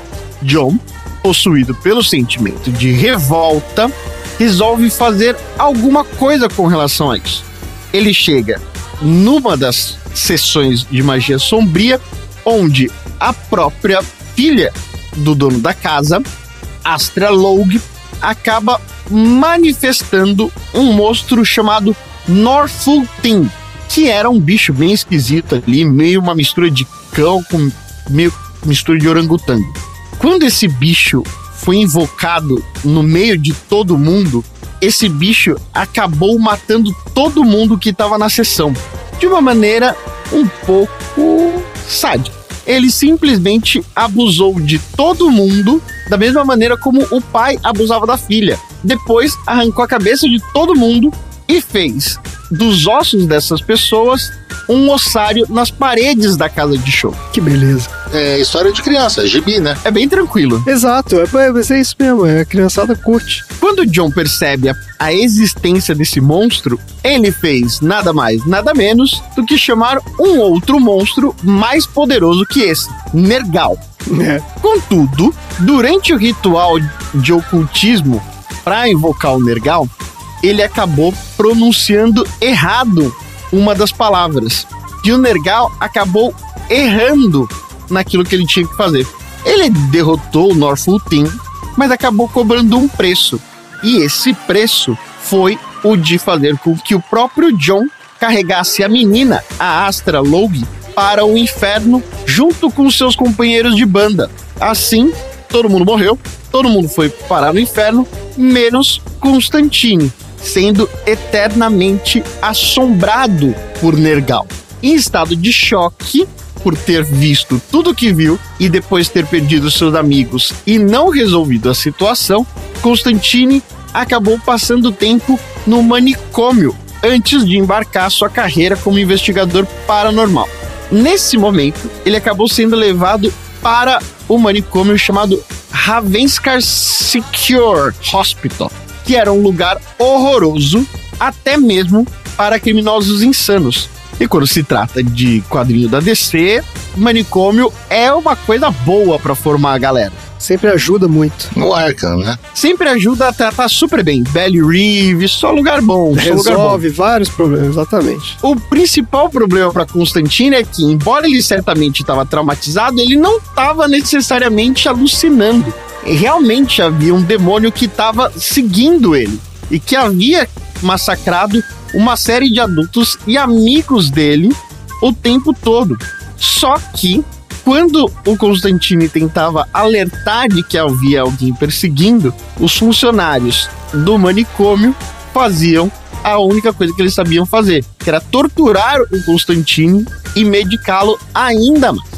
John, 0.42 0.78
possuído 1.22 1.74
pelo 1.74 2.02
sentimento 2.02 2.70
de 2.70 2.90
revolta, 2.92 3.90
resolve 4.38 4.90
fazer 4.90 5.36
alguma 5.58 6.04
coisa 6.04 6.48
com 6.48 6.66
relação 6.66 7.10
a 7.10 7.16
isso. 7.16 7.44
Ele 7.92 8.12
chega 8.12 8.60
numa 9.00 9.56
das 9.56 9.98
sessões 10.14 10.86
de 10.88 11.02
magia 11.02 11.38
sombria, 11.38 12.00
onde 12.44 12.90
a 13.18 13.32
própria 13.32 14.02
filha 14.34 14.72
do 15.16 15.34
dono 15.34 15.58
da 15.58 15.74
casa, 15.74 16.22
Astra 16.84 17.30
Logue, 17.30 17.80
acaba 18.20 18.80
manifestando 19.10 20.50
um 20.74 20.92
monstro 20.92 21.44
chamado 21.44 21.94
Norfolk 22.26 23.08
Thing, 23.20 23.50
que 23.88 24.08
era 24.08 24.30
um 24.30 24.40
bicho 24.40 24.72
bem 24.72 24.92
esquisito 24.92 25.56
ali, 25.56 25.84
meio 25.84 26.20
uma 26.20 26.34
mistura 26.34 26.70
de 26.70 26.86
cão 27.12 27.42
com 27.44 27.70
meio 28.08 28.32
mistura 28.64 28.98
de 28.98 29.08
orangotango. 29.08 29.91
Quando 30.22 30.44
esse 30.44 30.68
bicho 30.68 31.24
foi 31.56 31.78
invocado 31.78 32.64
no 32.84 33.02
meio 33.02 33.36
de 33.36 33.52
todo 33.52 33.98
mundo, 33.98 34.44
esse 34.80 35.08
bicho 35.08 35.56
acabou 35.74 36.38
matando 36.38 36.94
todo 37.12 37.42
mundo 37.42 37.76
que 37.76 37.88
estava 37.88 38.16
na 38.16 38.28
sessão, 38.28 38.72
de 39.18 39.26
uma 39.26 39.40
maneira 39.40 39.96
um 40.32 40.46
pouco 40.64 41.60
sádica. 41.88 42.36
Ele 42.64 42.88
simplesmente 42.88 43.84
abusou 43.96 44.60
de 44.60 44.78
todo 44.96 45.28
mundo 45.28 45.82
da 46.08 46.16
mesma 46.16 46.44
maneira 46.44 46.76
como 46.76 47.02
o 47.10 47.20
pai 47.20 47.58
abusava 47.60 48.06
da 48.06 48.16
filha. 48.16 48.60
Depois 48.84 49.36
arrancou 49.44 49.84
a 49.84 49.88
cabeça 49.88 50.28
de 50.28 50.40
todo 50.52 50.76
mundo 50.78 51.12
e 51.52 51.60
fez 51.60 52.18
dos 52.50 52.86
ossos 52.86 53.26
dessas 53.26 53.60
pessoas 53.60 54.32
um 54.68 54.90
ossário 54.90 55.44
nas 55.50 55.70
paredes 55.70 56.36
da 56.36 56.48
casa 56.48 56.78
de 56.78 56.90
show. 56.90 57.14
Que 57.32 57.40
beleza. 57.40 57.88
É 58.12 58.38
história 58.38 58.72
de 58.72 58.80
criança, 58.80 59.22
é 59.22 59.26
gibi, 59.26 59.58
né? 59.58 59.76
É 59.84 59.90
bem 59.90 60.08
tranquilo. 60.08 60.62
Exato, 60.66 61.16
é, 61.16 61.24
é, 61.24 61.74
é 61.74 61.80
isso 61.80 61.94
mesmo, 61.98 62.26
é, 62.26 62.40
a 62.40 62.44
criançada 62.44 62.94
curte. 62.94 63.44
Quando 63.60 63.86
John 63.86 64.10
percebe 64.10 64.70
a, 64.70 64.76
a 64.98 65.12
existência 65.12 65.94
desse 65.94 66.20
monstro, 66.20 66.78
ele 67.04 67.30
fez 67.30 67.80
nada 67.80 68.12
mais, 68.12 68.46
nada 68.46 68.72
menos 68.72 69.22
do 69.36 69.44
que 69.44 69.58
chamar 69.58 69.98
um 70.18 70.38
outro 70.38 70.80
monstro 70.80 71.34
mais 71.42 71.86
poderoso 71.86 72.46
que 72.46 72.60
esse, 72.60 72.88
Nergal. 73.12 73.78
É. 74.20 74.40
Contudo, 74.60 75.34
durante 75.60 76.12
o 76.12 76.16
ritual 76.16 76.76
de 77.14 77.32
ocultismo 77.32 78.22
para 78.64 78.88
invocar 78.88 79.34
o 79.34 79.42
Nergal, 79.42 79.88
ele 80.42 80.62
acabou 80.62 81.14
pronunciando 81.36 82.26
errado 82.40 83.14
uma 83.52 83.74
das 83.74 83.92
palavras. 83.92 84.66
E 85.04 85.12
o 85.12 85.18
Nergal 85.18 85.70
acabou 85.78 86.34
errando 86.70 87.48
naquilo 87.90 88.24
que 88.24 88.34
ele 88.34 88.46
tinha 88.46 88.66
que 88.66 88.76
fazer. 88.76 89.06
Ele 89.44 89.68
derrotou 89.70 90.52
o 90.52 90.54
Norfolk 90.54 91.08
Team, 91.08 91.30
mas 91.76 91.90
acabou 91.90 92.28
cobrando 92.28 92.78
um 92.78 92.88
preço. 92.88 93.40
E 93.82 93.96
esse 93.98 94.32
preço 94.32 94.96
foi 95.22 95.58
o 95.82 95.96
de 95.96 96.18
fazer 96.18 96.56
com 96.58 96.76
que 96.76 96.94
o 96.94 97.00
próprio 97.00 97.56
John 97.56 97.86
carregasse 98.20 98.84
a 98.84 98.88
menina, 98.88 99.42
a 99.58 99.86
Astra 99.86 100.20
Logue, 100.20 100.64
para 100.94 101.24
o 101.24 101.36
inferno 101.36 102.02
junto 102.24 102.70
com 102.70 102.88
seus 102.90 103.16
companheiros 103.16 103.74
de 103.74 103.84
banda. 103.84 104.30
Assim, 104.60 105.12
todo 105.48 105.68
mundo 105.68 105.84
morreu, 105.84 106.18
todo 106.50 106.68
mundo 106.68 106.88
foi 106.88 107.08
parar 107.08 107.52
no 107.52 107.58
inferno, 107.58 108.06
menos 108.36 109.02
Constantine, 109.18 110.12
sendo 110.42 110.88
eternamente 111.06 112.22
assombrado 112.40 113.54
por 113.80 113.96
Nergal. 113.96 114.46
Em 114.82 114.94
estado 114.94 115.36
de 115.36 115.52
choque, 115.52 116.26
por 116.62 116.76
ter 116.76 117.04
visto 117.04 117.60
tudo 117.70 117.94
que 117.94 118.12
viu 118.12 118.38
e 118.58 118.68
depois 118.68 119.08
ter 119.08 119.26
perdido 119.26 119.70
seus 119.70 119.94
amigos 119.94 120.52
e 120.66 120.78
não 120.78 121.08
resolvido 121.08 121.68
a 121.68 121.74
situação, 121.74 122.46
Constantine 122.80 123.62
acabou 123.92 124.38
passando 124.38 124.92
tempo 124.92 125.38
no 125.66 125.82
manicômio 125.82 126.76
antes 127.02 127.44
de 127.44 127.56
embarcar 127.56 128.10
sua 128.10 128.30
carreira 128.30 128.76
como 128.76 128.98
investigador 128.98 129.66
paranormal. 129.86 130.48
Nesse 130.90 131.36
momento, 131.36 131.90
ele 132.04 132.16
acabou 132.16 132.48
sendo 132.48 132.76
levado 132.76 133.32
para 133.60 133.98
o 134.28 134.38
manicômio 134.38 134.96
chamado 134.98 135.42
Ravenskar 135.70 136.60
Secure 136.62 137.94
Hospital, 138.12 138.70
que 139.04 139.16
era 139.16 139.32
um 139.32 139.42
lugar 139.42 139.80
horroroso 139.98 140.86
até 141.18 141.56
mesmo 141.56 142.06
para 142.36 142.58
criminosos 142.58 143.22
insanos. 143.22 143.88
E 144.20 144.28
quando 144.28 144.46
se 144.46 144.62
trata 144.62 145.02
de 145.02 145.42
quadrinho 145.48 145.88
da 145.88 145.98
DC, 145.98 146.62
manicômio 146.96 147.72
é 147.88 148.12
uma 148.12 148.36
coisa 148.36 148.70
boa 148.70 149.18
para 149.18 149.34
formar 149.34 149.74
a 149.74 149.78
galera. 149.78 150.12
Sempre 150.38 150.70
ajuda 150.70 151.06
muito. 151.06 151.50
No 151.54 151.72
Arkham, 151.72 152.18
né? 152.18 152.36
Sempre 152.52 152.88
ajuda 152.88 153.28
a 153.28 153.32
tratar 153.32 153.68
super 153.68 154.02
bem. 154.02 154.24
Belly 154.24 154.60
Reeve, 154.60 155.28
só 155.28 155.52
lugar 155.52 155.80
bom. 155.80 156.16
Só 156.16 156.34
lugar 156.34 156.56
bom. 156.56 156.62
Resolve 156.62 156.88
vários 156.88 157.28
problemas, 157.28 157.68
exatamente. 157.68 158.36
O 158.42 158.56
principal 158.56 159.30
problema 159.30 159.72
para 159.72 159.86
Constantine 159.86 160.56
é 160.56 160.64
que, 160.64 160.82
embora 160.84 161.28
ele 161.28 161.40
certamente 161.40 162.00
estava 162.00 162.26
traumatizado, 162.26 163.00
ele 163.00 163.16
não 163.16 163.38
estava 163.38 163.86
necessariamente 163.86 164.88
alucinando. 164.88 165.72
Realmente 166.04 166.82
havia 166.82 167.14
um 167.14 167.22
demônio 167.22 167.70
que 167.70 167.84
estava 167.84 168.32
seguindo 168.36 169.14
ele 169.14 169.40
e 169.70 169.78
que 169.78 169.94
havia 169.94 170.48
massacrado 170.82 171.62
uma 171.94 172.16
série 172.16 172.50
de 172.50 172.60
adultos 172.60 173.16
e 173.26 173.36
amigos 173.38 174.10
dele 174.10 174.50
o 175.00 175.12
tempo 175.12 175.52
todo. 175.52 175.96
Só 176.36 176.76
que 176.94 177.24
quando 177.64 178.10
o 178.26 178.36
Constantine 178.36 179.08
tentava 179.08 179.68
alertar 179.72 180.48
de 180.48 180.62
que 180.62 180.76
havia 180.76 181.22
alguém 181.22 181.54
perseguindo, 181.54 182.34
os 182.58 182.76
funcionários 182.76 183.68
do 183.92 184.18
manicômio 184.18 184.94
faziam 185.32 185.90
a 186.24 186.38
única 186.38 186.72
coisa 186.72 186.92
que 186.94 187.02
eles 187.02 187.14
sabiam 187.14 187.46
fazer, 187.46 187.84
que 187.98 188.08
era 188.08 188.20
torturar 188.20 189.00
o 189.00 189.24
Constantine 189.24 190.04
e 190.34 190.44
medicá-lo 190.44 191.18
ainda 191.34 191.92
mais. 191.92 192.11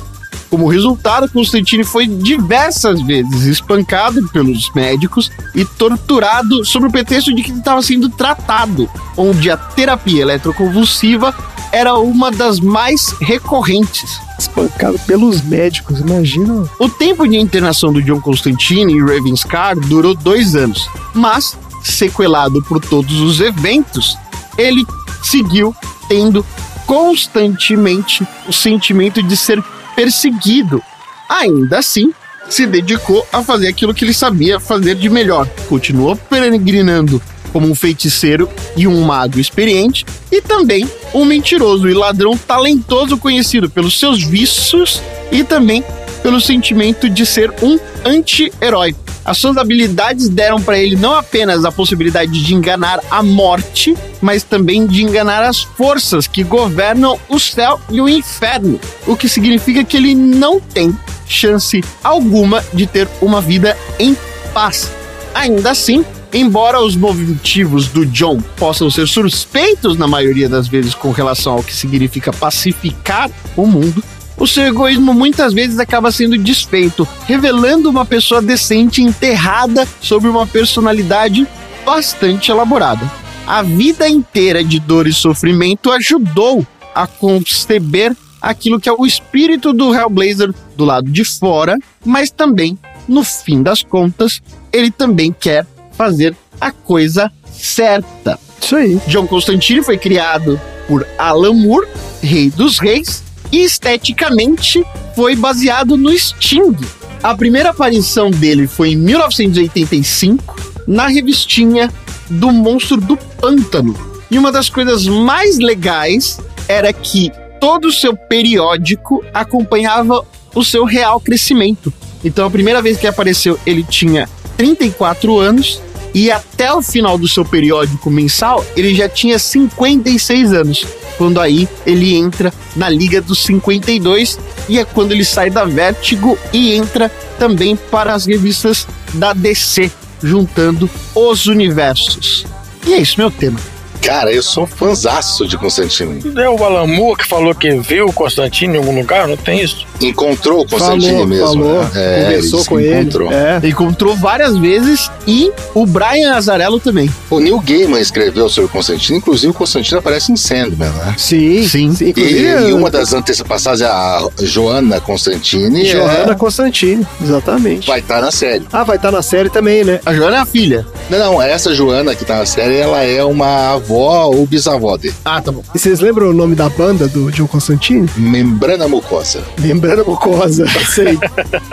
Como 0.55 0.69
resultado, 0.69 1.29
Constantine 1.29 1.83
foi 1.83 2.07
diversas 2.07 3.03
vezes 3.03 3.43
espancado 3.43 4.29
pelos 4.29 4.73
médicos 4.73 5.29
e 5.53 5.65
torturado 5.65 6.65
sob 6.65 6.87
o 6.87 6.93
pretexto 6.93 7.35
de 7.35 7.43
que 7.43 7.51
estava 7.51 7.83
sendo 7.83 8.09
tratado, 8.09 8.89
onde 9.17 9.51
a 9.51 9.57
terapia 9.57 10.23
eletroconvulsiva 10.23 11.35
era 11.73 11.99
uma 11.99 12.31
das 12.31 12.61
mais 12.61 13.17
recorrentes. 13.21 14.21
Espancado 14.39 14.97
pelos 15.09 15.43
médicos, 15.43 15.99
imagina. 15.99 16.71
O 16.79 16.89
tempo 16.89 17.27
de 17.27 17.37
internação 17.37 17.93
do 17.93 18.01
John 18.01 18.21
Constantine 18.21 18.93
em 18.93 19.05
Ravenscar 19.05 19.77
durou 19.77 20.15
dois 20.15 20.55
anos, 20.55 20.89
mas, 21.13 21.59
sequelado 21.83 22.63
por 22.63 22.81
todos 22.81 23.21
os 23.21 23.41
eventos, 23.41 24.17
ele 24.57 24.87
seguiu 25.21 25.75
tendo 26.09 26.47
constantemente 26.87 28.25
o 28.47 28.53
sentimento 28.53 29.21
de 29.21 29.37
ser 29.37 29.61
perseguido. 29.95 30.83
Ainda 31.29 31.79
assim, 31.79 32.13
se 32.49 32.67
dedicou 32.67 33.27
a 33.33 33.43
fazer 33.43 33.69
aquilo 33.69 33.95
que 33.95 34.05
ele 34.05 34.15
sabia 34.15 34.61
fazer 34.61 34.95
de 34.95 35.09
melhor. 35.09 35.49
Continuou 35.69 36.17
peregrinando 36.17 37.21
como 37.53 37.69
um 37.69 37.75
feiticeiro 37.75 38.49
e 38.77 38.85
um 38.89 39.01
mago 39.03 39.39
experiente, 39.39 40.05
e 40.31 40.43
também 40.43 40.91
um 41.15 41.25
mentiroso 41.25 41.89
e 41.89 41.95
ladrão 41.95 42.37
talentoso 42.37 43.17
conhecido 43.17 43.71
pelos 43.71 43.99
seus 43.99 44.25
vícios 44.25 45.01
e 45.31 45.45
também 45.45 45.85
pelo 46.21 46.41
sentimento 46.41 47.09
de 47.09 47.25
ser 47.25 47.53
um 47.63 47.79
anti-herói. 48.05 48.97
As 49.25 49.39
suas 49.39 49.57
habilidades 49.57 50.29
deram 50.29 50.61
para 50.61 50.79
ele 50.79 50.97
não 50.97 51.15
apenas 51.15 51.65
a 51.65 51.73
possibilidade 51.73 52.45
de 52.45 52.55
enganar 52.55 53.01
a 53.11 53.23
morte, 53.23 53.97
mas 54.21 54.43
também 54.43 54.87
de 54.87 55.03
enganar 55.03 55.43
as 55.43 55.63
forças 55.63 56.27
que 56.27 56.43
governam 56.43 57.19
o 57.29 57.39
céu 57.39 57.81
e 57.91 58.01
o 58.01 58.09
inferno, 58.09 58.79
o 59.07 59.17
que 59.17 59.29
significa 59.29 59.83
que 59.83 59.97
ele 59.97 60.15
não 60.15 60.61
tem 60.61 60.95
chance 61.27 61.83
alguma 62.03 62.63
de 62.73 62.87
ter 62.87 63.09
uma 63.23 63.41
vida 63.41 63.77
em 63.99 64.15
paz. 64.53 64.91
Ainda 65.35 65.71
assim, 65.71 66.05
embora 66.33 66.81
os 66.81 66.95
motivos 66.95 67.89
do 67.89 68.05
John 68.05 68.41
possam 68.57 68.91
ser 68.91 69.09
suspeitos 69.09 69.97
na 69.97 70.07
maioria 70.07 70.49
das 70.49 70.69
vezes 70.69 70.95
com 70.95 71.11
relação 71.11 71.55
ao 71.55 71.63
que 71.63 71.75
significa 71.75 72.33
pacificar 72.33 73.31
o 73.57 73.67
mundo, 73.67 74.05
o 74.37 74.47
seu 74.47 74.65
egoísmo 74.65 75.15
muitas 75.15 75.53
vezes 75.53 75.79
acaba 75.79 76.11
sendo 76.11 76.37
desfeito, 76.37 77.07
revelando 77.27 77.89
uma 77.89 78.05
pessoa 78.05 78.43
decente 78.43 79.03
enterrada 79.03 79.87
sob 80.01 80.29
uma 80.29 80.47
personalidade 80.47 81.47
bastante 81.85 82.51
elaborada. 82.51 83.11
A 83.47 83.63
vida 83.63 84.09
inteira 84.09 84.65
de 84.65 84.81
dor 84.81 85.07
e 85.07 85.13
sofrimento 85.13 85.91
ajudou 85.93 86.67
a 86.95 87.07
conceber 87.07 88.17
aquilo 88.41 88.81
que 88.81 88.89
é 88.89 88.93
o 88.93 89.07
espírito 89.07 89.73
do 89.73 89.95
Hellblazer 89.95 90.53
do 90.77 90.85
lado 90.85 91.11
de 91.11 91.25
fora, 91.25 91.79
mas 92.05 92.31
também, 92.31 92.79
no 93.09 93.25
fim 93.25 93.63
das 93.63 93.83
contas, 93.83 94.43
ele 94.73 94.91
também 94.91 95.33
quer 95.33 95.67
fazer 95.93 96.37
a 96.61 96.71
coisa 96.71 97.33
certa. 97.53 98.39
Isso 98.61 98.77
aí. 98.77 99.01
John 99.07 99.27
Constantine 99.27 99.83
foi 99.83 99.99
criado 99.99 100.61
por 100.87 101.07
Alan 101.19 101.53
Moore, 101.53 101.87
rei 102.23 102.51
dos 102.51 102.79
reis, 102.79 103.24
esteticamente 103.63 104.85
foi 105.15 105.37
baseado 105.37 105.97
no 105.97 106.17
Sting. 106.17 106.77
A 107.23 107.35
primeira 107.35 107.71
aparição 107.71 108.31
dele 108.31 108.67
foi 108.67 108.91
em 108.91 108.97
1985, 108.97 110.57
na 110.87 111.07
revistinha 111.07 111.93
do 112.29 112.53
Monstro 112.53 113.01
do 113.01 113.17
Pântano. 113.17 113.95
E 114.31 114.39
uma 114.39 114.51
das 114.51 114.69
coisas 114.69 115.07
mais 115.07 115.59
legais 115.59 116.39
era 116.69 116.93
que 116.93 117.31
todo 117.61 117.89
o 117.89 117.93
seu 117.93 118.17
periódico 118.17 119.25
acompanhava 119.33 120.25
o 120.55 120.65
seu 120.65 120.85
real 120.85 121.21
crescimento. 121.21 121.93
Então 122.25 122.47
a 122.47 122.51
primeira 122.51 122.83
vez 122.83 122.99
que 122.99 123.07
apareceu, 123.07 123.59
ele 123.67 123.83
tinha 123.83 124.29
34 124.57 125.39
anos 125.39 125.81
e 126.15 126.31
até 126.31 126.73
o 126.73 126.81
final 126.81 127.19
do 127.19 127.27
seu 127.27 127.45
periódico 127.45 128.09
mensal, 128.09 128.65
ele 128.77 128.95
já 128.95 129.09
tinha 129.09 129.39
56 129.39 130.53
anos. 130.53 130.87
Quando 131.19 131.41
aí 131.41 131.69
ele 131.85 132.15
entra 132.15 132.53
na 132.77 132.89
Liga 132.89 133.21
dos 133.21 133.43
52 133.43 134.39
e 134.69 134.79
é 134.79 134.85
quando 134.85 135.13
ele 135.13 135.25
sai 135.25 135.51
da 135.51 135.65
Vertigo 135.65 136.39
e 136.53 136.73
entra 136.73 137.11
também 137.39 137.77
para 137.77 138.15
as 138.15 138.27
revistas 138.27 138.87
da 139.15 139.33
DC, 139.33 139.91
juntando 140.23 140.89
os 141.15 141.47
universos. 141.47 142.47
E 142.87 142.95
é 142.95 142.99
isso 142.99 143.19
meu 143.19 143.31
tema. 143.31 143.74
Cara, 144.05 144.31
eu 144.31 144.43
sou 144.43 144.67
fãzaço 144.67 145.49
de 145.49 145.57
Constantine. 145.57 146.21
É 146.37 146.47
o 146.51 146.63
Alan 146.63 146.87
Moore 146.87 147.17
que 147.21 147.27
falou 147.27 147.55
que 147.55 147.75
viu 147.81 148.05
o 148.05 148.13
Constantino 148.13 148.75
em 148.75 148.77
algum 148.77 148.95
lugar, 148.95 149.27
não 149.27 149.37
tem 149.37 149.63
isso? 149.63 149.87
Encontrou 149.99 150.61
o 150.61 150.69
Constantine 150.69 151.13
Falou, 151.13 151.27
mesmo. 151.27 151.47
falou. 151.47 151.83
né? 151.85 151.91
É, 151.95 152.23
Conversou 152.25 152.65
com 152.67 152.79
ele. 152.81 153.01
encontrou. 153.01 153.33
É. 153.33 153.61
Encontrou 153.67 154.15
várias 154.15 154.59
vezes 154.59 155.11
e 155.27 155.51
o 155.73 155.87
Brian 155.87 156.35
Azarello 156.35 156.79
também. 156.79 157.09
O 157.31 157.41
Neil 157.41 157.59
Gaiman 157.61 157.99
escreveu 157.99 158.47
sobre 158.51 158.67
o 158.67 158.69
Constantino, 158.69 159.17
inclusive 159.17 159.51
o 159.51 159.55
Constantino 159.55 160.01
aparece 160.01 160.31
em 160.33 160.37
Sandman, 160.37 160.91
né? 160.91 161.15
Sim, 161.17 161.67
sim. 161.67 161.95
E, 162.15 162.69
e 162.69 162.73
uma 162.75 162.91
das 162.91 163.15
antepassadas 163.15 163.81
é 163.81 163.87
a 163.87 164.29
Joana 164.43 165.01
Constantine. 165.01 165.83
Johanna 165.91 166.33
é, 166.33 166.35
Constantine, 166.35 167.07
exatamente. 167.23 167.87
vai 167.87 168.01
estar 168.01 168.21
na 168.21 168.31
série. 168.31 168.67
Ah, 168.71 168.85
vai 168.85 168.97
estar 168.97 169.11
na 169.11 169.23
série 169.23 169.49
também, 169.49 169.83
né? 169.83 169.99
A 170.05 170.13
Joana 170.13 170.37
é 170.37 170.41
a 170.41 170.47
filha. 170.47 170.87
Não, 171.09 171.19
não, 171.19 171.41
essa 171.43 171.75
Joana 171.75 172.15
que 172.15 172.25
tá 172.25 172.37
na 172.37 172.47
série, 172.47 172.77
ela 172.77 173.03
é 173.03 173.25
uma 173.25 173.73
avó 173.75 173.94
ou 173.95 174.47
bisavó 174.47 174.97
dele. 174.97 175.15
Ah, 175.25 175.41
tá 175.41 175.51
bom. 175.53 175.63
E 175.75 175.79
vocês 175.79 176.01
lembram 176.01 176.31
o 176.31 176.33
nome 176.33 176.55
da 176.55 176.69
banda 176.69 177.07
do 177.09 177.31
John 177.31 177.47
Constantine? 177.47 178.09
Membrana 178.17 178.89
mucosa. 178.89 179.43
Membrana 179.59 180.05
mucosa, 180.05 180.67
sei. 180.95 181.19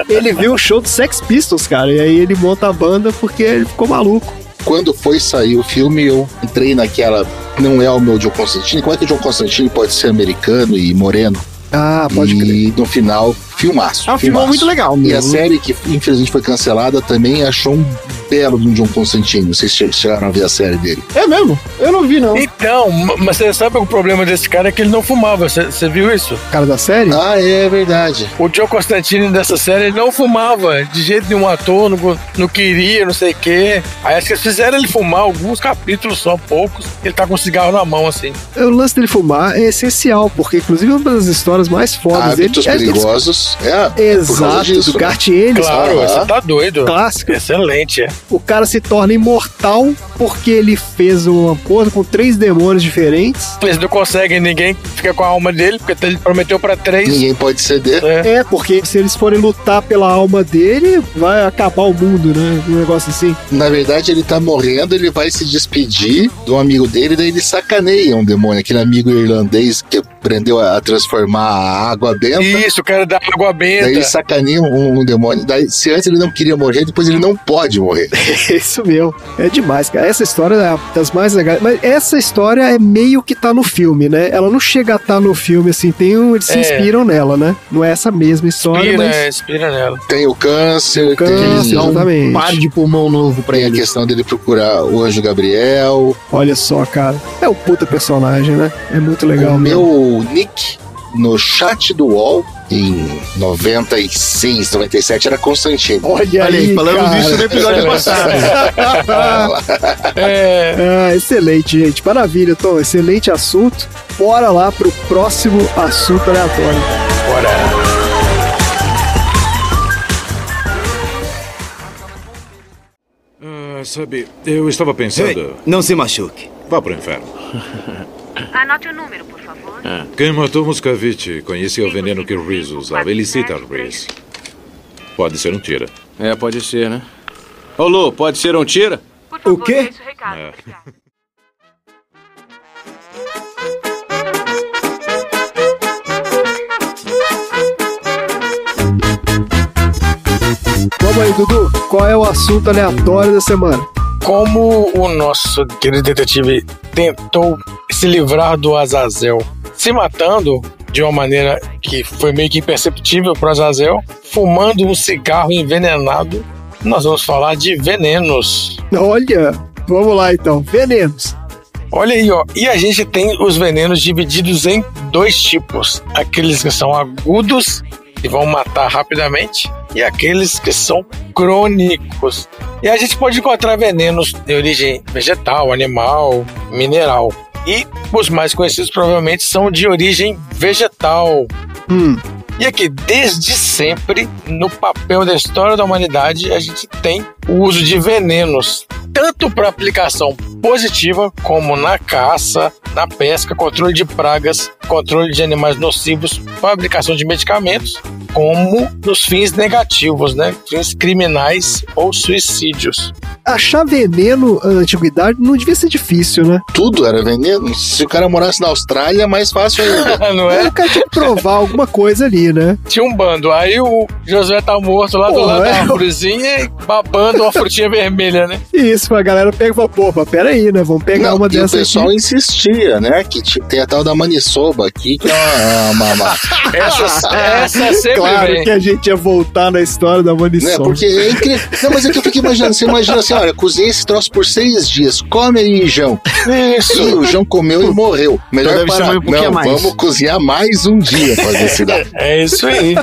ele 0.10 0.34
viu 0.34 0.54
o 0.54 0.58
show 0.58 0.82
do 0.82 0.88
Sex 0.88 1.22
Pistols, 1.22 1.68
cara, 1.68 1.92
e 1.92 2.00
aí 2.00 2.20
ele 2.20 2.36
monta 2.36 2.68
a 2.68 2.74
banda 2.74 3.12
porque 3.14 3.44
ele 3.44 3.66
ficou 3.66 3.88
maluco. 3.88 4.34
Quando 4.64 4.94
foi 4.94 5.20
sair 5.20 5.58
o 5.58 5.64
filme, 5.64 6.04
eu 6.06 6.30
entrei 6.44 6.76
naquela. 6.76 7.26
Não 7.60 7.82
é 7.82 7.90
o 7.90 8.00
meu 8.00 8.18
John 8.18 8.30
Constantine. 8.30 8.82
Como 8.82 8.94
é 8.94 8.98
que 8.98 9.06
o 9.06 9.08
John 9.08 9.18
Constantine 9.18 9.70
pode 9.70 9.92
ser 9.94 10.08
americano 10.08 10.78
e 10.78 10.94
moreno? 10.94 11.40
Ah, 11.72 12.08
pode 12.14 12.36
e 12.36 12.40
crer. 12.40 12.74
no 12.78 12.86
final, 12.86 13.36
filmaço. 13.62 14.10
É 14.10 14.14
um 14.14 14.18
filmaço. 14.18 14.48
muito 14.48 14.66
legal 14.66 14.98
E 14.98 15.12
a 15.12 15.16
mesmo. 15.16 15.32
série 15.32 15.60
que 15.60 15.76
infelizmente 15.88 16.32
foi 16.32 16.42
cancelada 16.42 17.02
também 17.02 17.44
achou 17.44 17.74
um 17.76 17.86
belo 18.30 18.60
de 18.60 18.68
um 18.68 18.74
John 18.74 18.88
Constantine. 18.88 19.48
Vocês 19.54 19.72
che- 19.72 19.92
chegaram 19.92 20.28
a 20.28 20.32
ver 20.32 20.44
a 20.44 20.50
série 20.50 20.78
dele. 20.78 21.04
É 21.14 21.28
mesmo? 21.28 21.60
Eu 21.80 21.92
não 21.92 22.08
vi, 22.08 22.20
não. 22.20 22.38
Então, 22.38 22.90
ma- 22.90 23.16
mas 23.18 23.38
você 23.38 23.54
sabe 23.54 23.76
que 23.76 23.82
o 23.82 23.86
problema 23.86 24.26
desse 24.26 24.50
cara 24.50 24.70
é 24.70 24.72
que 24.72 24.82
ele 24.82 24.90
não 24.90 25.04
fumava. 25.04 25.48
Você 25.50 25.90
viu 25.90 26.14
isso? 26.14 26.38
Cara 26.52 26.66
da 26.66 26.78
série? 26.78 27.12
Ah, 27.14 27.40
é 27.40 27.68
verdade. 27.70 28.28
O 28.40 28.50
Joe 28.54 28.68
Constantine 28.68 29.30
dessa 29.30 29.58
série 29.58 29.86
ele 29.86 29.98
não 29.98 30.12
fumava. 30.12 30.84
De 30.86 31.02
jeito 31.04 31.28
nenhum 31.28 31.48
ator, 31.48 31.90
não, 31.90 32.18
não 32.38 32.48
queria, 32.48 33.06
não 33.06 33.14
sei 33.14 33.32
o 33.32 33.36
quê. 33.36 33.84
Aí 34.04 34.16
acho 34.16 34.28
que 34.28 34.34
eles 34.34 34.44
fizeram 34.44 34.78
ele 34.78 34.88
fumar 34.88 35.22
alguns 35.22 35.60
capítulos 35.60 36.20
só, 36.20 36.38
poucos. 36.38 36.86
Ele 37.04 37.14
tá 37.14 37.28
com 37.28 37.34
um 37.34 37.38
cigarro 37.38 37.72
na 37.74 37.84
mão, 37.86 38.08
assim. 38.08 38.32
O 38.56 38.70
lance 38.70 38.96
dele 38.96 39.08
fumar 39.08 39.56
é 39.58 39.64
essencial, 39.66 40.32
porque 40.36 40.58
inclusive 40.58 40.92
uma 40.92 41.12
das 41.12 41.26
histórias 41.26 41.68
mais 41.68 41.94
fodas 41.96 42.36
dele 42.36 42.46
Hábitos 42.48 42.66
é 42.68 42.72
perigosos. 42.72 43.51
É, 43.51 43.51
por 43.58 43.64
causa 43.70 44.02
Exato, 44.02 44.64
disso, 44.66 44.92
do 44.94 45.00
né? 45.00 45.18
Ennis. 45.28 45.66
Claro, 45.66 46.00
Aham. 46.00 46.08
você 46.08 46.26
tá 46.26 46.40
doido. 46.40 46.86
Clássico. 46.86 47.32
Excelente, 47.32 48.02
é. 48.02 48.10
O 48.30 48.40
cara 48.40 48.66
se 48.66 48.80
torna 48.80 49.14
imortal 49.14 49.94
porque 50.18 50.52
ele 50.52 50.76
fez 50.76 51.26
um 51.26 51.52
acordo 51.52 51.92
com 51.92 52.04
três 52.04 52.38
demônios 52.38 52.84
diferentes. 52.84 53.58
Eles 53.62 53.78
não 53.78 53.88
conseguem, 53.88 54.40
ninguém 54.40 54.76
fica 54.96 55.14
com 55.14 55.24
a 55.24 55.28
alma 55.28 55.52
dele, 55.52 55.80
porque 55.80 56.06
ele 56.06 56.18
prometeu 56.18 56.60
pra 56.60 56.76
três. 56.76 57.10
Ninguém 57.10 57.34
pode 57.34 57.62
ceder. 57.62 58.04
É. 58.04 58.36
É, 58.36 58.44
porque 58.44 58.82
se 58.86 58.98
eles 58.98 59.16
forem 59.16 59.40
lutar 59.40 59.82
pela 59.82 60.12
alma 60.12 60.44
dele, 60.44 61.02
vai 61.16 61.46
acabar 61.46 61.84
o 61.84 61.94
mundo, 61.94 62.38
né? 62.38 62.64
Um 62.70 62.76
negócio 62.76 63.10
assim. 63.10 63.36
Na 63.52 63.70
verdade, 63.70 64.12
ele 64.12 64.24
tá 64.24 64.40
morrendo, 64.40 64.94
ele 64.94 65.10
vai 65.10 65.32
se 65.32 65.46
despedir 65.46 66.30
de 66.46 66.52
um 66.52 66.60
amigo 66.60 66.88
dele, 66.88 67.16
daí 67.16 67.30
ele 67.30 67.42
sacaneia 67.42 68.16
um 68.16 68.24
demônio, 68.24 68.60
aquele 68.60 68.80
amigo 68.80 69.10
irlandês 69.10 69.82
que 69.82 70.02
aprendeu 70.22 70.60
a 70.60 70.80
transformar 70.80 71.42
a 71.42 71.90
água 71.92 72.16
benta. 72.18 72.42
Isso, 72.44 72.82
o 72.82 72.84
cara 72.84 73.06
da 73.06 73.18
água 73.18 73.52
benta. 73.52 73.86
Daí 73.86 73.94
ele 73.96 74.04
sacaneia 74.04 74.62
um, 74.62 75.00
um 75.00 75.04
demônio. 75.06 75.44
Daí, 75.46 75.70
se 75.70 75.90
antes 75.92 76.06
ele 76.08 76.20
não 76.20 76.32
queria 76.32 76.56
morrer, 76.56 76.86
depois 76.86 77.10
ele 77.10 77.20
não 77.20 77.36
pode 77.36 77.80
morrer. 77.80 78.08
Isso 78.50 78.86
mesmo. 78.86 79.14
É 79.40 79.50
demais, 79.50 79.90
cara. 79.90 80.06
Essa 80.08 80.24
história 80.24 80.56
é 80.56 80.78
das 80.94 81.12
mais 81.12 81.34
legais. 81.34 81.60
Mas 81.62 81.80
essa 81.84 82.18
história 82.18 82.62
é 82.62 82.78
meio 82.78 83.24
que 83.24 83.34
tá 83.34 83.54
no 83.54 83.64
filme, 83.64 84.08
né? 84.08 84.30
Ela 84.32 84.50
não 84.50 84.60
chega 84.60 84.94
a 84.94 84.98
estar 84.98 85.20
no 85.20 85.34
filme, 85.34 85.72
assim. 85.72 85.92
Tem 85.92 86.18
um, 86.18 86.36
eles 86.36 86.46
se 86.46 86.54
É. 86.58 86.62
inspiram 86.62 87.04
nela, 87.04 87.36
né? 87.36 87.56
Não 87.72 87.84
é 87.84 87.90
essa 87.92 88.12
mesma 88.12 88.48
história, 88.48 88.92
Inspira, 88.92 89.08
mas. 89.10 89.28
inspira 89.28 89.72
nela. 89.72 89.98
Tem 90.08 90.28
o 90.28 90.36
câncer, 90.36 91.16
Câncer, 91.16 91.36
tem, 91.36 91.74
exatamente. 91.74 92.28
Um 92.30 92.34
par 92.34 92.52
de 92.54 92.70
pulmão 92.70 93.10
novo 93.10 93.42
pra 93.42 93.58
tem 93.58 93.66
a 93.66 93.72
questão 93.72 94.06
dele 94.06 94.24
procurar 94.24 94.84
o 94.86 95.02
anjo 95.04 95.22
Gabriel. 95.22 96.16
Olha 96.32 96.56
só, 96.56 96.86
cara. 96.86 97.16
É 97.42 97.50
um 97.50 97.54
puta 97.54 97.86
personagem, 97.86 98.56
né? 98.56 98.72
É 98.94 99.00
muito 99.00 99.26
legal 99.26 99.56
o 99.56 99.60
mesmo. 99.60 99.82
meu 99.82 100.11
nick 100.20 100.78
no 101.16 101.38
chat 101.38 101.94
do 101.94 102.08
UOL 102.08 102.46
em 102.70 103.06
96, 103.36 104.72
97 104.72 105.28
era 105.28 105.38
Constantino. 105.38 106.08
Olha, 106.08 106.46
Olha 106.46 106.58
aí, 106.58 106.70
aí, 106.70 106.76
falamos 106.76 107.02
cara. 107.04 107.16
disso 107.18 107.38
no 107.38 107.44
episódio 107.44 107.86
passado. 107.86 108.32
É. 110.16 110.76
Ah, 110.78 111.16
excelente, 111.16 111.80
gente. 111.80 112.06
Maravilha, 112.06 112.56
Tom. 112.56 112.80
Excelente 112.80 113.30
assunto. 113.32 113.90
Bora 114.18 114.50
lá 114.50 114.72
pro 114.72 114.92
próximo 115.08 115.60
assunto 115.76 116.30
aleatório. 116.30 116.80
Bora. 117.28 117.50
Ah, 123.44 123.84
sabe, 123.84 124.28
eu 124.46 124.70
estava 124.70 124.94
pensando. 124.94 125.56
Não 125.66 125.82
se 125.82 125.96
machuque. 125.96 126.50
Vá 126.70 126.82
pro 126.82 126.94
inferno. 126.94 127.26
Anote 128.54 128.88
o 128.88 128.94
número, 128.94 129.26
por 129.26 129.41
favor. 129.82 130.16
Quem 130.16 130.32
matou 130.32 130.66
Muscavite 130.66 131.42
conhecia 131.42 131.86
o 131.88 131.92
veneno 131.92 132.26
que 132.26 132.36
Reese 132.36 132.74
usava. 132.74 133.10
Ele 133.10 133.26
cita 133.26 133.58
Reese. 133.70 134.08
Pode 135.16 135.38
ser 135.38 135.54
um 135.54 135.60
tira. 135.60 135.88
É, 136.20 136.36
pode 136.36 136.62
ser, 136.62 136.90
né? 136.90 137.02
Ô, 137.78 137.88
Lu, 137.88 138.12
pode 138.12 138.38
ser 138.38 138.56
um 138.56 138.66
tira? 138.66 139.02
O 139.46 139.58
quê? 139.58 139.90
É. 140.36 140.54
Vamos 151.02 151.18
aí, 151.24 151.34
Dudu. 151.34 151.72
Qual 151.90 152.08
é 152.08 152.16
o 152.16 152.24
assunto 152.24 152.70
aleatório 152.70 153.34
da 153.34 153.42
semana? 153.42 153.84
Como 154.24 154.92
o 154.98 155.10
nosso 155.10 155.66
querido 155.80 156.04
detetive 156.04 156.64
tentou 156.94 157.58
se 157.92 158.08
livrar 158.08 158.58
do 158.58 158.76
Azazel, 158.76 159.42
se 159.76 159.92
matando 159.92 160.62
de 160.92 161.02
uma 161.02 161.12
maneira 161.12 161.60
que 161.82 162.04
foi 162.04 162.34
meio 162.34 162.50
que 162.50 162.60
imperceptível 162.60 163.34
para 163.34 163.52
Azazel, 163.52 164.02
fumando 164.24 164.86
um 164.86 164.94
cigarro 164.94 165.52
envenenado 165.52 166.44
nós 166.84 167.04
vamos 167.04 167.24
falar 167.24 167.56
de 167.56 167.76
venenos. 167.76 168.78
Olha, 168.96 169.52
vamos 169.88 170.16
lá 170.16 170.34
então. 170.34 170.62
Venenos. 170.62 171.36
Olha 171.92 172.14
aí, 172.14 172.32
ó. 172.32 172.44
E 172.56 172.68
a 172.68 172.76
gente 172.78 173.06
tem 173.06 173.38
os 173.44 173.58
venenos 173.58 174.02
divididos 174.02 174.66
em 174.66 174.84
dois 175.12 175.40
tipos: 175.42 176.02
aqueles 176.14 176.64
que 176.64 176.72
são 176.72 176.94
agudos 176.94 177.84
e 178.24 178.28
vão 178.28 178.46
matar 178.46 178.88
rapidamente, 178.88 179.72
e 179.96 180.04
aqueles 180.04 180.60
que 180.60 180.72
são 180.72 181.06
crônicos. 181.36 182.48
E 182.84 182.90
a 182.90 182.98
gente 182.98 183.18
pode 183.18 183.40
encontrar 183.40 183.76
venenos 183.78 184.34
de 184.34 184.54
origem 184.54 185.04
vegetal, 185.12 185.72
animal, 185.72 186.46
mineral. 186.72 187.32
E 187.66 187.86
os 188.12 188.30
mais 188.30 188.56
conhecidos 188.56 188.90
provavelmente 188.90 189.44
são 189.44 189.70
de 189.70 189.88
origem 189.88 190.38
vegetal. 190.52 191.46
Hum. 191.90 192.18
E 192.60 192.66
aqui, 192.66 192.90
desde 192.90 193.54
sempre, 193.54 194.30
no 194.46 194.70
papel 194.70 195.26
da 195.26 195.34
história 195.34 195.76
da 195.76 195.84
humanidade, 195.84 196.52
a 196.52 196.60
gente 196.60 196.88
tem 197.02 197.26
o 197.48 197.62
uso 197.62 197.84
de 197.84 198.00
venenos, 198.00 198.86
tanto 199.14 199.50
para 199.50 199.68
aplicação 199.68 200.36
positiva, 200.62 201.32
como 201.44 201.76
na 201.76 201.98
caça, 201.98 202.72
na 202.94 203.08
pesca, 203.08 203.56
controle 203.56 203.94
de 203.94 204.06
pragas, 204.06 204.72
controle 204.88 205.34
de 205.34 205.42
animais 205.42 205.78
nocivos, 205.78 206.40
fabricação 206.60 207.16
de 207.16 207.26
medicamentos, 207.26 208.00
como 208.34 208.90
nos 209.04 209.26
fins 209.26 209.52
negativos, 209.54 210.36
né? 210.36 210.56
Fins 210.70 210.94
criminais 210.94 211.84
ou 211.96 212.14
suicídios. 212.14 213.12
Achar 213.46 213.84
veneno 213.86 214.60
na 214.64 214.82
antiguidade 214.82 215.38
não 215.42 215.56
devia 215.58 215.76
ser 215.76 215.90
difícil, 215.90 216.46
né? 216.46 216.60
Tudo 216.74 217.06
era 217.06 217.24
veneno. 217.24 217.74
Se 217.76 218.04
o 218.04 218.08
cara 218.08 218.30
morasse 218.30 218.62
na 218.62 218.68
Austrália, 218.68 219.24
é 219.24 219.28
mais 219.28 219.52
fácil 219.52 219.84
ainda. 219.84 220.32
Não 220.34 220.50
é? 220.50 220.68
O 220.68 220.72
cara 220.72 220.90
tinha 220.90 221.04
que 221.04 221.10
provar 221.10 221.54
alguma 221.56 221.86
coisa 221.88 222.26
ali, 222.26 222.54
né? 222.54 222.78
Tinha 222.88 223.04
um 223.04 223.14
bando. 223.16 223.52
Aí 223.52 223.80
o 223.80 224.08
Josué 224.26 224.62
tá 224.62 224.80
morto 224.80 225.18
lá 225.18 225.28
do 225.30 225.34
Pô, 225.34 225.46
lado 225.46 225.66
é. 225.66 225.72
da 225.72 225.78
árvorezinha 225.80 226.62
e 226.62 226.70
babando 226.86 227.42
uma 227.44 227.52
frutinha 227.52 227.90
vermelha, 227.90 228.48
né? 228.48 228.60
Isso, 228.74 229.14
a 229.16 229.22
galera 229.22 229.52
pega 229.52 229.72
e 229.72 229.76
fala, 229.76 229.90
mas 230.16 230.30
peraí, 230.30 230.72
né? 230.72 230.84
Vamos 230.84 231.04
pegar 231.04 231.30
Não, 231.32 231.38
uma 231.38 231.46
e 231.48 231.50
o 231.50 231.52
dessas 231.52 231.72
pessoal 231.72 232.06
aqui. 232.08 232.16
insistia, 232.16 233.02
né? 233.02 233.24
Que 233.24 233.42
tem 233.68 233.80
a 233.80 233.88
tal 233.88 234.04
da 234.04 234.14
maniçoba 234.16 234.88
aqui, 234.88 235.18
que 235.18 235.30
é 235.30 235.34
uma. 235.92 236.06
uma, 236.06 236.14
uma- 236.14 236.36
Essa, 236.74 237.28
essa 237.36 237.94
sempre 237.94 238.16
Claro 238.16 238.54
vem. 238.54 238.64
que 238.64 238.70
a 238.70 238.80
gente 238.80 239.08
ia 239.08 239.16
voltar 239.16 239.72
na 239.72 239.82
história 239.82 240.24
da 240.24 240.32
né? 240.34 240.38
munição. 240.40 240.86
Porque 240.86 241.06
é 241.06 241.30
incrível. 241.32 241.68
Não, 241.84 241.90
mas 241.92 242.06
é 242.06 242.12
que 242.12 242.18
eu 242.18 242.22
fico 242.24 242.38
imaginando. 242.38 242.74
Você 242.74 242.86
imagina 242.86 243.18
assim: 243.20 243.31
olha, 243.34 243.54
cozinhei 243.54 243.90
esse 243.90 244.06
troço 244.06 244.30
por 244.32 244.46
seis 244.46 244.90
dias. 244.90 245.22
Come 245.22 245.60
aí, 245.60 245.88
João. 245.88 246.20
Isso. 246.78 247.02
E 247.02 247.14
o 247.16 247.24
João 247.26 247.46
comeu 247.46 247.84
e 247.84 247.94
morreu. 247.94 248.40
Melhor 248.52 248.74
Então 248.84 248.88
parar. 248.88 249.18
um 249.18 249.22
Não, 249.32 249.52
mais. 249.52 249.72
vamos 249.72 249.94
cozinhar 249.96 250.40
mais 250.40 250.86
um 250.86 251.00
dia 251.00 251.36
pra 251.36 251.52
ver 251.52 251.70
se 251.70 251.86
dá. 251.86 252.04
É 252.16 252.44
isso 252.44 252.66
aí. 252.68 252.96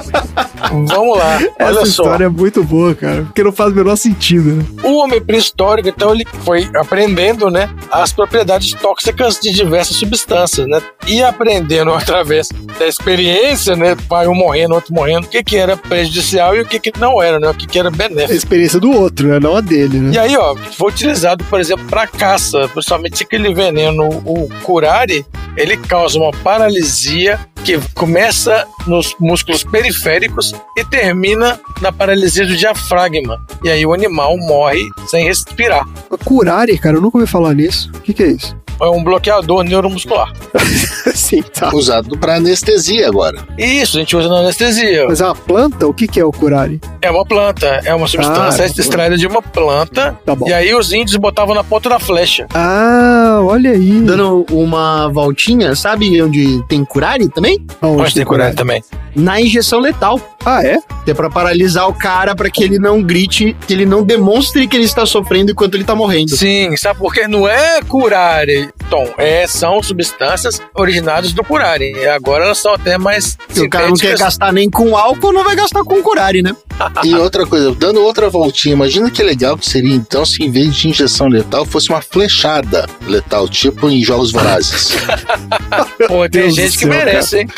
Vamos 0.71 1.19
lá. 1.19 1.37
Essa 1.37 1.55
Olha 1.65 1.75
só. 1.81 1.83
história 1.87 2.25
é 2.25 2.29
muito 2.29 2.63
boa, 2.65 2.95
cara. 2.95 3.23
Porque 3.25 3.43
não 3.43 3.53
faz 3.53 3.73
o 3.73 3.75
menor 3.77 3.97
sentido, 3.97 4.51
né? 4.53 4.65
O 4.83 4.97
homem 4.99 5.21
pré-histórico, 5.21 5.89
então, 5.89 6.15
ele 6.15 6.27
foi 6.45 6.69
aprendendo, 6.77 7.51
né, 7.51 7.69
as 7.91 8.13
propriedades 8.13 8.73
tóxicas 8.75 9.39
de 9.41 9.53
diversas 9.53 9.97
substâncias, 9.97 10.67
né? 10.67 10.81
E 11.07 11.23
aprendendo 11.23 11.93
através 11.93 12.49
da 12.79 12.87
experiência, 12.87 13.75
né, 13.77 13.97
vai 14.09 14.27
um 14.29 14.35
morrendo, 14.35 14.75
outro 14.75 14.95
morrendo, 14.95 15.25
o 15.27 15.29
que 15.29 15.43
que 15.43 15.57
era 15.57 15.77
prejudicial 15.77 16.55
e 16.57 16.61
o 16.61 16.67
que 16.67 16.79
que 16.79 16.93
não 16.99 17.23
era, 17.23 17.39
né? 17.39 17.49
O 17.49 17.55
que 17.55 17.67
que 17.67 17.79
era 17.79 17.89
A 17.89 17.93
benéfico. 17.93 18.33
experiência 18.33 18.79
do 18.81 18.91
outro, 18.91 19.29
né? 19.29 19.39
Não 19.41 19.57
a 19.57 19.61
dele, 19.61 19.99
né? 19.99 20.13
E 20.15 20.19
aí, 20.19 20.37
ó, 20.37 20.55
foi 20.77 20.91
utilizado, 20.91 21.45
por 21.45 21.61
exemplo, 21.61 21.85
para 21.87 22.07
caça, 22.07 22.69
principalmente 22.69 23.23
aquele 23.23 23.53
veneno, 23.55 24.09
o 24.25 24.49
curare, 24.63 25.25
ele 25.57 25.77
causa 25.77 26.19
uma 26.19 26.31
paralisia 26.33 27.39
que 27.65 27.79
começa 27.95 28.67
nos 28.87 29.15
músculos 29.21 29.63
periféricos 29.65 30.48
e 30.77 30.85
termina 30.85 31.59
na 31.81 31.93
paralisia 31.93 32.47
do 32.47 32.57
diafragma. 32.57 33.41
E 33.63 33.71
aí 33.71 33.85
o 33.85 33.93
animal 33.93 34.37
morre 34.39 34.89
sem 35.07 35.25
respirar. 35.25 35.87
Curare, 36.25 36.79
cara, 36.79 36.97
eu 36.97 37.01
nunca 37.01 37.19
ouvi 37.19 37.31
falar 37.31 37.55
nisso. 37.55 37.91
O 37.95 38.01
que, 38.01 38.13
que 38.13 38.23
é 38.23 38.29
isso? 38.29 38.57
É 38.81 38.87
um 38.87 39.03
bloqueador 39.03 39.65
neuromuscular. 39.65 40.33
Sim, 41.13 41.43
tá. 41.43 41.75
Usado 41.75 42.17
pra 42.17 42.37
anestesia 42.37 43.09
agora. 43.09 43.39
Isso, 43.59 43.97
a 43.97 44.01
gente 44.01 44.17
usa 44.17 44.29
na 44.29 44.37
anestesia. 44.37 45.07
Mas 45.09 45.21
é 45.21 45.25
uma 45.25 45.35
planta? 45.35 45.87
O 45.87 45.93
que, 45.93 46.07
que 46.07 46.21
é 46.21 46.25
o 46.25 46.31
curare? 46.31 46.81
É 47.03 47.11
uma 47.11 47.25
planta, 47.25 47.67
é 47.85 47.93
uma 47.93 48.07
substância 48.07 48.63
Ah, 48.63 48.67
é 48.67 48.71
uma 48.71 48.81
extraída 48.81 49.17
de 49.17 49.27
uma 49.27 49.43
planta. 49.43 50.17
Tá 50.25 50.35
bom. 50.35 50.49
E 50.49 50.53
aí 50.53 50.73
os 50.75 50.93
índios 50.93 51.17
botavam 51.17 51.57
na 51.57 51.65
ponta 51.65 51.89
da 51.89 51.99
flecha. 51.99 52.47
Ah, 52.55 53.41
olha 53.43 53.73
aí. 53.73 54.01
Dando 54.01 54.47
uma 54.51 55.09
voltinha, 55.09 55.75
sabe 55.75 56.23
onde 56.23 56.63
tem 56.69 56.85
curare 56.85 57.29
também? 57.29 57.67
Aonde 57.83 58.03
Pode 58.03 58.15
ter 58.15 58.25
curare 58.25 58.55
também. 58.55 58.83
Na 59.17 59.41
injeção 59.41 59.81
letal. 59.81 60.21
Ah, 60.45 60.64
é? 60.64 60.78
É 61.07 61.14
pra 61.14 61.28
paralisar 61.28 61.89
o 61.89 61.95
cara 61.95 62.34
pra 62.34 62.51
que 62.51 62.62
ele 62.62 62.78
não 62.78 63.03
grite, 63.03 63.57
que 63.66 63.72
ele 63.72 63.84
não 63.84 64.03
demonstre 64.05 64.66
que 64.66 64.76
ele 64.76 64.84
está 64.84 65.05
sofrendo 65.05 65.51
enquanto 65.51 65.74
ele 65.74 65.84
tá 65.84 65.95
morrendo. 65.95 66.36
Sim, 66.36 66.76
sabe 66.76 66.99
por 66.99 67.12
quê? 67.12 67.26
Não 67.26 67.49
é 67.49 67.80
curare, 67.82 68.70
Tom. 68.89 69.07
É, 69.18 69.47
são 69.47 69.82
substâncias 69.82 70.61
originadas 70.74 71.32
do 71.32 71.45
curare. 71.45 71.93
E 71.93 72.07
agora 72.07 72.45
elas 72.45 72.59
são 72.59 72.74
até 72.74 72.99
mais 72.99 73.36
Se 73.49 73.62
o 73.62 73.70
cara 73.70 73.89
não 73.89 73.97
quer 73.97 74.16
gastar 74.16 74.53
nem 74.53 74.70
com 74.70 74.97
álcool, 74.97 75.32
não 75.32 75.45
vai 75.45 75.57
gastar 75.57 75.82
com 75.84 76.03
curare, 76.03 76.43
né? 76.43 76.55
E 77.05 77.14
outra 77.14 77.47
coisa, 77.47 77.74
dando 77.74 78.01
outra 78.03 78.28
voltinha, 78.30 78.72
imagina 78.72 79.11
que 79.11 79.22
legal 79.22 79.57
que 79.57 79.68
seria 79.68 79.95
então 79.95 80.24
se 80.24 80.45
em 80.45 80.51
vez 80.51 80.74
de 80.74 80.89
injeção 80.89 81.26
letal 81.26 81.64
fosse 81.64 81.91
uma 81.91 82.01
flechada 82.01 82.86
letal, 83.07 83.49
tipo 83.49 83.89
em 83.89 84.03
Jogos 84.03 84.30
Vorazes. 84.30 84.97
Pô, 86.07 86.28
tem 86.28 86.43
Deus 86.43 86.55
gente 86.55 86.72
que 86.72 86.84
céu, 86.84 86.89
merece, 86.89 87.41
hein? 87.41 87.49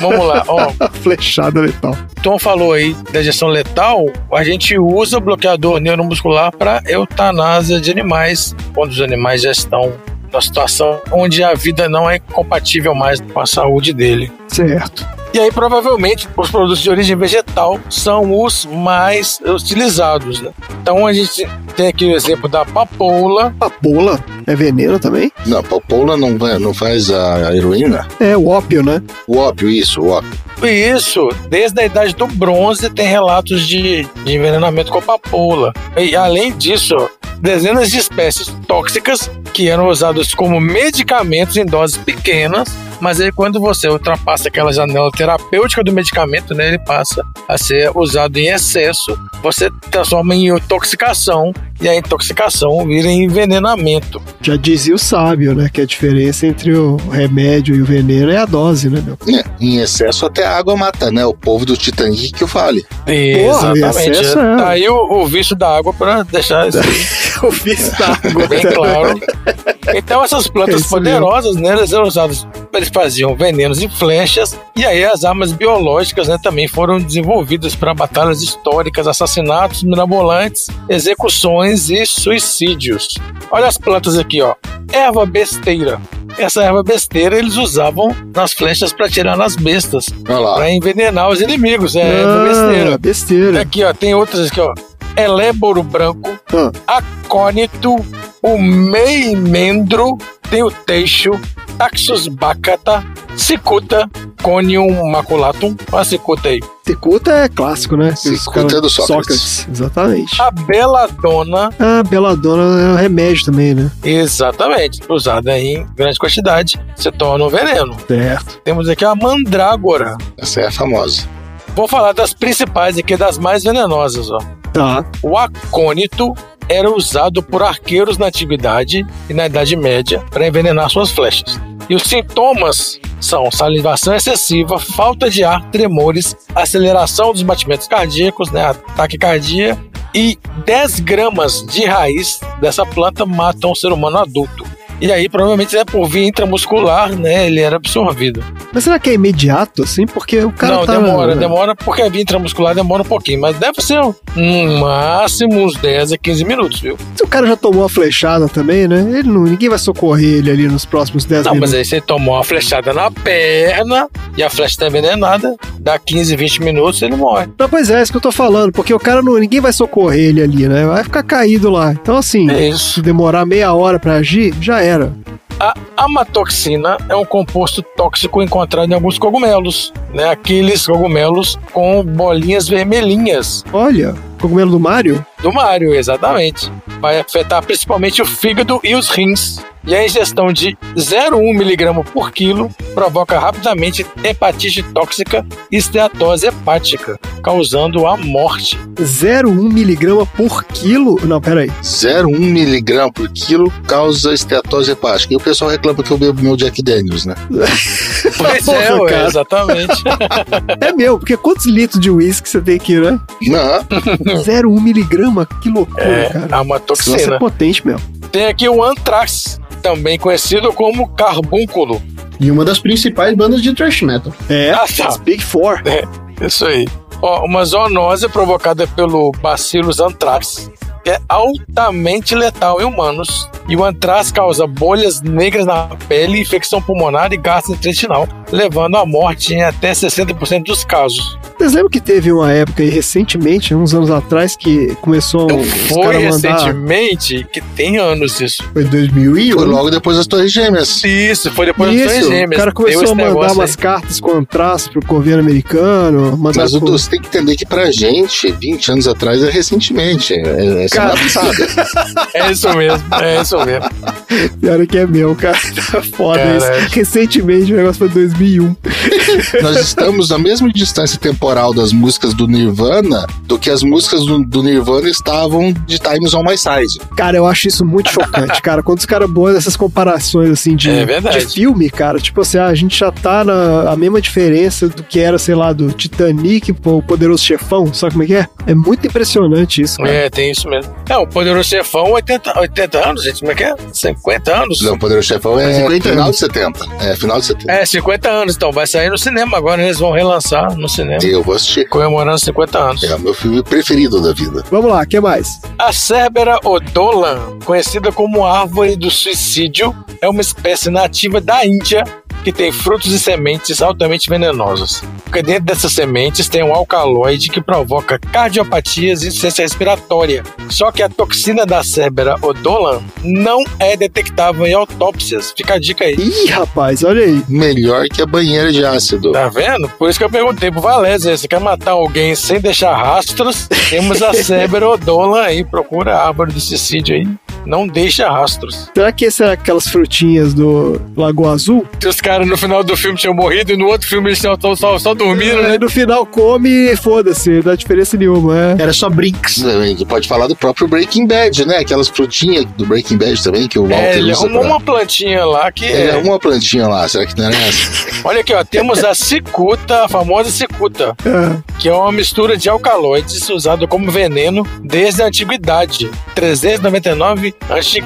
Vamos 0.00 0.26
lá, 0.26 0.44
ó. 0.48 0.72
Flechada 1.02 1.60
letal. 1.60 1.96
Tom 2.22 2.38
falou 2.38 2.72
aí 2.72 2.94
da 3.12 3.20
injeção 3.20 3.48
letal, 3.48 4.06
a 4.32 4.44
gente 4.44 4.78
usa 4.78 5.18
o 5.18 5.20
bloqueador 5.20 5.80
neuromuscular 5.80 6.54
para 6.54 6.82
eutanásia 6.86 7.80
de 7.80 7.90
animais, 7.90 8.54
quando 8.74 8.90
os 8.90 9.00
animais 9.00 9.42
já 9.42 9.52
estão 9.52 9.92
numa 10.32 10.40
situação 10.40 11.00
onde 11.12 11.44
a 11.44 11.54
vida 11.54 11.88
não 11.88 12.08
é 12.08 12.18
compatível 12.18 12.94
mais 12.94 13.20
com 13.20 13.40
a 13.40 13.46
saúde 13.46 13.92
dele. 13.92 14.32
Certo. 14.48 15.06
E 15.34 15.38
aí, 15.38 15.50
provavelmente, 15.50 16.28
os 16.36 16.50
produtos 16.50 16.82
de 16.82 16.90
origem 16.90 17.16
vegetal 17.16 17.80
são 17.88 18.42
os 18.42 18.66
mais 18.66 19.40
utilizados, 19.46 20.42
né? 20.42 20.50
Então, 20.82 21.06
a 21.06 21.12
gente 21.12 21.48
tem 21.74 21.88
aqui 21.88 22.04
o 22.04 22.14
exemplo 22.14 22.50
da 22.50 22.66
papoula. 22.66 23.54
Papoula 23.58 24.22
é 24.46 24.54
veneno 24.54 24.98
também? 24.98 25.32
Não, 25.46 25.60
a 25.60 25.62
papoula 25.62 26.18
não, 26.18 26.32
não 26.60 26.74
faz 26.74 27.10
a 27.10 27.54
heroína? 27.56 28.06
É, 28.20 28.36
o 28.36 28.48
ópio, 28.48 28.82
né? 28.82 29.02
O 29.26 29.38
ópio, 29.38 29.70
isso, 29.70 30.02
o 30.02 30.08
ópio. 30.08 30.38
Isso, 30.62 31.28
desde 31.48 31.80
a 31.80 31.86
idade 31.86 32.14
do 32.14 32.26
bronze 32.26 32.88
tem 32.88 33.06
relatos 33.06 33.66
de, 33.66 34.04
de 34.04 34.34
envenenamento 34.34 34.92
com 34.92 35.02
papoula. 35.02 35.72
E 35.96 36.14
além 36.14 36.52
disso, 36.52 36.94
dezenas 37.40 37.90
de 37.90 37.98
espécies 37.98 38.54
tóxicas 38.66 39.28
que 39.52 39.68
eram 39.68 39.88
usadas 39.88 40.32
como 40.34 40.60
medicamentos 40.60 41.56
em 41.56 41.66
doses 41.66 41.96
pequenas, 41.96 42.68
mas 43.02 43.20
aí 43.20 43.30
quando 43.32 43.60
você 43.60 43.88
ultrapassa 43.88 44.48
aquela 44.48 44.72
janela 44.72 45.10
terapêutica 45.10 45.82
do 45.84 45.92
medicamento, 45.92 46.54
né, 46.54 46.68
ele 46.68 46.78
passa 46.78 47.22
a 47.48 47.58
ser 47.58 47.90
usado 47.94 48.38
em 48.38 48.46
excesso, 48.48 49.18
você 49.42 49.70
transforma 49.90 50.34
em 50.34 50.46
intoxicação 50.48 51.52
e 51.80 51.88
a 51.88 51.96
intoxicação 51.96 52.86
vira 52.86 53.08
envenenamento. 53.10 54.22
Já 54.40 54.56
dizia 54.56 54.94
o 54.94 54.98
sábio, 54.98 55.52
né? 55.54 55.68
Que 55.72 55.80
a 55.80 55.86
diferença 55.86 56.46
entre 56.46 56.72
o 56.72 56.96
remédio 57.10 57.74
e 57.74 57.82
o 57.82 57.84
veneno 57.84 58.30
é 58.30 58.36
a 58.36 58.46
dose, 58.46 58.88
né, 58.88 59.02
meu? 59.04 59.18
É, 59.36 59.42
em 59.60 59.78
excesso 59.78 60.24
até 60.26 60.46
a 60.46 60.56
água 60.56 60.76
mata, 60.76 61.10
né? 61.10 61.26
O 61.26 61.34
povo 61.34 61.66
do 61.66 61.76
Titanic 61.76 62.32
que 62.32 62.44
eu 62.44 62.48
fale. 62.48 62.86
Exatamente. 63.06 64.10
excesso 64.10 64.38
é- 64.38 64.56
Tá 64.56 64.68
aí 64.68 64.88
o, 64.88 65.22
o 65.22 65.26
vício 65.26 65.56
da 65.56 65.76
água 65.76 65.92
para 65.92 66.22
deixar 66.22 66.68
isso 66.68 66.78
o 67.44 67.50
vício 67.50 67.92
da 67.98 68.08
água. 68.12 68.46
bem 68.46 68.62
claro. 68.62 69.20
Então 69.94 70.22
essas 70.24 70.46
É 70.46 70.50
plantas 70.50 70.74
mesmo. 70.76 70.88
poderosas, 70.90 71.56
né, 71.56 71.70
elas 71.70 71.92
eram 71.92 72.04
usadas, 72.04 72.46
eles 72.78 72.88
faziam 72.88 73.34
venenos 73.34 73.82
e 73.82 73.88
flechas, 73.88 74.58
e 74.76 74.84
aí 74.84 75.04
as 75.04 75.24
armas 75.24 75.52
biológicas, 75.52 76.28
né, 76.28 76.38
também 76.42 76.66
foram 76.66 76.98
desenvolvidas 76.98 77.74
para 77.74 77.92
batalhas 77.94 78.42
históricas, 78.42 79.06
assassinatos 79.06 79.82
mirabolantes, 79.82 80.68
execuções 80.88 81.90
e 81.90 82.04
suicídios. 82.06 83.18
Olha 83.50 83.66
as 83.66 83.76
plantas 83.78 84.16
aqui, 84.18 84.40
ó. 84.40 84.54
Erva 84.92 85.26
besteira. 85.26 86.00
Essa 86.38 86.62
erva 86.62 86.82
besteira 86.82 87.38
eles 87.38 87.56
usavam 87.56 88.14
nas 88.34 88.52
flechas 88.54 88.92
para 88.92 89.08
tirar 89.08 89.36
nas 89.36 89.54
bestas, 89.54 90.06
para 90.24 90.70
envenenar 90.70 91.28
os 91.28 91.40
inimigos. 91.42 91.94
É 91.94 92.00
erva 92.00 92.40
Ah, 92.40 92.44
besteira. 92.44 92.98
besteira. 92.98 93.60
Aqui, 93.60 93.84
ó, 93.84 93.92
tem 93.92 94.14
outras 94.14 94.50
aqui, 94.50 94.60
ó. 94.60 94.72
Eléboro 95.14 95.82
branco, 95.82 96.30
Ah. 96.86 96.98
acônito, 96.98 97.96
o 98.42 98.58
meimendro, 98.58 100.18
tem 100.50 100.62
o 100.64 100.70
teixo, 100.70 101.30
taxus 101.78 102.26
bacata, 102.26 103.04
cicuta, 103.36 104.10
conium 104.42 105.08
maculatum. 105.10 105.76
Olha 105.92 106.02
a 106.02 106.04
cicuta 106.04 106.48
aí. 106.48 106.60
Cicuta 106.84 107.30
é 107.30 107.48
clássico, 107.48 107.96
né? 107.96 108.14
Cicuta 108.16 108.76
é 108.76 108.80
do 108.80 108.90
Sócrates. 108.90 109.66
Exatamente. 109.70 110.42
A 110.42 110.50
beladona, 110.50 111.70
A 111.78 112.02
beladona 112.02 112.80
é 112.80 112.88
um 112.88 112.96
remédio 112.96 113.44
também, 113.46 113.74
né? 113.74 113.90
exatamente, 114.02 115.00
usada 115.08 115.56
em 115.56 115.86
grande 115.94 116.18
quantidade, 116.18 116.80
se 116.96 117.10
torna 117.12 117.44
um 117.44 117.48
veneno. 117.48 117.96
Certo. 118.08 118.60
Temos 118.64 118.88
aqui 118.88 119.04
a 119.04 119.14
mandrágora. 119.14 120.16
Essa 120.36 120.62
é 120.62 120.66
a 120.66 120.72
famosa. 120.72 121.22
Vou 121.74 121.86
falar 121.88 122.12
das 122.12 122.34
principais 122.34 122.98
aqui, 122.98 123.16
das 123.16 123.38
mais 123.38 123.62
venenosas, 123.62 124.30
ó. 124.30 124.38
Tá. 124.72 125.04
O 125.22 125.36
acônito 125.36 126.34
era 126.68 126.90
usado 126.90 127.42
por 127.42 127.62
arqueiros 127.62 128.18
na 128.18 128.26
antiguidade 128.26 129.06
e 129.28 129.34
na 129.34 129.46
Idade 129.46 129.76
Média 129.76 130.24
para 130.30 130.46
envenenar 130.46 130.90
suas 130.90 131.10
flechas. 131.10 131.60
E 131.88 131.94
os 131.94 132.04
sintomas 132.04 133.00
são 133.20 133.50
salivação 133.50 134.14
excessiva, 134.14 134.78
falta 134.78 135.30
de 135.30 135.44
ar, 135.44 135.70
tremores, 135.70 136.36
aceleração 136.54 137.32
dos 137.32 137.42
batimentos 137.42 137.86
cardíacos, 137.86 138.50
né, 138.50 138.64
ataque 138.64 139.18
cardíaco 139.18 139.82
e 140.14 140.38
10 140.64 141.00
gramas 141.00 141.64
de 141.66 141.84
raiz 141.84 142.40
dessa 142.60 142.84
planta 142.84 143.24
matam 143.24 143.72
o 143.72 143.76
ser 143.76 143.92
humano 143.92 144.18
adulto. 144.18 144.64
E 145.02 145.10
aí, 145.10 145.28
provavelmente, 145.28 145.76
é 145.76 145.84
por 145.84 146.08
via 146.08 146.28
intramuscular, 146.28 147.12
né? 147.14 147.46
Ele 147.48 147.58
era 147.60 147.74
absorvido. 147.74 148.42
Mas 148.72 148.84
será 148.84 149.00
que 149.00 149.10
é 149.10 149.14
imediato, 149.14 149.82
assim? 149.82 150.06
Porque 150.06 150.38
o 150.38 150.52
cara 150.52 150.76
Não, 150.76 150.86
tá... 150.86 150.92
demora, 150.96 151.34
demora, 151.34 151.74
porque 151.74 152.02
a 152.02 152.08
via 152.08 152.22
intramuscular 152.22 152.72
demora 152.72 153.02
um 153.02 153.06
pouquinho, 153.06 153.40
mas 153.40 153.56
deve 153.58 153.82
ser 153.82 154.00
um 154.00 154.78
máximo 154.78 155.64
uns 155.64 155.74
10 155.76 156.12
a 156.12 156.16
15 156.18 156.44
minutos, 156.44 156.80
viu? 156.80 156.96
Se 157.16 157.24
o 157.24 157.26
cara 157.26 157.48
já 157.48 157.56
tomou 157.56 157.84
a 157.84 157.88
flechada 157.88 158.48
também, 158.48 158.86
né? 158.86 159.00
Ele 159.18 159.28
não, 159.28 159.42
ninguém 159.42 159.68
vai 159.68 159.78
socorrer 159.78 160.36
ele 160.38 160.50
ali 160.50 160.68
nos 160.68 160.84
próximos 160.84 161.24
10 161.24 161.46
Não, 161.46 161.52
mas 161.56 161.70
minutos. 161.72 161.74
aí 161.74 161.84
você 161.84 162.00
tomou 162.00 162.34
uma 162.36 162.44
flechada 162.44 162.92
na 162.92 163.10
perna 163.10 164.08
e 164.36 164.42
a 164.42 164.48
flecha 164.48 164.76
tá 164.78 164.86
envenenada, 164.86 165.56
dá 165.80 165.98
15, 165.98 166.36
20 166.36 166.62
minutos 166.62 167.02
ele 167.02 167.16
morre. 167.16 167.48
Não, 167.58 167.68
pois 167.68 167.90
é, 167.90 167.98
é 167.98 168.02
isso 168.02 168.12
que 168.12 168.18
eu 168.18 168.22
tô 168.22 168.30
falando, 168.32 168.70
porque 168.72 168.94
o 168.94 169.00
cara 169.00 169.20
não. 169.20 169.32
Ninguém 169.36 169.60
vai 169.60 169.72
socorrer 169.72 170.28
ele 170.28 170.42
ali, 170.42 170.68
né? 170.68 170.86
Vai 170.86 171.02
ficar 171.02 171.22
caído 171.24 171.70
lá. 171.70 171.92
Então, 171.92 172.16
assim, 172.16 172.46
se 172.76 173.02
demorar 173.02 173.44
meia 173.44 173.72
hora 173.72 173.98
pra 173.98 174.14
agir, 174.14 174.54
já 174.60 174.80
era. 174.92 175.10
A 175.62 175.74
amatoxina 175.96 176.96
é 177.08 177.14
um 177.14 177.24
composto 177.24 177.84
tóxico 177.96 178.42
encontrado 178.42 178.90
em 178.90 178.94
alguns 178.94 179.16
cogumelos, 179.16 179.92
né? 180.12 180.28
Aqueles 180.28 180.84
cogumelos 180.84 181.56
com 181.72 182.04
bolinhas 182.04 182.66
vermelhinhas. 182.66 183.62
Olha, 183.72 184.12
cogumelo 184.40 184.72
do 184.72 184.80
Mario? 184.80 185.24
Do 185.40 185.52
Mario, 185.52 185.94
exatamente. 185.94 186.68
Vai 187.00 187.20
afetar 187.20 187.64
principalmente 187.64 188.20
o 188.20 188.26
fígado 188.26 188.80
e 188.82 188.96
os 188.96 189.08
rins. 189.08 189.62
E 189.84 189.96
a 189.96 190.04
ingestão 190.04 190.52
de 190.52 190.76
0,1 190.94 191.58
miligrama 191.58 192.04
por 192.04 192.30
quilo 192.30 192.70
provoca 192.94 193.38
rapidamente 193.38 194.06
hepatite 194.22 194.80
tóxica 194.80 195.44
e 195.72 195.76
esteatose 195.76 196.46
hepática, 196.46 197.18
causando 197.42 198.06
a 198.06 198.16
morte. 198.16 198.78
0,1 198.94 199.72
miligrama 199.72 200.24
por 200.24 200.62
quilo? 200.64 201.18
Não, 201.26 201.40
peraí. 201.40 201.68
0,1 201.82 202.38
miligrama 202.38 203.12
por 203.12 203.28
quilo 203.30 203.72
causa 203.88 204.32
esteatose 204.32 204.92
hepática. 204.92 205.34
E 205.34 205.36
o 205.36 205.40
pessoal 205.52 205.70
reclama 205.70 206.02
que 206.02 206.10
eu 206.10 206.16
bebo 206.18 206.40
meu 206.42 206.56
Jack 206.56 206.82
Daniels, 206.82 207.24
né? 207.26 207.34
Pois 208.38 208.66
é, 208.68 208.94
ué, 208.94 209.10
cara. 209.10 209.26
exatamente. 209.28 210.02
É 210.80 210.92
meu, 210.92 211.18
porque 211.18 211.36
quantos 211.36 211.66
litros 211.66 212.00
de 212.00 212.10
uísque 212.10 212.48
você 212.48 212.60
tem 212.60 212.76
aqui, 212.76 212.98
né? 212.98 213.20
Não. 213.42 213.82
0,1 214.42 214.80
miligrama? 214.80 215.46
Que 215.60 215.68
loucura, 215.68 216.02
É, 216.04 216.28
cara. 216.30 216.48
a 216.56 216.58
amatoxina. 216.60 217.16
Nossa, 217.18 217.34
é 217.34 217.38
potente, 217.38 217.86
meu. 217.86 217.98
Tem 218.30 218.46
aqui 218.46 218.68
o 218.68 218.82
antrax, 218.82 219.60
também 219.82 220.18
conhecido 220.18 220.72
como 220.72 221.08
carbúnculo. 221.10 222.02
E 222.40 222.50
uma 222.50 222.64
das 222.64 222.78
principais 222.78 223.36
bandas 223.36 223.62
de 223.62 223.74
thrash 223.74 224.02
metal. 224.02 224.32
É, 224.48 224.70
Ah, 224.72 224.84
tá. 224.96 225.08
as 225.08 225.16
Big 225.18 225.42
Four. 225.42 225.82
É, 225.84 226.02
isso 226.44 226.64
aí. 226.66 226.88
Ó, 227.20 227.44
uma 227.44 227.64
zoonose 227.64 228.28
provocada 228.28 228.86
pelo 228.86 229.30
Bacillus 229.42 230.00
anthrax, 230.00 230.70
é 231.04 231.20
altamente 231.28 232.34
letal 232.34 232.80
em 232.80 232.84
humanos. 232.84 233.50
E 233.68 233.76
o 233.76 233.84
antrax 233.84 234.32
causa 234.32 234.66
bolhas 234.66 235.20
negras 235.20 235.66
na 235.66 235.88
pele, 236.08 236.40
infecção 236.40 236.82
pulmonar 236.82 237.32
e 237.32 237.36
gastrointestinal, 237.36 238.28
levando 238.50 238.96
à 238.96 239.06
morte 239.06 239.54
em 239.54 239.62
até 239.62 239.92
60% 239.92 240.64
dos 240.64 240.84
casos. 240.84 241.38
Vocês 241.58 241.72
lembram 241.74 241.90
que 241.90 242.00
teve 242.00 242.32
uma 242.32 242.50
época 242.52 242.82
aí, 242.82 242.88
recentemente, 242.90 243.74
uns 243.74 243.94
anos 243.94 244.10
atrás, 244.10 244.56
que 244.56 244.94
começou 245.00 245.46
os 245.52 245.68
Foi 245.88 246.02
caras 246.02 246.22
mandar... 246.24 246.52
recentemente, 246.54 247.46
que 247.52 247.60
tem 247.60 247.98
anos 247.98 248.40
isso. 248.40 248.64
Foi 248.72 248.84
2001? 248.84 249.52
Foi 249.52 249.66
logo 249.66 249.90
depois 249.90 250.16
das 250.16 250.26
Torres 250.26 250.50
Gêmeas. 250.52 251.02
Isso, 251.04 251.50
foi 251.52 251.66
depois 251.66 251.90
das 251.90 252.02
Torres 252.04 252.18
Isso, 252.20 252.30
Gêmeas. 252.30 252.50
o 252.52 252.56
cara 252.56 252.72
começou 252.72 253.12
a 253.12 253.14
mandar 253.14 253.52
umas 253.52 253.70
aí. 253.70 253.76
cartas 253.76 254.20
com 254.20 254.32
antraz 254.38 254.88
pro 254.88 255.00
governo 255.06 255.40
americano. 255.42 256.36
Mandar 256.36 256.62
Mas 256.62 256.72
pro- 256.72 256.80
você 256.92 257.10
tem 257.10 257.20
que 257.20 257.28
entender 257.28 257.56
que 257.56 257.64
pra 257.66 257.90
gente, 257.92 258.50
20 258.52 258.90
anos 258.92 259.06
atrás, 259.08 259.42
é 259.42 259.50
recentemente. 259.50 260.34
É, 260.34 260.84
é 260.84 260.88
semana 260.88 261.12
Cara. 261.12 261.12
É 262.34 262.50
isso 262.50 262.68
mesmo, 262.76 263.02
é 263.20 263.40
isso 263.42 263.56
mesmo. 263.64 263.88
Pior 264.60 264.86
que 264.86 264.98
é 264.98 265.06
meu, 265.06 265.34
cara. 265.34 265.58
Tá 265.92 266.02
foda 266.02 266.40
isso. 266.56 266.94
Recentemente 266.94 267.72
o 267.72 267.76
negócio 267.76 267.98
foi 267.98 268.08
2001. 268.08 268.74
Nós 269.62 269.76
estamos 269.80 270.30
na 270.30 270.38
mesma 270.38 270.70
distância 270.72 271.18
temporal 271.18 271.51
das 271.74 271.92
músicas 271.92 272.32
do 272.34 272.46
Nirvana 272.46 273.26
do 273.44 273.58
que 273.58 273.68
as 273.70 273.82
músicas 273.82 274.24
do, 274.24 274.42
do 274.44 274.62
Nirvana 274.62 275.08
estavam 275.08 275.72
de 275.72 275.98
Times 275.98 276.32
on 276.34 276.42
My 276.42 276.56
Side. 276.56 276.98
Cara, 277.16 277.36
eu 277.36 277.46
acho 277.46 277.68
isso 277.68 277.84
muito 277.84 278.10
chocante, 278.10 278.60
cara. 278.62 278.82
Quando 278.82 278.98
os 278.98 279.06
caras 279.06 279.30
boam 279.30 279.54
essas 279.56 279.76
comparações, 279.76 280.50
assim, 280.50 280.74
de, 280.74 280.90
É 280.90 281.04
de 281.04 281.46
filme, 281.46 281.90
cara, 281.90 282.18
tipo 282.18 282.40
assim, 282.40 282.58
ah, 282.58 282.66
a 282.66 282.74
gente 282.74 282.98
já 282.98 283.12
tá 283.12 283.44
na 283.44 283.90
a 283.92 283.96
mesma 283.96 284.20
diferença 284.20 284.88
do 284.88 285.02
que 285.02 285.20
era, 285.20 285.38
sei 285.38 285.54
lá, 285.54 285.72
do 285.72 285.92
Titanic 285.92 286.72
pro 286.72 287.02
Poderoso 287.02 287.44
Chefão, 287.44 287.92
sabe 287.92 288.12
como 288.12 288.24
é 288.24 288.26
que 288.26 288.34
é? 288.34 288.48
É 288.66 288.74
muito 288.74 289.06
impressionante 289.06 289.82
isso, 289.82 289.98
cara. 289.98 290.10
É, 290.10 290.30
tem 290.30 290.50
isso 290.50 290.68
mesmo. 290.68 290.92
É, 291.08 291.16
o 291.16 291.26
Poderoso 291.26 291.68
Chefão, 291.68 292.12
80, 292.12 292.58
80 292.58 293.08
anos, 293.08 293.24
gente, 293.24 293.40
como 293.40 293.52
é 293.52 293.54
que 293.54 293.64
é? 293.64 293.74
50 293.92 294.62
anos? 294.62 294.80
Não, 294.80 294.94
o 294.94 294.98
Poderoso 294.98 295.28
Chefão 295.28 295.58
é 295.58 295.74
50 295.74 296.08
final 296.08 296.24
anos. 296.24 296.36
de 296.36 296.40
70. 296.40 296.86
É, 297.00 297.16
final 297.16 297.40
de 297.40 297.46
70. 297.46 297.72
É, 297.72 297.86
50 297.86 298.30
anos, 298.30 298.56
então 298.56 298.72
vai 298.72 298.86
sair 298.86 299.10
no 299.10 299.18
cinema 299.18 299.56
agora, 299.58 299.82
eles 299.82 299.98
vão 299.98 300.12
relançar 300.12 300.74
no 300.76 300.88
cinema, 300.88 301.18
Eu 301.32 301.42
vou 301.42 301.54
assistir. 301.54 301.88
comemorando 301.88 302.38
50 302.38 302.78
anos. 302.78 303.02
É 303.02 303.14
o 303.14 303.20
meu 303.20 303.32
filme 303.32 303.62
preferido 303.62 304.20
da 304.20 304.32
vida. 304.32 304.62
Vamos 304.70 304.90
lá, 304.90 305.02
o 305.02 305.06
que 305.06 305.18
mais? 305.18 305.60
A 305.78 305.92
Cerbera 305.92 306.58
odolan, 306.64 307.58
conhecida 307.64 308.12
como 308.12 308.44
árvore 308.44 308.96
do 308.96 309.10
suicídio, 309.10 309.94
é 310.20 310.28
uma 310.28 310.42
espécie 310.42 310.90
nativa 310.90 311.40
da 311.40 311.64
Índia 311.64 312.04
que 312.42 312.52
tem 312.52 312.72
frutos 312.72 313.12
e 313.12 313.18
sementes 313.18 313.80
altamente 313.80 314.28
venenosas. 314.28 315.02
Porque 315.24 315.42
dentro 315.42 315.64
dessas 315.64 315.92
sementes 315.92 316.48
tem 316.48 316.62
um 316.62 316.74
alcaloide 316.74 317.48
que 317.48 317.60
provoca 317.60 318.18
cardiopatias 318.18 319.22
e 319.22 319.28
insuficiência 319.28 319.62
respiratória. 319.62 320.42
Só 320.68 320.90
que 320.90 321.02
a 321.02 321.08
toxina 321.08 321.64
da 321.64 321.82
Cerbera 321.82 322.36
odolan 322.42 323.00
não 323.22 323.62
é 323.78 323.96
detectável 323.96 324.66
em 324.66 324.74
autópsias. 324.74 325.52
Fica 325.56 325.74
a 325.74 325.78
dica 325.78 326.04
aí. 326.04 326.14
Ih, 326.14 326.50
rapaz, 326.50 327.04
olha 327.04 327.24
aí. 327.24 327.42
Melhor 327.48 328.06
que 328.08 328.22
a 328.22 328.26
banheira 328.26 328.72
de 328.72 328.84
ácido. 328.84 329.32
Tá 329.32 329.48
vendo? 329.48 329.88
Por 329.90 330.10
isso 330.10 330.18
que 330.18 330.24
eu 330.24 330.30
perguntei 330.30 330.70
pro 330.70 330.80
Valézia, 330.80 331.36
você 331.36 331.46
quer 331.46 331.60
matar 331.60 331.92
alguém 331.92 332.34
sem 332.34 332.60
deixar 332.60 332.94
rastros? 332.96 333.68
Temos 333.88 334.22
a 334.22 334.32
Cerbera 334.42 334.88
odolan 334.88 335.42
aí, 335.42 335.64
procura 335.64 336.16
a 336.16 336.26
árvore 336.26 336.52
do 336.52 336.60
suicídio 336.60 337.14
aí. 337.16 337.26
Não 337.64 337.86
deixa 337.86 338.28
rastros. 338.28 338.90
Será 338.94 339.12
que 339.12 339.26
esse 339.26 339.42
é 339.42 339.52
aquelas 339.52 339.86
frutinhas 339.86 340.52
do 340.52 341.00
Lagoa 341.16 341.52
Azul? 341.52 341.86
Os 342.04 342.20
caras 342.20 342.31
no 342.40 342.56
final 342.56 342.82
do 342.82 342.96
filme 342.96 343.18
tinham 343.18 343.34
morrido 343.34 343.72
e 343.72 343.76
no 343.76 343.86
outro 343.86 344.08
filme 344.08 344.28
eles 344.28 344.38
estão 344.42 344.56
só, 344.60 344.74
só, 344.74 344.98
só 344.98 345.14
dormindo, 345.14 345.62
né? 345.62 345.72
Aí 345.72 345.78
no 345.78 345.88
final 345.90 346.24
come 346.26 346.68
e 346.68 346.96
foda-se, 346.96 347.50
não 347.50 347.60
dá 347.62 347.74
diferença 347.76 348.16
nenhuma, 348.16 348.56
é. 348.58 348.76
Era 348.82 348.92
só 348.92 349.08
Brinks. 349.08 349.56
Gente 349.56 350.04
pode 350.04 350.26
falar 350.28 350.46
do 350.46 350.56
próprio 350.56 350.86
Breaking 350.88 351.26
Bad, 351.26 351.64
né? 351.66 351.78
Aquelas 351.78 352.08
frutinhas 352.08 352.64
do 352.76 352.86
Breaking 352.86 353.16
Bad 353.16 353.42
também, 353.42 353.68
que 353.68 353.78
o 353.78 353.82
Walter 353.82 354.04
É, 354.04 354.18
ele 354.18 354.32
usa 354.32 354.44
arrumou 354.44 354.60
pra... 354.62 354.70
uma 354.70 354.80
plantinha 354.80 355.44
lá 355.44 355.70
que 355.72 355.84
Ele 355.84 356.08
é. 356.08 356.10
arrumou 356.12 356.32
uma 356.32 356.38
plantinha 356.40 356.86
lá, 356.88 357.06
será 357.08 357.26
que 357.26 357.36
não 357.38 357.46
era 357.46 357.56
essa? 357.56 358.06
Olha 358.24 358.40
aqui, 358.40 358.52
ó, 358.54 358.64
temos 358.64 359.02
a 359.04 359.14
cicuta, 359.14 360.04
a 360.04 360.08
famosa 360.08 360.50
cicuta, 360.50 361.16
É. 361.24 361.56
que 361.78 361.88
é 361.88 361.92
uma 361.94 362.12
mistura 362.12 362.56
de 362.56 362.68
alcaloides 362.68 363.48
usada 363.50 363.86
como 363.86 364.10
veneno 364.10 364.66
desde 364.82 365.22
a 365.22 365.26
antiguidade, 365.26 366.10
399 366.34 367.54
a.C., 367.68 368.02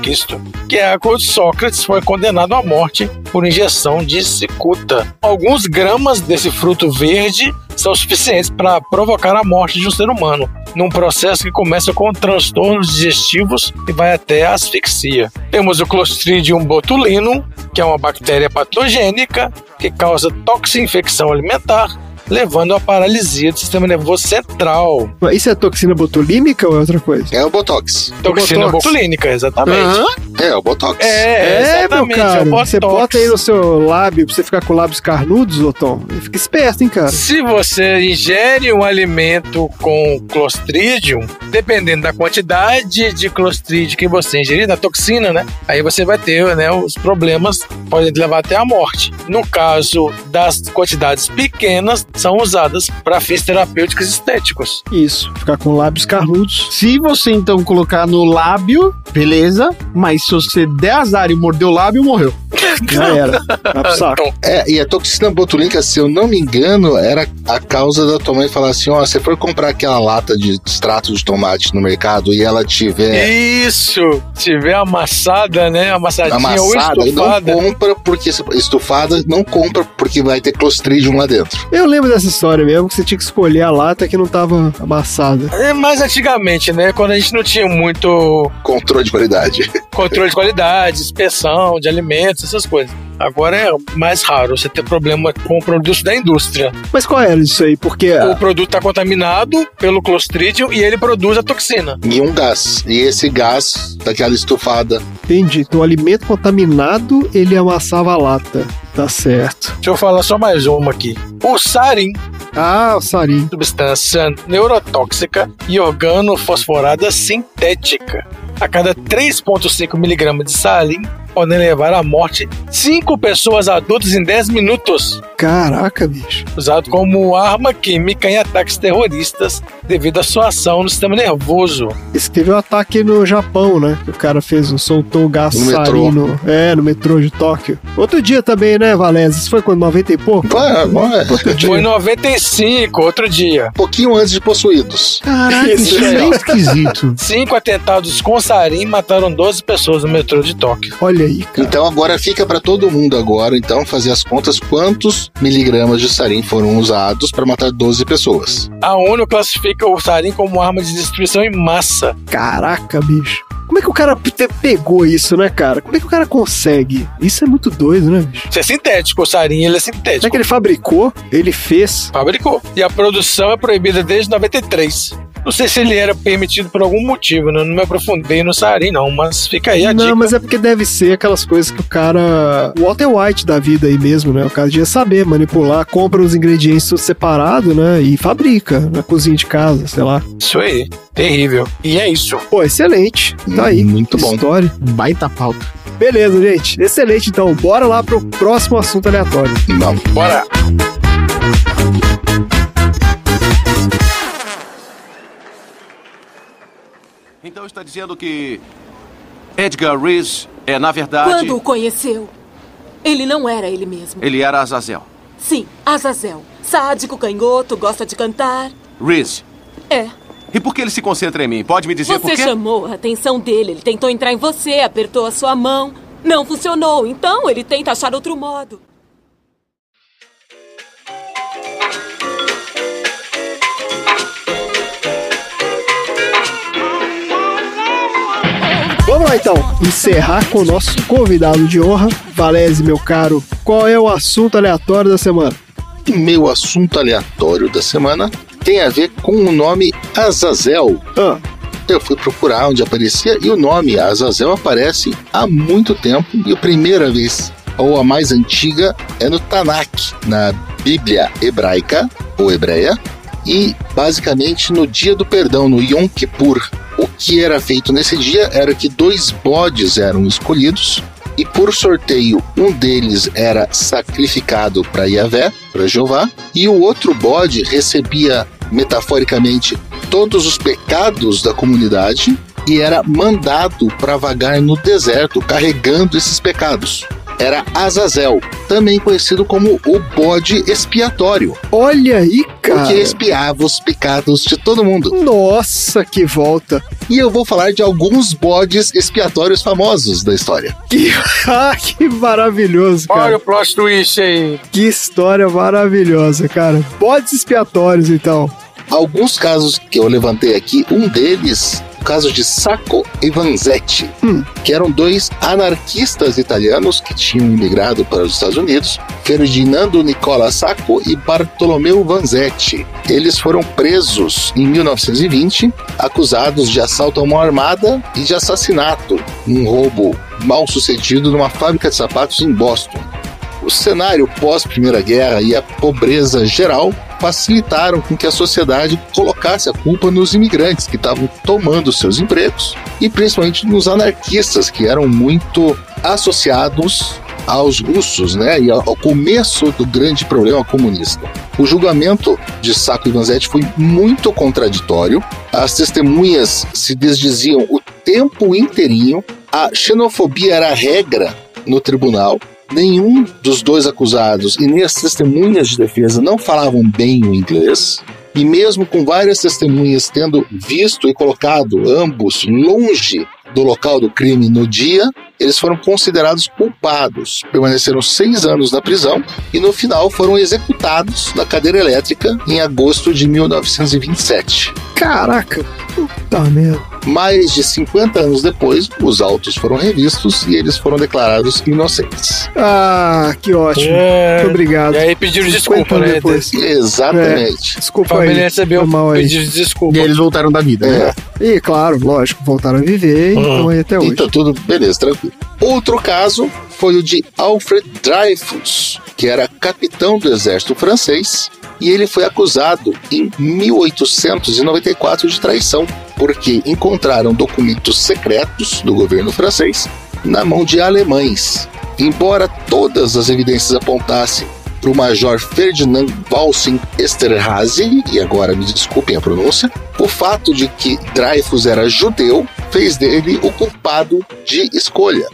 que 0.69 0.77
é 0.77 0.93
a 0.93 0.99
qual 0.99 1.19
Sócrates 1.19 1.85
foi 1.85 2.01
condenado 2.03 2.55
à 2.55 2.63
morte 2.63 3.09
por 3.33 3.47
injeção 3.47 4.05
de 4.05 4.16
cicuta. 4.23 5.17
Alguns 5.21 5.67
gramas 5.67 6.21
desse 6.21 6.51
fruto 6.51 6.91
verde 6.91 7.55
são 7.77 7.95
suficientes 7.95 8.51
para 8.51 8.81
provocar 8.81 9.37
a 9.37 9.45
morte 9.45 9.79
de 9.79 9.87
um 9.87 9.91
ser 9.91 10.09
humano, 10.09 10.49
num 10.75 10.89
processo 10.89 11.45
que 11.45 11.51
começa 11.51 11.93
com 11.93 12.13
transtornos 12.13 12.95
digestivos 12.95 13.73
e 13.89 13.93
vai 13.93 14.15
até 14.15 14.45
a 14.45 14.55
asfixia. 14.55 15.31
Temos 15.51 15.81
o 15.81 15.87
Clostridium 15.87 16.65
botulinum, 16.65 17.43
que 17.75 17.81
é 17.81 17.85
uma 17.85 17.99
bactéria 17.99 18.49
patogênica 18.49 19.53
que 19.79 19.91
causa 19.91 20.31
toxinfecção 20.45 21.31
alimentar, 21.33 21.99
levando 22.29 22.75
à 22.75 22.81
paralisia 22.81 23.53
do 23.53 23.59
sistema 23.59 23.87
nervoso 23.87 24.27
central. 24.27 25.11
Mas 25.21 25.37
Isso 25.37 25.51
é 25.51 25.55
toxina 25.55 25.95
botulímica 25.95 26.69
ou 26.69 26.77
é 26.77 26.81
outra 26.81 26.99
coisa? 27.01 27.27
É 27.35 27.45
o 27.45 27.51
Botox. 27.51 28.13
Toxina 28.23 28.67
Botox. 28.67 28.85
botulínica, 28.85 29.29
exatamente. 29.29 29.79
Aham. 29.81 30.07
É, 30.41 30.55
o 30.55 30.63
Botox. 30.63 30.99
É, 31.05 31.07
É, 31.07 31.89
meu 31.89 32.05
exatamente, 32.07 32.17
cara. 32.17 32.39
é 32.39 32.43
o 32.43 32.45
Botox. 32.47 32.69
Você 32.71 32.81
bota 32.81 33.19
aí 33.19 33.27
no 33.29 33.39
seu 33.39 33.87
lábio 33.87 34.27
pra 34.27 34.35
você 34.35 34.43
ficar 34.43 34.65
com 34.65 34.75
lábios 34.75 35.01
carnudos, 35.01 35.61
ô 35.61 35.73
Tom. 35.73 36.03
Fica 36.23 36.37
esperto, 36.37 36.83
hein, 36.83 36.89
cara. 36.89 37.09
Se 37.09 37.41
você 37.43 38.01
ingere 38.01 38.73
um 38.73 38.83
alimento 38.83 39.69
com 39.81 40.21
Clostridium, 40.29 41.27
dependendo 41.51 42.03
da 42.03 42.13
quantidade 42.13 43.13
de 43.13 43.31
clostridio 43.31 43.97
que 43.97 44.09
você 44.09 44.41
ingerir, 44.41 44.67
da 44.67 44.77
toxina, 44.77 45.33
né? 45.33 45.47
Aí 45.69 45.83
você 45.83 46.05
vai 46.05 46.19
ter 46.19 46.57
né, 46.57 46.71
os 46.71 46.95
problemas, 46.95 47.61
podem 47.91 48.13
levar 48.13 48.39
até 48.39 48.57
a 48.57 48.65
morte. 48.65 49.13
No 49.29 49.47
caso 49.47 50.13
das 50.27 50.61
quantidades 50.73 51.29
pequenas, 51.29 52.07
são 52.17 52.37
usadas 52.37 52.89
para 53.05 53.21
fins 53.21 53.43
terapêuticos 53.43 54.09
estéticos. 54.09 54.83
Isso, 54.91 55.33
ficar 55.35 55.57
com 55.57 55.77
lábios 55.77 56.05
carnudos. 56.05 56.69
Se 56.71 56.99
você 56.99 57.33
então 57.33 57.63
colocar 57.63 58.07
no 58.07 58.25
lábio, 58.25 58.95
beleza. 59.13 59.71
Mas 59.95 60.25
se 60.25 60.33
você 60.33 60.67
der 60.67 60.93
azar 60.93 61.31
e 61.31 61.35
morder 61.35 61.69
o 61.69 61.71
lábio, 61.71 62.03
morreu. 62.03 62.33
Já 62.91 63.17
era. 63.17 63.41
Vai 63.63 63.83
pro 63.83 63.97
saco. 63.97 64.35
É, 64.43 64.71
e 64.71 64.81
a 64.81 64.87
toxina 64.87 65.31
botulínica, 65.31 65.83
se 65.83 65.99
eu 65.99 66.09
não 66.09 66.27
me 66.27 66.39
engano, 66.39 66.97
era 66.97 67.27
a 67.47 67.61
causa 67.61 68.07
da 68.07 68.19
tua 68.19 68.35
mãe 68.35 68.49
falar 68.49 68.71
assim: 68.71 68.91
ó, 68.91 69.01
você 69.01 69.21
for 69.21 69.37
comprar 69.37 69.69
aquela 69.69 69.99
lata 69.99 70.37
de 70.37 70.59
extrato 70.67 71.13
de 71.13 71.25
tomate 71.25 71.75
no 71.75 71.81
mercado 71.81 72.33
e 72.33 72.43
ela 72.43 72.65
tiver 72.65 73.29
Isso! 73.29 74.23
Tiver 74.37 74.75
amassada, 74.75 75.71
né? 75.71 75.93
Amassadinha 75.93 76.61
ou 76.61 76.73
amassada, 76.73 76.97
não 76.97 77.07
estufada. 77.07 77.53
compra 77.53 77.95
porque 77.97 78.31
estufada, 78.31 79.25
não 79.27 79.45
compra 79.45 79.85
porque 79.97 80.23
vai 80.23 80.41
ter 80.41 80.53
clostridium 80.53 81.17
lá 81.17 81.27
dentro. 81.27 81.59
Eu 81.71 81.87
lembro 81.87 82.06
dessa 82.09 82.27
história 82.27 82.65
mesmo, 82.65 82.89
que 82.89 82.95
você 82.95 83.05
tinha 83.05 83.19
que 83.19 83.25
escolher 83.25 83.63
a 83.63 83.71
lata 83.71 84.09
que 84.09 84.17
não 84.17 84.27
tava 84.27 84.73
amassada. 84.81 85.49
É 85.57 85.73
mais 85.73 86.01
antigamente, 86.01 86.73
né? 86.73 86.93
Quando 86.93 87.13
a 87.13 87.19
gente 87.19 87.33
não 87.33 87.43
tinha 87.43 87.67
muito 87.67 88.51
Controle 88.63 89.05
de 89.05 89.11
qualidade. 89.11 89.71
controle 89.93 90.29
de 90.29 90.35
qualidade, 90.35 91.01
inspeção 91.01 91.79
de 91.81 91.89
alimentos, 91.89 92.45
essas 92.45 92.67
coisas. 92.67 92.95
Agora 93.19 93.57
é 93.57 93.71
mais 93.95 94.23
raro 94.23 94.57
você 94.57 94.69
ter 94.69 94.85
problema 94.85 95.33
com 95.33 95.59
produtos 95.59 96.03
da 96.03 96.15
indústria. 96.15 96.71
Mas 96.93 97.07
qual 97.07 97.21
era 97.23 97.41
isso 97.41 97.65
aí? 97.65 97.77
Porque 97.77 98.13
O 98.13 98.37
produto 98.37 98.69
está 98.69 98.81
contaminado 98.81 99.67
pelo 99.79 100.03
Clostridium 100.03 100.73
e 100.73 100.85
ele 100.85 100.99
produz 100.99 101.39
a 101.39 101.43
toxina. 101.43 101.99
E 102.05 102.21
um 102.21 102.33
gás. 102.33 102.85
E 102.87 102.99
esse 102.99 103.29
gás 103.31 103.97
daquela 104.05 104.35
estufada. 104.35 105.01
Entendi. 105.25 105.61
Então, 105.61 105.81
o 105.81 105.83
alimento 105.83 106.27
contaminado, 106.27 107.29
ele 107.33 107.57
amassava 107.57 108.13
a 108.13 108.17
lata. 108.19 108.67
Tá 108.97 109.09
certo. 109.09 109.73
Deixa 109.75 109.91
eu 109.91 109.97
falar 109.97 110.23
só 110.23 110.39
mais 110.39 110.67
uma 110.67 110.91
aqui. 110.91 111.15
O 111.45 111.59
sarin, 111.59 112.13
Ah, 112.57 112.95
o 112.97 113.01
sarin. 113.03 113.47
substância 113.51 114.35
neurotóxica 114.49 115.51
e 115.69 115.79
organofosforada 115.79 117.11
sintética. 117.13 118.27
A 118.61 118.69
cada 118.69 118.95
3,5 118.95 119.99
miligramas 119.99 120.47
de 120.47 120.53
sarin 120.53 121.03
podem 121.35 121.59
levar 121.59 121.93
à 121.93 122.03
morte 122.03 122.49
5 122.71 123.19
pessoas 123.19 123.69
adultas 123.69 124.13
em 124.15 124.23
10 124.25 124.49
minutos. 124.49 125.21
Caraca, 125.37 126.09
bicho. 126.09 126.47
Usado 126.57 126.89
como 126.89 127.37
arma 127.37 127.75
química 127.75 128.27
em 128.31 128.39
ataques 128.39 128.79
terroristas 128.79 129.63
devido 129.87 130.19
à 130.19 130.23
sua 130.23 130.49
ação 130.49 130.83
no 130.83 130.89
sistema 130.89 131.15
nervoso. 131.15 131.89
Esse 132.15 132.31
teve 132.31 132.51
um 132.51 132.57
ataque 132.57 133.05
no 133.05 133.27
Japão, 133.27 133.79
né? 133.79 133.99
O 134.09 134.13
cara 134.13 134.41
fez, 134.41 134.73
um- 134.73 134.79
soltou 134.79 135.27
o 135.27 135.29
gás 135.29 135.55
No 135.55 135.71
sarin 135.73 136.05
metrô. 136.07 136.11
no, 136.11 136.41
é, 136.51 136.75
no 136.75 136.83
metrô 136.83 137.21
de 137.21 137.31
Tóquio. 137.31 137.79
Outro 137.99 138.23
dia 138.23 138.43
também, 138.43 138.79
né, 138.79 138.97
Valézia? 138.97 139.39
Isso 139.39 139.51
foi 139.51 139.61
quando? 139.61 139.81
90 139.81 140.15
e 140.15 140.17
pouco? 140.17 140.49
Vai, 140.49 140.87
vai. 140.89 141.31
Outro 141.31 141.55
dia. 141.55 141.69
Foi 141.69 141.81
em 141.81 141.83
95, 141.83 143.03
outro 143.03 143.29
dia. 143.29 143.67
Um 143.69 143.73
pouquinho 143.73 144.15
antes 144.15 144.31
de 144.31 144.41
possuídos. 144.41 145.21
Caraca, 145.23 145.71
Isso 145.71 145.97
isso 145.97 146.05
é 146.05 146.29
esquisito. 146.31 147.15
Cinco 147.19 147.55
atentados 147.55 148.23
com 148.23 148.41
sarin 148.47 148.85
mataram 148.87 149.33
12 149.33 149.63
pessoas 149.65 150.05
no 150.05 150.09
metrô 150.09 150.41
de 150.41 150.55
Tóquio. 150.55 150.95
Olha 151.01 151.25
aí, 151.27 151.43
cara. 151.43 151.67
Então 151.67 151.85
agora 151.87 152.19
fica 152.19 152.47
pra 152.47 152.61
todo 152.61 152.91
mundo 152.91 153.17
agora, 153.17 153.57
então, 153.57 153.85
fazer 153.85 154.11
as 154.13 154.23
contas 154.23 154.61
quantos 154.61 155.31
miligramas 155.41 156.01
de 156.01 156.09
sarin 156.09 156.43
foram 156.43 156.79
usados 156.79 157.31
pra 157.31 157.45
matar 157.45 157.71
12 157.73 158.05
pessoas. 158.05 158.71
A 158.83 158.95
ONU 158.97 159.27
classifica 159.27 159.87
o 159.89 159.99
sarin 160.01 160.33
como 160.33 160.61
arma 160.63 160.83
de 160.83 160.93
destruição 160.95 161.43
em 161.43 161.51
massa. 161.51 162.17
Caraca, 162.27 163.01
bicho. 163.01 163.45
Como 163.67 163.81
é 163.81 163.83
que 163.83 163.91
o 163.91 163.93
cara 163.93 164.15
pe- 164.15 164.49
pegou 164.63 165.05
isso, 165.05 165.37
né, 165.37 165.49
cara? 165.51 165.81
Como 165.83 165.97
é 165.97 165.99
que 165.99 166.07
o 166.07 166.09
cara 166.09 166.25
consegue? 166.25 167.05
Isso 167.21 167.43
é 167.43 167.49
muito 167.49 167.69
doido, 167.69 168.09
né, 168.13 168.21
bicho? 168.21 168.47
Isso 168.49 168.59
é 168.61 168.63
sintético, 168.63 169.23
o 169.23 169.27
sarin 169.27 169.65
ele 169.65 169.77
é 169.77 169.81
Será 169.81 169.97
sintético. 169.97 170.31
que 170.31 170.37
ele 170.37 170.45
fabricou? 170.45 171.13
Ele 171.33 171.51
fez? 171.51 172.09
Fabricou. 172.13 172.63
E 172.77 172.83
a 172.83 172.89
produção 172.89 173.51
é 173.51 173.57
proibida 173.57 174.05
desde 174.05 174.31
93. 174.31 175.19
Não 175.47 175.53
sei 175.53 175.69
se 175.69 175.79
ele 175.79 175.95
era 175.95 176.13
permitido 176.13 176.69
por 176.69 176.83
algum 176.83 177.01
motivo, 177.07 177.53
né? 177.53 177.63
Não 177.63 177.73
me 177.77 177.81
aprofundei 177.81 178.43
no 178.43 178.53
sarin, 178.53 178.91
não, 178.91 179.13
mas 179.13 179.47
fica 179.47 179.71
aí 179.71 179.87
a 179.87 179.95
Não, 179.95 180.03
dica. 180.05 180.17
mas 180.17 180.33
é 180.33 180.41
porque 180.41 180.59
deve 180.59 180.85
ser 180.85 181.13
aquelas 181.13 181.45
coisas 181.47 181.71
que 181.71 181.81
o 181.81 181.85
cara. 181.85 182.75
O 182.77 182.83
Walter 182.83 183.07
White 183.07 183.47
da 183.47 183.61
vida 183.61 183.87
aí 183.87 183.97
mesmo, 183.97 184.33
né? 184.33 184.45
O 184.45 184.51
cara 184.51 184.69
devia 184.69 184.85
saber 184.85 185.25
manipular, 185.25 185.87
compra 185.87 186.21
os 186.21 186.35
ingredientes 186.35 186.93
separado, 187.01 187.73
né? 187.77 188.03
E 188.03 188.17
fabrica 188.17 188.81
na 188.81 189.05
cozinha 189.05 189.37
de 189.37 189.47
casa, 189.47 189.87
sei 189.87 190.03
lá. 190.03 190.21
Isso 190.37 190.59
aí. 190.59 190.89
Terrível. 191.15 191.69
E 191.85 191.97
é 192.01 192.09
isso. 192.11 192.37
Pô, 192.51 192.65
excelente. 192.65 193.37
Tá 193.55 193.67
aí. 193.67 193.85
Muito 193.85 194.19
bom. 194.19 194.35
História. 194.35 194.73
Baita 194.81 195.31
pauta. 195.31 195.65
Beleza, 195.97 196.43
gente. 196.43 196.83
Excelente, 196.83 197.31
então. 197.31 197.55
Bora 197.55 197.87
lá 197.87 198.03
pro 198.03 198.21
próximo 198.21 198.79
assunto 198.79 199.07
aleatório. 199.09 199.55
Vamos. 199.79 200.03
Bora. 200.11 200.45
Então 207.47 207.65
está 207.65 207.85
dizendo 207.85 208.17
que 208.17 208.61
Edgar 209.57 209.97
Reese 209.97 210.49
é, 210.67 210.81
na 210.81 210.91
verdade, 210.91 211.31
Quando 211.31 211.57
o 211.57 211.61
conheceu, 211.61 212.29
ele 213.05 213.25
não 213.25 213.49
era 213.49 213.69
ele 213.71 213.87
mesmo. 213.87 214.21
ele 214.21 214.43
era 214.43 214.61
Azazel. 214.61 215.05
Sim, 215.39 215.65
Azazel. 215.85 216.43
Sádico, 216.61 217.17
canhoto, 217.17 217.77
gosta 217.77 218.05
de 218.05 218.17
cantar. 218.17 218.73
Reese. 219.01 219.45
É. 219.89 220.09
E 220.53 220.59
por 220.59 220.75
que 220.75 220.81
ele 220.83 220.91
se 220.91 221.01
concentra 221.01 221.45
em 221.45 221.47
mim? 221.47 221.65
Pode 221.65 221.87
me 221.87 221.95
dizer 221.95 222.19
por 222.19 222.31
Você 222.31 222.35
quê? 222.37 222.43
chamou 222.43 222.87
a 222.87 222.95
atenção 222.95 223.39
dele, 223.39 223.73
ele 223.73 223.83
tentou 223.83 224.11
entrar 224.11 224.33
em 224.33 224.37
você, 224.37 224.81
apertou 224.81 225.25
a 225.25 225.31
sua 225.31 225.55
mão. 225.55 225.95
Não 226.25 226.45
funcionou, 226.45 227.07
então 227.07 227.49
ele 227.49 227.63
tenta 227.63 227.93
achar 227.93 228.13
outro 228.13 228.37
modo. 228.37 228.81
Vamos 239.17 239.31
lá 239.31 239.37
então, 239.37 239.55
encerrar 239.81 240.45
com 240.51 240.59
o 240.59 240.65
nosso 240.67 241.03
convidado 241.05 241.67
de 241.67 241.81
honra, 241.81 242.07
Valese, 242.35 242.83
meu 242.83 242.99
caro. 242.99 243.43
Qual 243.65 243.89
é 243.89 243.99
o 243.99 244.11
assunto 244.11 244.59
aleatório 244.59 245.11
da 245.11 245.17
semana? 245.17 245.57
Meu 246.07 246.47
assunto 246.51 246.99
aleatório 246.99 247.71
da 247.71 247.81
semana 247.81 248.31
tem 248.63 248.83
a 248.83 248.91
ver 248.91 249.11
com 249.23 249.33
o 249.33 249.51
nome 249.51 249.91
Azazel. 250.15 251.01
Ah, 251.17 251.39
Eu 251.89 251.99
fui 251.99 252.15
procurar 252.15 252.69
onde 252.69 252.83
aparecia 252.83 253.39
e 253.41 253.49
o 253.49 253.57
nome 253.57 253.99
Azazel 253.99 254.53
aparece 254.53 255.15
há 255.33 255.47
muito 255.47 255.95
tempo 255.95 256.29
e 256.47 256.53
a 256.53 256.57
primeira 256.57 257.11
vez, 257.11 257.51
ou 257.79 257.99
a 257.99 258.05
mais 258.05 258.33
antiga, 258.33 258.95
é 259.19 259.31
no 259.31 259.41
Tanakh, 259.41 260.13
na 260.27 260.53
Bíblia 260.85 261.33
hebraica 261.41 262.07
ou 262.37 262.53
hebreia, 262.53 262.99
e 263.47 263.75
basicamente 263.95 264.73
no 264.73 264.87
dia 264.87 265.15
do 265.15 265.25
perdão, 265.25 265.69
no 265.69 265.81
Yom 265.81 266.09
Kippur. 266.09 266.61
O 266.99 267.07
que 267.07 267.43
era 267.43 267.61
feito 267.61 267.93
nesse 267.93 268.17
dia 268.17 268.51
era 268.53 268.75
que 268.75 268.89
dois 268.89 269.31
bodes 269.31 269.99
eram 269.99 270.27
escolhidos 270.27 271.03
e 271.37 271.45
por 271.45 271.75
sorteio 271.75 272.43
um 272.57 272.73
deles 272.73 273.31
era 273.35 273.69
sacrificado 273.71 274.83
para 274.83 275.05
Yahvé, 275.05 275.53
para 275.73 275.87
Jeová, 275.87 276.29
e 276.55 276.67
o 276.67 276.81
outro 276.81 277.15
bode 277.15 277.63
recebia 277.63 278.47
metaforicamente 278.73 279.79
todos 280.11 280.47
os 280.47 280.57
pecados 280.57 281.43
da 281.43 281.53
comunidade 281.53 282.37
e 282.67 282.81
era 282.81 283.03
mandado 283.03 283.87
para 283.99 284.17
vagar 284.17 284.61
no 284.61 284.77
deserto 284.77 285.41
carregando 285.41 286.17
esses 286.17 286.41
pecados. 286.41 287.07
Era 287.39 287.65
Azazel, 287.75 288.41
também 288.69 288.99
conhecido 288.99 289.45
como 289.45 289.81
o 289.87 289.99
bode 290.17 290.65
expiatório, 290.71 291.57
olha 291.71 292.19
aí, 292.19 292.45
cara. 292.63 292.81
porque 292.81 292.95
espiava 292.95 293.65
os 293.65 293.79
pecados 293.79 294.43
de 294.43 294.57
todo 294.57 294.85
mundo. 294.85 295.11
Nossa, 295.23 296.05
que 296.05 296.25
volta. 296.25 296.83
E 297.09 297.19
eu 297.19 297.31
vou 297.31 297.45
falar 297.45 297.73
de 297.73 297.83
alguns 297.83 298.33
bodes 298.33 298.95
expiatórios 298.95 299.63
famosos 299.63 300.25
da 300.25 300.35
história. 300.35 300.77
Que, 300.89 301.13
ah, 301.47 301.77
que 301.77 302.09
maravilhoso, 302.09 303.09
cara. 303.09 303.21
Olha 303.23 303.37
o 303.37 303.41
plot 303.41 303.75
twist 303.77 304.21
aí. 304.21 304.59
Que 304.73 304.89
história 304.89 305.49
maravilhosa, 305.49 306.49
cara. 306.49 306.83
Bodes 306.99 307.33
expiatórios, 307.33 308.11
então. 308.11 308.51
Alguns 308.91 309.37
casos 309.37 309.79
que 309.79 309.99
eu 309.99 310.07
levantei 310.07 310.55
aqui, 310.55 310.87
um 310.91 311.09
deles, 311.09 311.83
caso 312.07 312.33
de 312.33 312.45
Sacco 312.45 313.05
e 313.21 313.31
Vanzetti, 313.31 314.09
que 314.63 314.73
eram 314.73 314.89
dois 314.89 315.29
anarquistas 315.41 316.39
italianos 316.39 317.01
que 317.01 317.13
tinham 317.13 317.49
imigrado 317.49 318.05
para 318.05 318.23
os 318.23 318.35
Estados 318.35 318.57
Unidos, 318.57 319.01
Ferdinando 319.25 320.05
Nicola 320.05 320.53
Sacco 320.53 321.03
e 321.05 321.17
Bartolomeu 321.17 322.05
Vanzetti. 322.05 322.87
Eles 323.09 323.41
foram 323.41 323.61
presos 323.61 324.53
em 324.55 324.69
1920, 324.69 325.73
acusados 325.99 326.71
de 326.71 326.81
assalto 326.81 327.21
a 327.21 327.27
mão 327.27 327.41
armada 327.41 328.01
e 328.15 328.21
de 328.21 328.37
assassinato, 328.37 329.19
um 329.47 329.69
roubo 329.69 330.17
mal 330.45 330.65
sucedido 330.69 331.33
numa 331.33 331.51
fábrica 331.51 331.91
de 331.91 331.97
sapatos 331.97 332.41
em 332.41 332.53
Boston. 332.53 333.01
O 333.67 333.71
cenário 333.71 334.29
pós-Primeira 334.41 335.01
Guerra 335.01 335.43
e 335.43 335.57
a 335.57 335.61
pobreza 335.61 336.47
geral 336.47 336.95
facilitaram 337.19 338.01
com 338.01 338.17
que 338.17 338.25
a 338.25 338.31
sociedade 338.31 338.97
colocasse 339.13 339.69
a 339.69 339.73
culpa 339.73 340.09
nos 340.09 340.35
imigrantes 340.35 340.87
que 340.87 340.95
estavam 340.95 341.29
tomando 341.45 341.93
seus 341.93 342.21
empregos 342.21 342.77
e 343.01 343.09
principalmente 343.09 343.67
nos 343.67 343.89
anarquistas 343.89 344.71
que 344.71 344.87
eram 344.87 345.09
muito 345.09 345.77
associados 346.01 347.17
aos 347.45 347.81
russos, 347.81 348.37
né, 348.37 348.61
e 348.61 348.71
ao 348.71 348.97
começo 348.97 349.73
do 349.73 349.85
grande 349.85 350.25
problema 350.25 350.65
comunista. 350.65 351.29
O 351.59 351.67
julgamento 351.67 352.39
de 352.61 352.73
Sacco 352.73 353.09
e 353.09 353.13
Vanzetti 353.13 353.49
foi 353.49 353.63
muito 353.77 354.33
contraditório. 354.33 355.21
As 355.53 355.75
testemunhas 355.75 356.65
se 356.73 356.95
desdiziam 356.95 357.67
o 357.69 357.81
tempo 358.05 358.55
inteirinho. 358.55 359.25
A 359.51 359.71
xenofobia 359.75 360.55
era 360.55 360.73
regra 360.73 361.35
no 361.67 361.81
tribunal. 361.81 362.39
Nenhum 362.73 363.25
dos 363.43 363.63
dois 363.63 363.87
acusados 363.87 364.57
e 364.57 364.67
nem 364.67 364.83
as 364.83 364.95
testemunhas 364.95 365.69
de 365.69 365.79
defesa 365.79 366.21
não 366.21 366.37
falavam 366.37 366.83
bem 366.83 367.25
o 367.25 367.35
inglês. 367.35 368.03
E 368.35 368.45
mesmo 368.45 368.85
com 368.85 369.05
várias 369.05 369.41
testemunhas 369.41 370.11
tendo 370.11 370.47
visto 370.51 371.09
e 371.09 371.15
colocado 371.15 371.89
ambos 371.89 372.45
longe 372.45 373.27
do 373.55 373.63
local 373.63 373.99
do 373.99 374.11
crime 374.11 374.51
no 374.51 374.67
dia, 374.67 375.09
eles 375.41 375.59
foram 375.59 375.77
considerados 375.77 376.47
culpados. 376.47 377.43
Permaneceram 377.51 378.03
seis 378.03 378.45
anos 378.45 378.73
na 378.73 378.83
prisão 378.83 379.25
e 379.55 379.59
no 379.59 379.73
final 379.73 380.11
foram 380.11 380.37
executados 380.37 381.33
na 381.35 381.47
cadeira 381.47 381.79
elétrica 381.79 382.37
em 382.47 382.61
agosto 382.61 383.15
de 383.15 383.27
1927. 383.27 384.75
Caraca, 384.95 385.65
puta 386.07 386.41
merda. 386.51 386.81
Mais 387.07 387.55
de 387.55 387.63
50 387.63 388.21
anos 388.21 388.43
depois, 388.43 388.89
os 389.01 389.21
autos 389.21 389.55
foram 389.57 389.77
revistos 389.77 390.45
e 390.47 390.57
eles 390.57 390.77
foram 390.77 390.97
declarados 390.97 391.63
inocentes. 391.67 392.51
Ah, 392.57 393.35
que 393.41 393.55
ótimo. 393.55 393.87
É, 393.91 394.39
Muito 394.39 394.51
obrigado. 394.51 394.95
E 394.95 394.99
aí 394.99 395.17
pediram 395.17 395.47
50 395.51 395.59
desculpa, 395.59 395.99
né? 395.99 396.13
depois. 396.15 396.53
Exatamente. 396.53 397.77
É, 397.77 397.81
desculpa 397.81 398.15
A 398.15 398.17
família 398.19 398.37
aí. 398.37 398.43
recebeu 398.43 398.87
mal 398.87 399.11
aí. 399.13 399.23
pedido 399.23 399.45
de 399.45 399.51
desculpa. 399.53 399.97
E 399.97 400.01
eles 400.01 400.17
voltaram 400.17 400.51
da 400.51 400.61
vida, 400.61 400.87
né? 400.87 401.15
E 401.41 401.61
claro, 401.61 401.99
lógico, 402.03 402.43
voltaram 402.45 402.79
a 402.79 402.83
viver 402.83 403.35
e 403.35 403.39
estão 403.39 403.69
aí 403.69 403.81
até 403.81 403.99
hoje. 403.99 404.09
Então 404.09 404.29
tudo 404.29 404.53
beleza, 404.63 404.99
tranquilo. 404.99 405.35
Outro 405.61 405.97
caso 405.99 406.51
foi 406.79 406.97
o 406.97 407.03
de 407.03 407.25
Alfred 407.37 407.89
Dreyfus, 408.03 409.01
que 409.17 409.27
era 409.27 409.49
capitão 409.49 410.19
do 410.19 410.33
exército 410.33 410.75
francês, 410.75 411.51
e 411.81 411.91
ele 411.91 412.07
foi 412.07 412.25
acusado 412.25 412.93
em 413.11 413.31
1894 413.39 415.29
de 415.29 415.41
traição, 415.41 415.87
porque 416.17 416.63
encontraram 416.65 417.35
documentos 417.35 417.99
secretos 417.99 418.81
do 418.83 418.95
governo 418.95 419.33
francês 419.33 419.89
na 420.25 420.45
mão 420.45 420.65
de 420.65 420.81
alemães. 420.81 421.69
Embora 421.99 422.49
todas 422.49 423.17
as 423.17 423.29
evidências 423.29 423.75
apontassem 423.75 424.47
para 424.81 424.91
o 424.91 424.97
major 424.97 425.39
Ferdinand 425.41 426.07
Walsing 426.31 426.79
Esterhazy, 426.99 428.05
e 428.13 428.21
agora 428.21 428.55
me 428.55 428.65
desculpem 428.65 429.17
a 429.17 429.21
pronúncia, 429.21 429.71
o 429.99 430.07
fato 430.07 430.55
de 430.55 430.69
que 430.69 430.99
Dreyfus 431.15 431.67
era 431.67 431.89
judeu 431.89 432.47
fez 432.71 432.97
dele 432.97 433.41
o 433.43 433.51
culpado 433.51 434.25
de 434.45 434.69
escolha. 434.75 435.27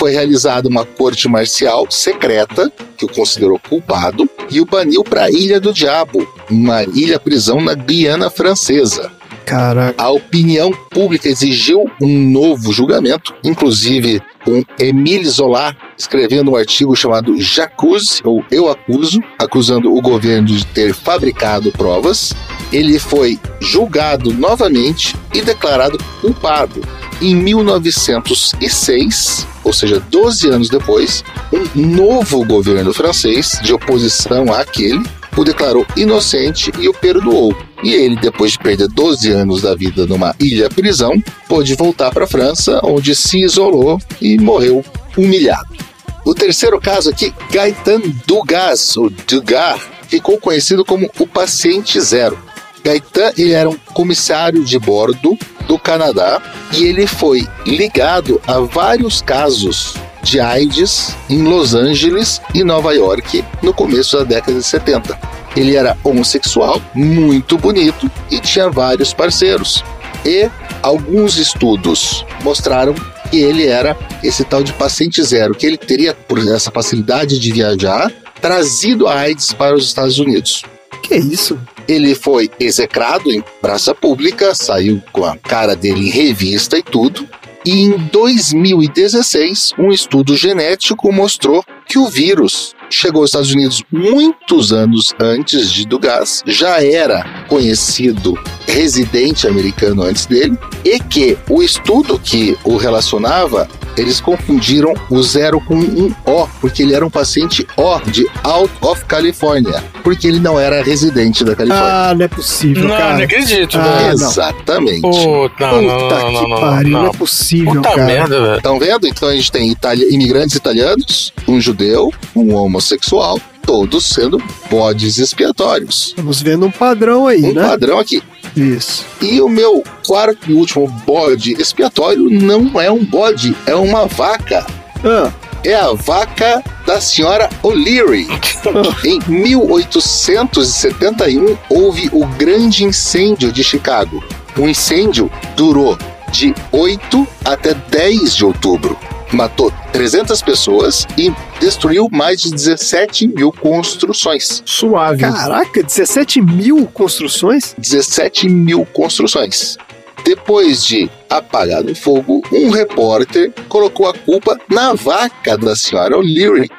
Foi 0.00 0.12
realizada 0.12 0.66
uma 0.66 0.86
corte 0.86 1.28
marcial 1.28 1.86
secreta, 1.90 2.72
que 2.96 3.04
o 3.04 3.12
considerou 3.12 3.58
culpado, 3.58 4.26
e 4.50 4.58
o 4.58 4.64
baniu 4.64 5.04
para 5.04 5.24
a 5.24 5.30
Ilha 5.30 5.60
do 5.60 5.74
Diabo, 5.74 6.26
uma 6.50 6.84
ilha-prisão 6.84 7.60
na 7.60 7.74
Guiana 7.74 8.30
Francesa. 8.30 9.12
Caraca. 9.44 10.02
A 10.02 10.10
opinião 10.10 10.72
pública 10.90 11.28
exigiu 11.28 11.84
um 12.00 12.30
novo 12.30 12.72
julgamento, 12.72 13.34
inclusive 13.44 14.22
com 14.42 14.64
Émile 14.78 15.28
Zola 15.28 15.76
escrevendo 15.98 16.52
um 16.52 16.56
artigo 16.56 16.96
chamado 16.96 17.38
J'accuse, 17.38 18.22
ou 18.24 18.42
Eu 18.50 18.70
Acuso, 18.70 19.20
acusando 19.38 19.94
o 19.94 20.00
governo 20.00 20.46
de 20.46 20.64
ter 20.64 20.94
fabricado 20.94 21.70
provas. 21.72 22.32
Ele 22.72 22.98
foi 22.98 23.38
julgado 23.60 24.32
novamente 24.32 25.14
e 25.34 25.42
declarado 25.42 25.98
culpado. 26.22 26.80
Em 27.20 27.34
1906, 27.34 29.46
ou 29.62 29.72
seja, 29.72 30.00
12 30.00 30.48
anos 30.48 30.70
depois, 30.70 31.22
um 31.52 31.64
novo 31.74 32.44
governo 32.44 32.94
francês, 32.94 33.58
de 33.62 33.74
oposição 33.74 34.52
àquele, 34.52 35.02
o 35.36 35.44
declarou 35.44 35.86
inocente 35.96 36.72
e 36.78 36.88
o 36.88 36.94
perdoou. 36.94 37.54
E 37.82 37.92
ele, 37.92 38.16
depois 38.16 38.52
de 38.52 38.58
perder 38.58 38.88
12 38.88 39.30
anos 39.30 39.62
da 39.62 39.74
vida 39.74 40.06
numa 40.06 40.34
ilha-prisão, 40.40 41.22
pôde 41.48 41.74
voltar 41.74 42.10
para 42.10 42.24
a 42.24 42.28
França, 42.28 42.80
onde 42.82 43.14
se 43.14 43.42
isolou 43.42 43.98
e 44.20 44.38
morreu 44.38 44.84
humilhado. 45.16 45.76
O 46.24 46.34
terceiro 46.34 46.80
caso 46.80 47.10
aqui, 47.10 47.32
Gaetan 47.50 48.00
Dugas, 48.26 48.96
ou 48.96 49.10
Dugas, 49.10 49.80
ficou 50.08 50.38
conhecido 50.38 50.84
como 50.84 51.10
o 51.18 51.26
paciente 51.26 52.00
zero. 52.00 52.38
Gaetan 52.84 53.32
ele 53.36 53.52
era 53.52 53.68
um 53.68 53.76
comissário 53.92 54.64
de 54.64 54.78
bordo 54.78 55.38
do 55.66 55.78
Canadá 55.78 56.40
e 56.72 56.84
ele 56.84 57.06
foi 57.06 57.46
ligado 57.66 58.40
a 58.46 58.60
vários 58.60 59.22
casos 59.22 59.94
de 60.22 60.40
AIDS 60.40 61.14
em 61.28 61.42
Los 61.42 61.74
Angeles 61.74 62.40
e 62.54 62.62
Nova 62.62 62.94
York 62.94 63.44
no 63.62 63.72
começo 63.72 64.18
da 64.18 64.24
década 64.24 64.58
de 64.58 64.64
70. 64.64 65.18
Ele 65.56 65.76
era 65.76 65.96
homossexual, 66.04 66.80
muito 66.94 67.58
bonito 67.58 68.10
e 68.30 68.38
tinha 68.38 68.70
vários 68.70 69.12
parceiros. 69.12 69.82
E 70.24 70.50
alguns 70.82 71.38
estudos 71.38 72.24
mostraram 72.42 72.94
que 73.30 73.38
ele 73.38 73.66
era 73.66 73.96
esse 74.22 74.44
tal 74.44 74.62
de 74.62 74.72
paciente 74.72 75.22
zero, 75.22 75.54
que 75.54 75.66
ele 75.66 75.76
teria, 75.76 76.12
por 76.14 76.38
essa 76.38 76.70
facilidade 76.70 77.38
de 77.38 77.52
viajar, 77.52 78.12
trazido 78.40 79.06
a 79.06 79.14
AIDS 79.20 79.52
para 79.52 79.74
os 79.74 79.84
Estados 79.86 80.18
Unidos. 80.18 80.62
Que 81.02 81.16
isso? 81.16 81.58
Ele 81.88 82.14
foi 82.14 82.50
execrado 82.58 83.30
em 83.30 83.42
praça 83.60 83.94
pública, 83.94 84.54
saiu 84.54 85.02
com 85.12 85.24
a 85.24 85.36
cara 85.36 85.74
dele 85.74 86.08
em 86.08 86.10
revista 86.10 86.78
e 86.78 86.82
tudo. 86.82 87.26
E 87.64 87.82
em 87.82 87.96
2016, 87.96 89.74
um 89.78 89.90
estudo 89.90 90.34
genético 90.34 91.12
mostrou 91.12 91.62
que 91.86 91.98
o 91.98 92.08
vírus 92.08 92.74
chegou 92.88 93.20
aos 93.20 93.30
Estados 93.30 93.52
Unidos 93.52 93.82
muitos 93.92 94.72
anos 94.72 95.14
antes 95.20 95.70
de 95.70 95.86
Dugas, 95.86 96.42
já 96.46 96.82
era 96.82 97.44
conhecido 97.48 98.34
residente 98.66 99.46
americano 99.46 100.02
antes 100.02 100.26
dele, 100.26 100.58
e 100.84 100.98
que 100.98 101.36
o 101.48 101.62
estudo 101.62 102.18
que 102.18 102.56
o 102.64 102.76
relacionava, 102.76 103.68
eles 103.96 104.20
confundiram 104.20 104.94
o 105.10 105.22
zero 105.22 105.60
com 105.60 105.74
um 105.76 106.14
O, 106.24 106.46
porque 106.60 106.82
ele 106.82 106.94
era 106.94 107.04
um 107.04 107.10
paciente 107.10 107.66
O 107.76 107.98
de 108.10 108.26
Out 108.42 108.72
of 108.80 109.04
California, 109.04 109.82
porque 110.02 110.26
ele 110.26 110.40
não 110.40 110.58
era 110.58 110.82
residente 110.82 111.44
da 111.44 111.54
Califórnia. 111.54 111.86
Ah, 112.10 112.14
não 112.14 112.24
é 112.24 112.28
possível, 112.28 112.84
Não, 112.84 112.96
cara. 112.96 113.16
não 113.16 113.24
acredito, 113.24 113.78
ah, 113.78 113.82
velho. 113.82 114.18
não. 114.18 114.30
Exatamente. 114.30 115.00
Puta, 115.00 115.16
não, 115.20 115.48
Puta 115.50 115.66
não, 115.70 116.32
não, 116.32 116.44
que 116.44 116.50
não, 116.50 116.60
pariu, 116.60 116.90
não, 116.92 117.02
não. 117.02 117.08
é 117.10 117.12
possível, 117.12 117.72
Puta 117.74 117.88
cara. 117.90 118.04
merda, 118.06 118.40
velho. 118.40 118.56
Estão 118.56 118.78
vendo? 118.78 119.06
Então 119.08 119.28
a 119.28 119.32
gente 119.34 119.52
tem 119.52 119.70
itali- 119.70 120.08
imigrantes 120.14 120.56
italianos, 120.56 121.32
um 121.48 121.60
judeu, 121.60 122.12
um 122.34 122.54
homossexual, 122.54 123.38
todos 123.66 124.06
sendo 124.06 124.42
bodes 124.70 125.18
expiatórios. 125.18 126.08
Estamos 126.08 126.40
vendo 126.42 126.66
um 126.66 126.70
padrão 126.70 127.26
aí, 127.26 127.42
Um 127.42 127.52
né? 127.52 127.62
padrão 127.68 127.98
aqui. 127.98 128.22
Isso. 128.56 129.04
E 129.20 129.40
o 129.40 129.48
meu 129.48 129.82
quarto 130.06 130.50
e 130.50 130.54
último 130.54 130.86
bode 131.06 131.52
expiatório 131.60 132.28
não 132.30 132.80
é 132.80 132.90
um 132.90 133.04
bode, 133.04 133.54
é 133.66 133.74
uma 133.74 134.06
vaca. 134.06 134.64
Ah, 135.04 135.30
É 135.64 135.74
a 135.74 135.92
vaca 135.92 136.62
da 136.86 137.00
senhora 137.00 137.48
O'Leary. 137.62 138.26
em 139.04 139.20
1871 139.28 141.56
houve 141.68 142.08
o 142.12 142.24
grande 142.26 142.84
incêndio 142.84 143.52
de 143.52 143.62
Chicago. 143.62 144.22
O 144.56 144.66
incêndio 144.68 145.30
durou 145.56 145.98
de 146.30 146.54
8 146.72 147.26
até 147.44 147.74
10 147.74 148.36
de 148.36 148.44
outubro. 148.44 148.96
Matou 149.32 149.72
300 149.92 150.42
pessoas 150.42 151.06
e 151.16 151.32
destruiu 151.60 152.08
mais 152.10 152.40
de 152.40 152.50
17 152.50 153.28
mil 153.28 153.52
construções. 153.52 154.62
Suave. 154.64 155.20
caraca, 155.20 155.82
17 155.82 156.40
mil 156.40 156.86
construções? 156.86 157.74
17 157.78 158.48
mil 158.48 158.84
construções. 158.86 159.76
Depois 160.24 160.84
de 160.84 161.10
apagar 161.28 161.84
o 161.84 161.94
fogo, 161.94 162.42
um 162.52 162.70
repórter 162.70 163.52
colocou 163.68 164.08
a 164.08 164.14
culpa 164.14 164.58
na 164.68 164.94
vaca 164.94 165.56
da 165.56 165.74
senhora 165.74 166.18
O'Leary. 166.18 166.70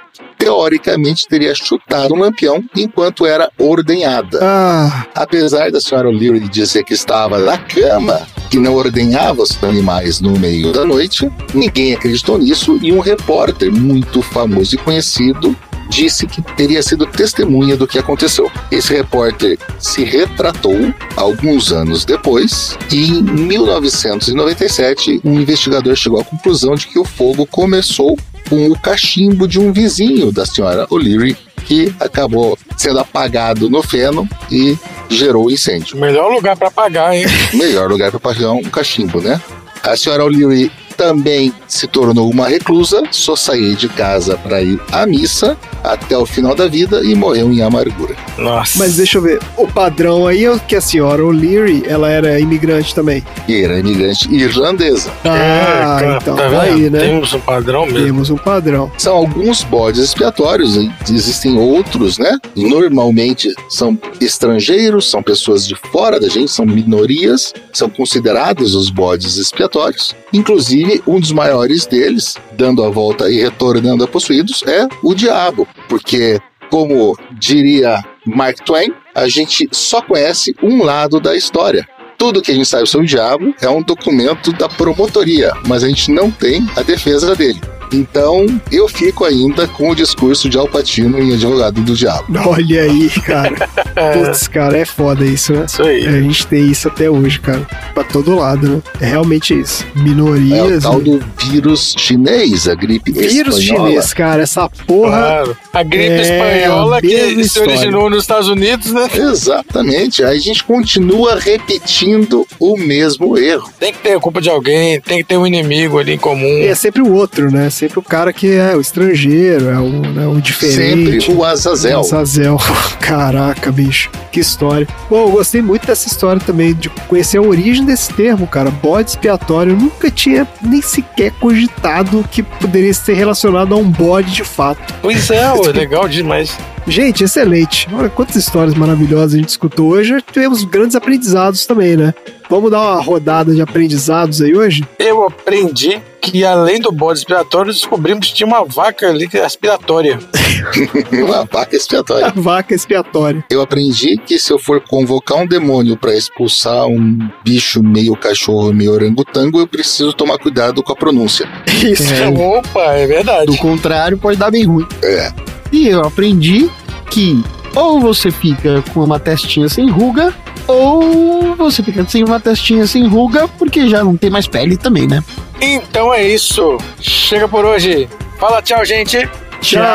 Teoricamente 0.42 1.28
teria 1.28 1.54
chutado 1.54 2.16
um 2.16 2.20
lampião 2.20 2.64
enquanto 2.76 3.28
era 3.28 3.52
ordenhada. 3.60 4.40
Ah, 4.42 5.06
Apesar 5.14 5.70
da 5.72 5.80
senhora 5.80 6.10
O'Leary 6.10 6.40
dizer 6.50 6.84
que 6.84 6.96
estava 6.96 7.38
na 7.38 7.60
cama, 7.60 8.26
que 8.50 8.58
não 8.58 8.74
ordenhava 8.74 9.44
os 9.44 9.64
animais 9.64 10.20
no 10.20 10.32
meio 10.40 10.74
da 10.74 10.84
noite, 10.84 11.32
ninguém 11.54 11.94
acreditou 11.94 12.40
nisso 12.40 12.80
e 12.82 12.92
um 12.92 13.00
repórter 13.00 13.72
muito 13.72 14.24
famoso 14.24 14.74
e 14.74 14.78
conhecido 14.80 15.56
disse 15.92 16.26
que 16.26 16.42
teria 16.42 16.82
sido 16.82 17.06
testemunha 17.06 17.76
do 17.76 17.86
que 17.86 18.00
aconteceu. 18.00 18.50
Esse 18.72 18.94
repórter 18.94 19.60
se 19.78 20.04
retratou 20.04 20.94
alguns 21.16 21.72
anos 21.72 22.06
depois 22.06 22.78
e 22.92 23.10
em 23.10 23.22
1997 23.22 25.22
um 25.24 25.40
investigador 25.40 25.96
chegou 25.96 26.22
à 26.22 26.24
conclusão 26.24 26.76
de 26.76 26.88
que 26.88 26.98
o 26.98 27.04
fogo 27.04 27.46
começou 27.46 28.18
com 28.50 28.68
o 28.68 28.80
cachimbo 28.80 29.48
de 29.48 29.60
um 29.60 29.72
vizinho 29.72 30.32
da 30.32 30.46
senhora 30.46 30.88
O'Leary 30.90 31.38
que 31.66 31.94
acabou 32.00 32.58
sendo 32.76 33.00
apagado 33.00 33.70
no 33.70 33.84
feno 33.84 34.28
e 34.50 34.78
gerou 35.10 35.46
o 35.46 35.52
incêndio. 35.52 35.98
Melhor 35.98 36.32
lugar 36.32 36.56
pra 36.56 36.72
pagar, 36.72 37.16
hein? 37.16 37.26
Melhor 37.54 37.90
lugar 37.90 38.10
para 38.10 38.20
pagar 38.20 38.52
um 38.52 38.64
cachimbo, 38.64 39.22
né? 39.22 39.40
A 39.84 39.96
senhora 39.96 40.24
O'Leary 40.24 40.72
também 41.02 41.52
se 41.68 41.88
tornou 41.88 42.30
uma 42.30 42.48
reclusa, 42.48 43.02
só 43.10 43.36
saía 43.36 43.76
de 43.76 43.90
casa 43.90 44.38
para 44.38 44.62
ir 44.62 44.80
à 44.92 45.04
missa 45.08 45.58
até 45.84 46.16
o 46.16 46.28
final 46.28 46.54
da 46.54 46.68
vida 46.68 47.04
e 47.04 47.16
morreu 47.16 47.52
em 47.52 47.60
amargura. 47.64 48.16
Nossa. 48.38 48.78
Mas 48.78 48.98
deixa 48.98 49.18
eu 49.18 49.22
ver, 49.24 49.40
o 49.58 49.68
padrão 49.68 50.28
aí 50.28 50.46
é 50.46 50.60
que 50.60 50.76
a 50.76 50.82
senhora 50.82 51.26
O'Leary, 51.26 51.84
ela 51.88 52.08
era 52.08 52.40
imigrante 52.40 52.94
também. 52.94 53.24
E 53.48 53.64
era 53.64 53.80
imigrante 53.80 54.32
irlandesa. 54.32 55.12
Ah, 55.24 55.98
cara, 56.00 56.18
então 56.22 56.36
tá 56.36 56.44
tá 56.44 56.50
vendo? 56.50 56.62
aí, 56.62 56.90
né? 56.92 57.00
Temos 57.00 57.34
um 57.34 57.40
padrão 57.40 57.86
mesmo. 57.88 58.06
Temos 58.06 58.30
um 58.30 58.38
padrão. 58.38 58.92
São 58.96 59.16
alguns 59.16 59.64
bodes 59.64 60.02
expiatórios, 60.02 60.78
existem 61.10 61.58
outros, 61.58 62.20
né? 62.20 62.38
Normalmente 62.56 63.52
são 63.70 63.98
estrangeiros, 64.20 65.10
são 65.10 65.24
pessoas 65.24 65.68
de 65.68 65.74
fora 65.92 66.20
da 66.20 66.30
gente, 66.30 66.52
são 66.52 66.64
minorias, 66.64 67.54
são 67.74 67.90
considerados 67.90 68.76
os 68.76 68.92
bodes 68.92 69.38
expiatórios. 69.38 70.16
Inclusive, 70.32 70.91
um 71.06 71.20
dos 71.20 71.32
maiores 71.32 71.86
deles, 71.86 72.36
dando 72.54 72.84
a 72.84 72.90
volta 72.90 73.30
e 73.30 73.40
retornando 73.40 74.04
a 74.04 74.08
possuídos, 74.08 74.64
é 74.66 74.88
o 75.04 75.14
diabo, 75.14 75.68
porque, 75.88 76.40
como 76.70 77.18
diria 77.32 78.04
Mark 78.26 78.60
Twain, 78.66 78.94
a 79.14 79.28
gente 79.28 79.68
só 79.72 80.02
conhece 80.02 80.56
um 80.62 80.84
lado 80.84 81.20
da 81.20 81.36
história. 81.36 81.88
Tudo 82.18 82.42
que 82.42 82.52
a 82.52 82.56
gente 82.56 82.68
sabe 82.68 82.88
sobre 82.88 83.06
o 83.06 83.10
diabo 83.10 83.54
é 83.62 83.70
um 83.70 83.82
documento 83.82 84.52
da 84.54 84.70
promotoria, 84.70 85.54
mas 85.68 85.84
a 85.84 85.88
gente 85.88 86.12
não 86.12 86.30
tem 86.30 86.68
a 86.76 86.82
defesa 86.82 87.36
dele. 87.36 87.60
Então, 87.92 88.46
eu 88.72 88.88
fico 88.88 89.26
ainda 89.26 89.68
com 89.68 89.90
o 89.90 89.96
discurso 89.96 90.50
de 90.50 90.58
Alpatino 90.58 91.20
em 91.20 91.34
Advogado 91.34 91.82
do 91.82 91.96
Diabo. 91.96 92.26
Olha 92.48 92.84
aí, 92.84 93.10
cara. 93.26 93.52
Putz, 94.14 94.48
cara, 94.48 94.78
é 94.78 94.86
foda 94.86 95.26
isso, 95.26 95.54
né? 95.54 95.66
Isso 95.68 95.84
aí. 95.84 96.08
A 96.08 96.22
gente 96.22 96.48
tem 96.48 96.70
isso 96.72 96.88
até 96.88 97.10
hoje, 97.10 97.40
cara. 97.40 97.62
Pra 97.94 98.04
todo 98.04 98.36
lado, 98.36 98.68
né? 98.68 98.82
É 99.02 99.06
realmente 99.08 99.54
isso. 99.60 99.86
É 99.96 100.00
o 100.00 100.04
Minorias. 100.04 100.84
tal 100.84 100.98
né? 101.00 101.04
do 101.04 101.24
vírus 101.38 101.94
chinês, 101.98 102.68
a 102.68 102.76
gripe 102.76 103.12
Vírus 103.12 103.58
espanhola. 103.58 103.90
chinês, 103.90 104.14
cara. 104.14 104.42
Essa 104.44 104.70
porra. 104.70 105.18
Claro. 105.18 105.58
A 105.74 105.84
gripe 105.84 106.06
É, 106.10 106.22
espanhola 106.22 106.98
a 106.98 107.02
que 107.02 107.44
se 107.48 107.60
originou 107.60 108.10
nos 108.10 108.24
Estados 108.24 108.48
Unidos, 108.48 108.92
né? 108.94 109.10
Exatamente. 109.14 110.24
Aí 110.24 110.38
a 110.38 110.42
gente 110.42 110.64
continua 110.64 111.36
repetindo 111.40 112.48
o 112.60 112.78
mesmo 112.78 113.38
erro. 113.38 113.70
Tem 113.80 113.92
que 113.92 114.00
ter 114.00 114.14
a 114.14 114.20
culpa 114.20 114.42
de 114.42 114.50
alguém, 114.50 115.00
tem 115.02 115.18
que 115.20 115.24
ter 115.26 115.38
um 115.38 115.46
inimigo 115.46 116.00
ali 116.00 116.14
em 116.14 116.18
comum. 116.18 116.58
É 116.62 116.74
sempre 116.76 117.02
o 117.02 117.12
outro, 117.14 117.52
né? 117.52 117.70
Sempre 117.82 117.98
o 117.98 118.04
cara 118.04 118.32
que 118.32 118.48
é 118.54 118.76
o 118.76 118.80
estrangeiro, 118.80 119.68
é 119.68 119.80
o, 119.80 119.90
né, 119.90 120.28
o 120.28 120.40
diferente. 120.40 121.20
Sempre 121.20 121.34
o 121.34 121.44
Azazel. 121.44 121.98
O 121.98 122.02
Azazel. 122.02 122.58
Caraca, 123.02 123.72
bicho. 123.72 124.12
Que 124.32 124.40
história. 124.40 124.88
Bom, 125.10 125.24
eu 125.26 125.32
gostei 125.32 125.64
muito 125.64 125.88
dessa 125.88 126.08
história 126.08 126.40
também, 126.40 126.76
de 126.76 126.90
conhecer 127.08 127.40
a 127.40 127.42
origem 127.42 127.84
desse 127.84 128.14
termo, 128.14 128.46
cara. 128.46 128.70
Bode 128.70 129.10
expiatório. 129.10 129.72
Eu 129.74 129.78
nunca 129.78 130.12
tinha 130.12 130.48
nem 130.62 130.80
sequer 130.80 131.32
cogitado 131.40 132.24
que 132.30 132.44
poderia 132.44 132.94
ser 132.94 133.14
relacionado 133.14 133.74
a 133.74 133.78
um 133.78 133.90
bode 133.90 134.30
de 134.30 134.44
fato. 134.44 134.94
Pois 135.02 135.32
é, 135.32 135.52
ué, 135.52 135.72
legal 135.74 136.08
demais. 136.08 136.56
Gente, 136.86 137.24
excelente. 137.24 137.88
Olha 137.92 138.10
quantas 138.10 138.36
histórias 138.36 138.76
maravilhosas 138.76 139.34
a 139.34 139.38
gente 139.38 139.50
escutou 139.50 139.90
hoje. 139.90 140.24
Tivemos 140.32 140.64
grandes 140.66 140.96
aprendizados 140.96 141.66
também, 141.66 141.98
né? 141.98 142.14
Vamos 142.48 142.70
dar 142.70 142.80
uma 142.80 143.02
rodada 143.02 143.56
de 143.56 143.62
aprendizados 143.62 144.40
aí 144.40 144.56
hoje? 144.56 144.84
Eu 145.00 145.26
aprendi 145.26 146.00
que 146.22 146.46
além 146.46 146.80
do 146.80 146.92
bode 146.92 147.20
expiatório, 147.20 147.74
descobrimos 147.74 148.28
que 148.28 148.36
tinha 148.36 148.48
uma 148.48 148.64
vaca 148.64 149.10
ali 149.10 149.28
que 149.28 149.38
é 149.38 149.44
aspiratória. 149.44 150.20
Uma 151.12 151.46
vaca 151.46 151.76
expiatória. 151.76 152.28
A 152.28 152.32
vaca 152.32 152.76
expiatória. 152.76 153.44
Eu 153.50 153.62
aprendi 153.62 154.18
que 154.18 154.38
se 154.38 154.52
eu 154.52 154.60
for 154.60 154.80
convocar 154.82 155.38
um 155.40 155.48
demônio 155.48 155.98
para 155.98 156.16
expulsar 156.16 156.86
um 156.86 157.18
bicho 157.44 157.82
meio 157.82 158.16
cachorro, 158.16 158.72
meio 158.72 158.92
orangotango, 158.92 159.60
eu 159.60 159.68
preciso 159.68 160.14
tomar 160.14 160.38
cuidado 160.38 160.84
com 160.84 160.94
a 160.94 160.96
pronúncia. 160.96 161.48
Isso. 161.84 162.14
É. 162.14 162.28
Opa, 162.28 162.94
é 162.94 163.08
verdade. 163.08 163.46
Do 163.46 163.58
contrário, 163.58 164.18
pode 164.18 164.38
dar 164.38 164.52
bem 164.52 164.64
ruim. 164.64 164.86
É. 165.04 165.32
E 165.72 165.88
eu 165.88 166.02
aprendi 166.02 166.70
que 167.10 167.44
ou 167.76 168.00
você 168.00 168.30
fica 168.30 168.84
com 168.94 169.04
uma 169.04 169.20
testinha 169.20 169.70
sem 169.70 169.90
ruga, 169.90 170.34
ou 170.68 171.56
você 171.56 171.84
fica 171.84 172.06
sem 172.08 172.24
uma 172.24 172.40
testinha 172.40 172.86
sem 172.88 173.08
ruga, 173.08 173.48
porque 173.48 173.88
já 173.88 174.04
não 174.04 174.16
tem 174.18 174.30
mais 174.30 174.48
pele 174.48 174.78
também, 174.78 175.08
né? 175.08 175.24
Então 175.60 176.14
é 176.14 176.24
isso. 176.24 176.78
Chega 177.00 177.48
por 177.48 177.66
hoje. 177.66 178.10
Fala 178.40 178.62
tchau, 178.62 178.84
gente. 178.84 179.30
Tchau, 179.62 179.86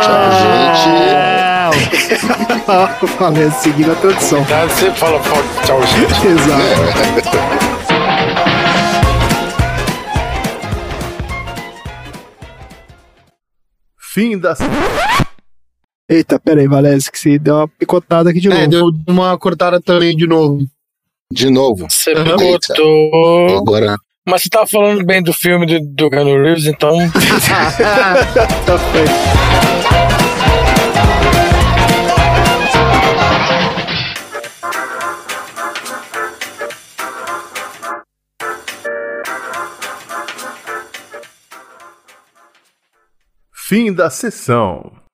gente. 0.41 1.87
Valeu, 3.19 3.51
seguindo 3.51 3.93
a 3.93 3.95
tradição. 3.97 4.45
Cuidado, 4.45 4.71
você 4.71 4.91
fala 4.93 5.21
fala 5.21 5.45
tchau, 5.65 5.81
gente. 5.87 6.27
Exato. 6.27 7.67
Fim 13.99 14.39
da. 14.39 14.57
Eita, 16.09 16.39
pera 16.39 16.61
aí, 16.61 16.69
Valézio, 16.69 17.11
que 17.11 17.19
você 17.19 17.37
deu 17.37 17.57
uma 17.57 17.67
picotada 17.67 18.31
aqui 18.31 18.39
de 18.39 18.49
novo. 18.49 18.61
É, 18.61 18.69
deu 18.69 18.93
uma 19.09 19.37
cortada 19.37 19.81
também 19.81 20.17
de 20.17 20.25
novo. 20.25 20.65
De 21.33 21.51
novo. 21.51 21.89
Você 21.91 22.15
picotou. 22.15 23.59
Agora, 23.59 23.97
Mas 24.25 24.43
você 24.43 24.49
tava 24.49 24.69
falando 24.69 25.05
bem 25.05 25.21
do 25.21 25.33
filme 25.33 25.67
do, 25.67 25.81
do 25.81 26.09
Keanu 26.09 26.41
Reeves, 26.41 26.67
então. 26.67 26.97
tá 28.65 28.79
feio. 28.79 29.09
Fim 43.53 43.93
da 43.93 44.09
sessão. 44.09 45.06